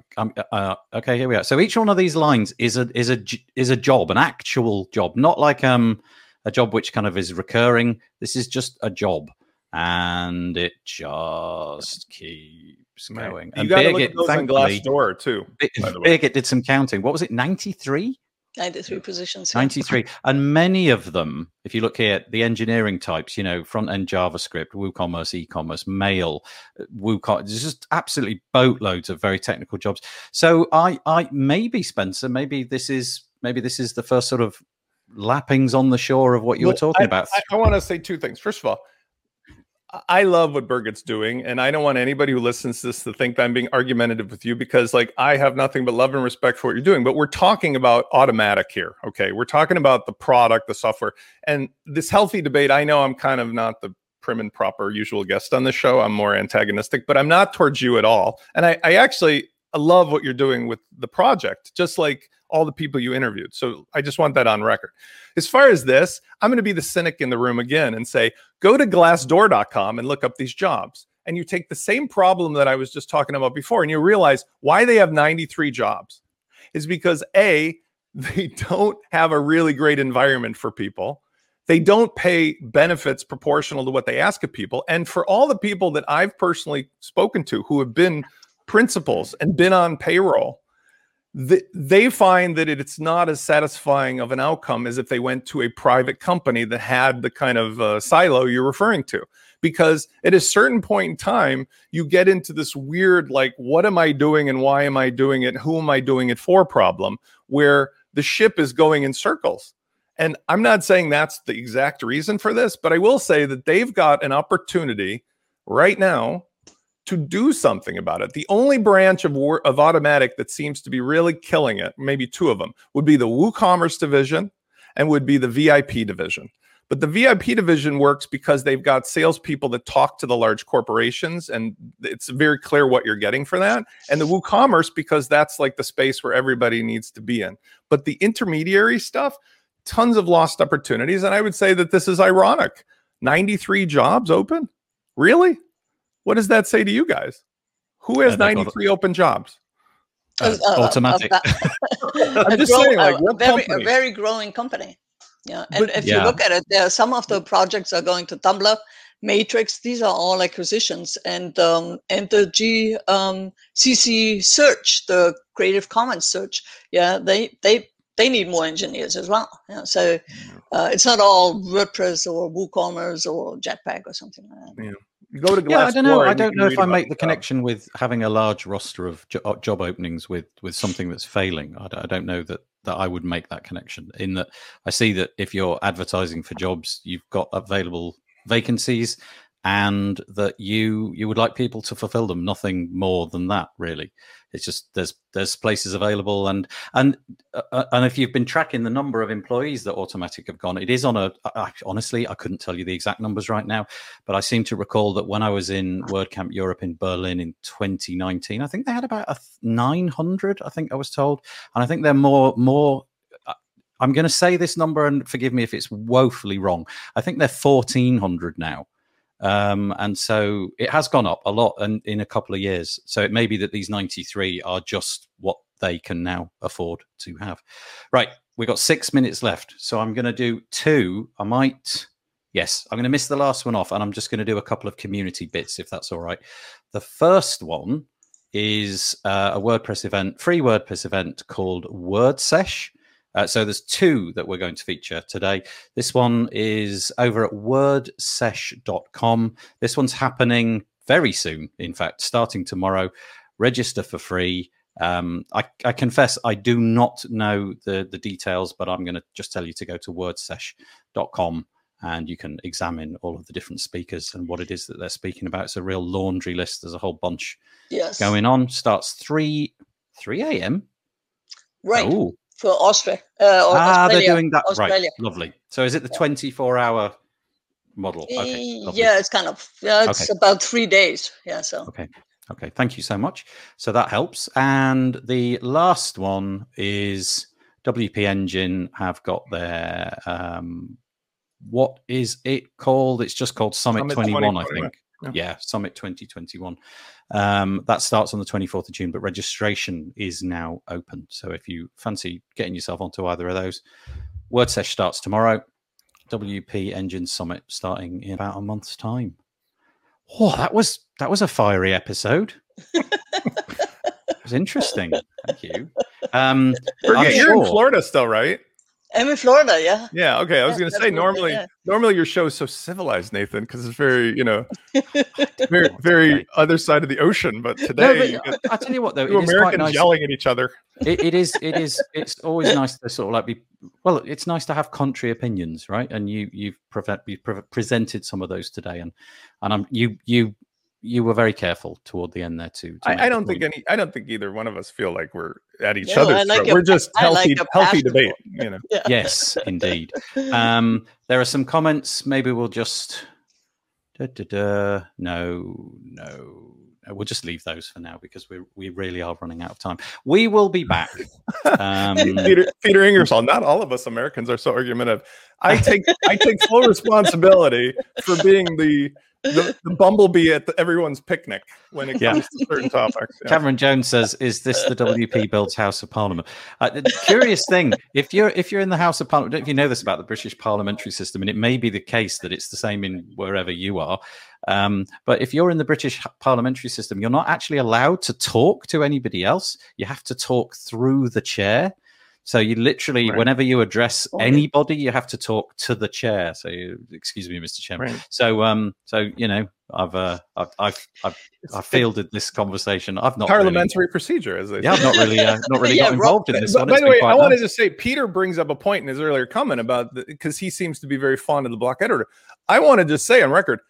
[0.53, 1.45] uh, okay, here we are.
[1.45, 3.23] So each one of these lines is a is a
[3.57, 6.03] is a job, an actual job, not like um
[6.45, 8.01] a job which kind of is recurring.
[8.20, 9.31] This is just a job
[9.73, 13.53] and it just keeps going.
[13.57, 15.47] You got to look at those on Glassdoor too.
[15.61, 17.03] Birgit did some counting.
[17.03, 17.31] What was it?
[17.31, 18.19] Ninety three.
[18.57, 19.55] 93 positions.
[19.55, 20.05] 93.
[20.24, 24.09] And many of them, if you look here, the engineering types, you know, front end
[24.09, 26.45] JavaScript, WooCommerce, e commerce, mail,
[26.81, 30.01] uh, WooCommerce, there's just absolutely boatloads of very technical jobs.
[30.32, 34.57] So I, I, maybe Spencer, maybe this is, maybe this is the first sort of
[35.15, 37.28] lappings on the shore of what you well, were talking I, about.
[37.32, 38.40] I, I want to say two things.
[38.40, 38.81] First of all,
[40.09, 43.12] I love what Birgit's doing, and I don't want anybody who listens to this to
[43.15, 46.23] think that I'm being argumentative with you because, like, I have nothing but love and
[46.23, 47.05] respect for what you're doing.
[47.05, 49.32] But we're talking about Automattic here, okay?
[49.32, 51.15] We're talking about the product, the software,
[51.47, 52.70] and this healthy debate.
[52.70, 56.01] I know I'm kind of not the prim and proper usual guest on the show.
[56.01, 58.40] I'm more antagonistic, but I'm not towards you at all.
[58.55, 62.73] And I, I actually love what you're doing with the project, just like all the
[62.73, 63.55] people you interviewed.
[63.55, 64.90] So I just want that on record.
[65.36, 68.09] As far as this, I'm going to be the cynic in the room again and
[68.09, 71.07] say, go to glassdoor.com and look up these jobs.
[71.27, 73.99] And you take the same problem that I was just talking about before, and you
[73.99, 76.23] realize why they have 93 jobs
[76.73, 77.77] is because A,
[78.15, 81.23] they don't have a really great environment for people.
[81.66, 84.85] They don't pay benefits proportional to what they ask of people.
[84.89, 88.24] And for all the people that I've personally spoken to who have been
[88.69, 90.61] principals and been on payroll,
[91.35, 95.62] they find that it's not as satisfying of an outcome as if they went to
[95.62, 99.23] a private company that had the kind of uh, silo you're referring to.
[99.61, 103.99] Because at a certain point in time you get into this weird like what am
[103.99, 105.57] i doing and why am i doing it?
[105.57, 107.19] Who am i doing it for problem
[107.49, 109.74] where the ship is going in circles.
[110.16, 113.65] And i'm not saying that's the exact reason for this but i will say that
[113.65, 115.24] they've got an opportunity
[115.66, 116.45] right now
[117.09, 118.35] to do something about it.
[118.35, 122.51] The only branch of of Automattic that seems to be really killing it, maybe two
[122.51, 124.51] of them, would be the WooCommerce division
[124.95, 126.51] and would be the VIP division.
[126.91, 131.49] But the VIP division works because they've got salespeople that talk to the large corporations,
[131.49, 133.85] and it's very clear what you're getting for that.
[134.11, 137.57] And the WooCommerce because that's like the space where everybody needs to be in.
[137.89, 139.37] But the intermediary stuff,
[139.85, 141.23] tons of lost opportunities.
[141.23, 142.85] And I would say that this is ironic.
[143.21, 144.69] 93 jobs open?
[145.17, 145.59] Really?
[146.29, 147.41] What does that say to you guys?
[148.01, 149.59] Who has 93 open jobs?
[150.43, 151.31] Uh, uh, Automattic.
[151.35, 154.99] I'm just grow, saying, like, what a very, a very growing company.
[155.47, 156.19] Yeah, and But- if Yeah.
[156.19, 158.77] you look at it, there are some of the projects are going to Tumblr,
[159.23, 159.81] Matrix.
[159.81, 166.27] These are all acquisitions, and um, and the G um, CC search, the Creative Commons
[166.29, 166.63] search.
[166.93, 167.89] Yeah, they they
[168.19, 169.49] they need more engineers as well.
[169.71, 170.21] Yeah, so
[170.73, 174.95] uh, it's not all WordPress or WooCommerce or Jetpack or something like that.
[175.31, 176.23] You go to Yeah, I don't know.
[176.23, 177.19] I don't know if I make the stuff.
[177.19, 181.25] connection with having a large roster of jo- uh, job openings with with something that's
[181.25, 181.77] failing.
[181.79, 184.11] I don't, I don't know that that I would make that connection.
[184.19, 184.49] In that,
[184.87, 189.19] I see that if you're advertising for jobs, you've got available vacancies,
[189.65, 192.45] and that you you would like people to fulfill them.
[192.45, 194.11] Nothing more than that, really.
[194.53, 197.16] It's just there's there's places available, and and
[197.55, 200.79] uh, uh, and if you've been tracking the number of employees that Automattic have gone,
[200.79, 201.33] it is on a.
[201.45, 203.87] I, I- honestly, I couldn't tell you the exact numbers right now,
[204.27, 207.55] but I seem to recall that when I was in WordCamp Europe in Berlin in
[207.62, 210.62] 2019, I think they had about a 900.
[210.65, 211.41] I think I was told,
[211.75, 213.05] and I think they're more more.
[214.01, 216.87] I'm going to say this number, and forgive me if it's woefully wrong.
[217.16, 218.87] I think they're 1400 now.
[219.40, 222.98] Um, and so it has gone up a lot and in a couple of years.
[223.05, 227.36] So it may be that these 93 are just what they can now afford to
[227.36, 227.62] have.
[228.12, 228.28] Right.
[228.56, 229.74] We've got six minutes left.
[229.78, 231.31] So I'm going to do two.
[231.39, 232.06] I might,
[232.52, 234.59] yes, I'm going to miss the last one off and I'm just going to do
[234.59, 236.40] a couple of community bits if that's all right.
[236.93, 238.06] The first one
[238.52, 242.90] is uh, a WordPress event, free WordPress event called WordSesh.
[243.39, 245.62] Uh, so there's two that we're going to feature today.
[245.94, 249.55] This one is over at wordsesh.com.
[249.78, 253.10] This one's happening very soon, in fact, starting tomorrow.
[253.59, 254.73] Register for free.
[255.01, 259.23] Um, I, I confess I do not know the, the details, but I'm going to
[259.35, 261.65] just tell you to go to wordsesh.com
[262.02, 265.09] and you can examine all of the different speakers and what it is that they're
[265.09, 265.66] speaking about.
[265.66, 266.82] It's a real laundry list.
[266.82, 267.56] There's a whole bunch
[267.89, 268.69] Yes, going on.
[268.69, 269.73] Starts 3
[270.19, 270.82] 3 a.m.
[271.85, 273.19] right Oh, for Austria.
[273.41, 274.27] Uh, or ah, Australia.
[274.27, 274.95] they're doing that Australia.
[274.95, 275.25] right.
[275.25, 275.53] Lovely.
[275.69, 277.15] So is it the 24 hour
[277.97, 278.25] model?
[278.25, 278.81] Okay.
[278.85, 279.01] Lovely.
[279.01, 280.37] yeah, it's kind of yeah, it's Okay.
[280.37, 281.31] about three days.
[281.47, 282.09] Yeah, so Okay.
[282.51, 282.71] Okay.
[282.71, 283.47] Thank you so much.
[283.77, 284.49] So that helps.
[284.57, 287.47] And the last one is
[287.85, 290.99] WP Engine have got their um,
[291.71, 293.23] what is it called?
[293.23, 294.95] It's just called Summit, Summit 21, I think.
[295.23, 295.31] Yeah.
[295.35, 295.57] Yeah.
[295.61, 296.77] Summit 2021.
[297.31, 301.27] Um, that starts on the 24th of June, but registration is now open.
[301.28, 303.82] So if you fancy getting yourself onto either of those,
[304.51, 305.62] Word WordSesh starts tomorrow.
[306.31, 309.35] WP Engine Summit starting in about a month's time.
[310.39, 312.53] Oh, that was that was a fiery episode.
[312.95, 315.11] it was interesting.
[315.47, 315.90] Thank you.
[316.35, 317.65] Um, Birgit, I'm you're in.
[317.65, 318.61] Florida still, right?
[319.15, 319.81] I'm in Florida.
[319.83, 320.39] Yeah, Yeah.
[320.41, 320.61] Okay.
[320.61, 321.67] I was Yeah, going to say normally, yeah.
[321.87, 324.67] normally your show is so civilized, Nathan, because it's very, you know,
[325.71, 326.47] very, very Okay.
[326.57, 327.63] other side of the ocean.
[327.63, 329.79] But today, you but get I tell you what, though, two it is quite Americans
[329.79, 329.95] nice.
[329.95, 330.71] yelling at each other.
[331.07, 333.63] it, it is it is it's always nice to sort of like be
[334.05, 338.25] well it's nice to have contrary opinions right and you you've prevent you pre- presented
[338.25, 339.13] some of those today and
[339.63, 340.53] and i'm you you
[341.01, 343.85] you were very careful toward the end there too to I, I don't think any.
[343.89, 346.57] I don't think either one of us feel like we're at each No, other's like
[346.59, 346.66] throat.
[346.66, 348.33] your We're just I healthy, your healthy debate.
[348.45, 348.79] You know.
[348.91, 349.03] yeah.
[349.09, 350.12] yes indeed
[350.53, 353.27] um there are some comments maybe we'll just
[354.19, 355.05] da, da, da.
[355.19, 356.75] no no
[357.07, 359.79] no, we'll just leave those for now because we we really are running out of
[359.79, 361.11] time we will be back
[361.79, 363.43] um Peter, Peter Ingersoll.
[363.43, 365.23] Not all of us Americans are so argumentative.
[365.61, 367.95] I take I take full responsibility
[368.25, 369.11] for being the
[369.44, 371.62] the, the bumblebee at the, everyone's picnic
[371.93, 372.32] when it Yeah.
[372.32, 373.39] comes to certain topics.
[373.43, 373.48] Yeah.
[373.48, 376.48] Cameron Jones says, "Is this the WP builds House of Parliament?"
[376.81, 379.65] Uh, curious thing, if you're if you're in the House of Parliament, I don't know
[379.65, 382.39] if you know this about the British parliamentary system, and it may be the case
[382.40, 384.19] that it's the same in wherever you are.
[384.66, 388.86] Um, but if you're in the British parliamentary system, you're not actually allowed to talk
[388.89, 389.78] to anybody else.
[389.97, 391.93] You have to talk through the chair.
[392.44, 393.39] So you literally, Right.
[393.39, 396.55] whenever you address anybody, you have to talk to the chair.
[396.55, 397.81] So, you, excuse me, Mr.
[397.81, 398.12] Chairman.
[398.15, 398.27] Right.
[398.31, 401.36] So, um, so you know, I've, uh, I've, I've, I've,
[401.74, 403.19] I've fielded this conversation.
[403.19, 406.05] I've not really- Parliamentary procedure, as they yeah, I've not really, uh, not really Yeah,
[406.05, 406.89] got Rob- involved in this But one.
[406.89, 409.44] by the way, I wanted to say Peter brings up a point in his earlier
[409.44, 412.27] comment about because he seems to be very fond of the block editor.
[412.69, 413.81] I wanted to say on record,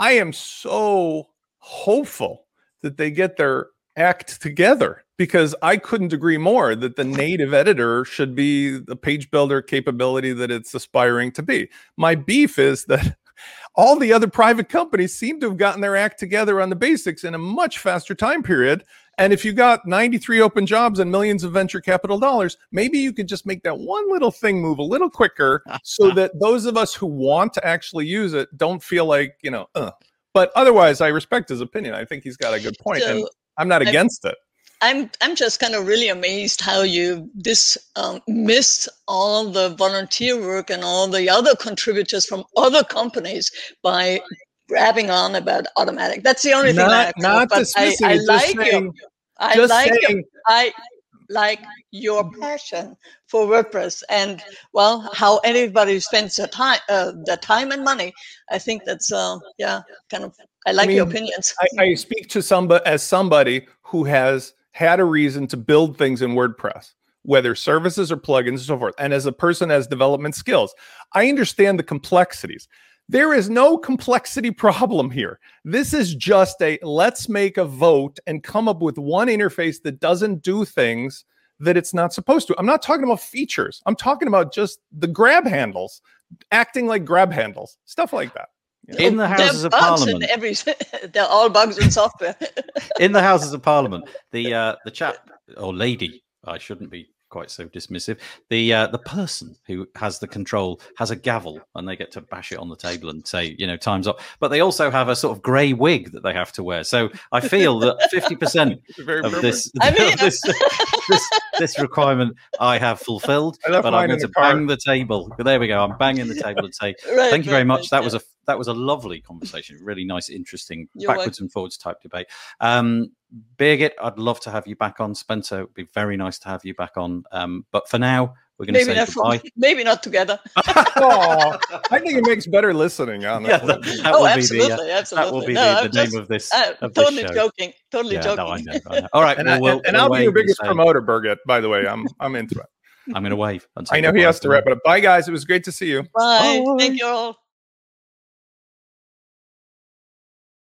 [0.00, 1.28] I am so
[1.58, 2.46] hopeful
[2.82, 8.04] that they get their act together because I couldn't agree more that the native editor
[8.04, 11.68] should be the page builder capability that it's aspiring to be.
[11.96, 13.16] My beef is that
[13.74, 17.24] all the other private companies seem to have gotten their act together on the basics
[17.24, 18.84] in a much faster time period.
[19.18, 23.12] And if you got 93 open jobs and millions of venture capital dollars, maybe you
[23.12, 26.76] could just make that one little thing move a little quicker so that those of
[26.76, 29.90] us who want to actually use it don't feel like, you know, uh.
[30.32, 31.94] but otherwise, I respect his opinion.
[31.94, 34.36] I think he's got a good point, and So I'm not I- against it.
[34.80, 40.40] I'm I'm just kind of really amazed how you this um, missed all the volunteer
[40.40, 43.50] work and all the other contributors from other companies
[43.82, 44.20] by
[44.68, 46.22] grabbing on about Automattic.
[46.22, 48.94] That's the only not, thing I not dismissing I, I like saying, you.
[49.38, 50.72] I just like saying, your, I
[51.28, 51.60] like
[51.90, 52.96] your passion
[53.26, 54.42] for WordPress and
[54.72, 58.12] well how anybody spends their time uh, their time and money.
[58.50, 60.36] I think that's uh, yeah kind of
[60.66, 61.52] I like mean, your opinions.
[61.78, 66.22] I, I speak to somebody as somebody who has had a reason to build things
[66.22, 66.92] in WordPress,
[67.22, 68.94] whether services or plugins and so forth.
[68.96, 70.72] And as a person has development skills,
[71.14, 72.68] I understand the complexities.
[73.08, 75.40] There is no complexity problem here.
[75.64, 79.98] This is just a let's make a vote and come up with one interface that
[79.98, 81.24] doesn't do things
[81.58, 82.54] that it's not supposed to.
[82.56, 83.82] I'm not talking about features.
[83.84, 86.02] I'm talking about just the grab handles,
[86.52, 88.50] acting like grab handles, stuff like that.
[88.98, 90.54] In the Houses of Parliament, every,
[91.12, 92.36] they're all bugs in software.
[93.00, 95.16] in the Houses of Parliament, the uh, the chap
[95.56, 98.18] or lady, I shouldn't be quite so dismissive.
[98.50, 102.20] The uh, the person who has the control has a gavel, and they get to
[102.20, 104.20] bash it on the table and say, you know, time's up.
[104.40, 106.84] But they also have a sort of grey wig that they have to wear.
[106.84, 110.40] So I feel that fifty percent of this, I mean, this,
[111.08, 113.58] this, this requirement I have fulfilled.
[113.66, 115.34] I But I'm going to the bang the table.
[115.38, 115.82] There we go.
[115.82, 117.80] I'm banging the table and say, Right, thank you very right, much.
[117.80, 119.78] right, That was a that was a lovely conversation.
[119.80, 122.26] Really nice, interesting, You're backwards and forwards type debate.
[122.60, 123.12] Um,
[123.56, 125.14] Birgit, I'd love to have you back on.
[125.14, 127.24] Spencer, it'd be very nice to have you back on.
[127.30, 129.38] Um, but for now, we're going to maybe say not goodbye.
[129.38, 130.40] from, maybe not together.
[130.56, 131.58] Aw,
[131.92, 133.50] I think it makes better listening, honestly.
[133.50, 135.30] Yeah, that, that oh, will absolutely, be the, uh, absolutely.
[135.30, 136.54] that will be no, the, I'm the just, name of this.
[136.54, 137.34] uh, of this totally show.
[137.34, 137.72] joking.
[137.92, 138.44] Totally Yeah, joking.
[138.44, 139.08] no, I know, I know.
[139.12, 141.36] All right, And, well, I, we'll, and, and we'll I'll be your biggest promoter, Birgit.
[141.46, 142.66] By the way, I'm I'm into it.
[143.14, 143.66] I'm going to wave.
[143.90, 144.78] I know he has to for wrap it up.
[144.84, 145.28] Bye, guys.
[145.28, 146.02] It was great to see you.
[146.02, 146.62] Bye.
[146.66, 146.74] Bye.
[146.78, 147.36] Thank you all.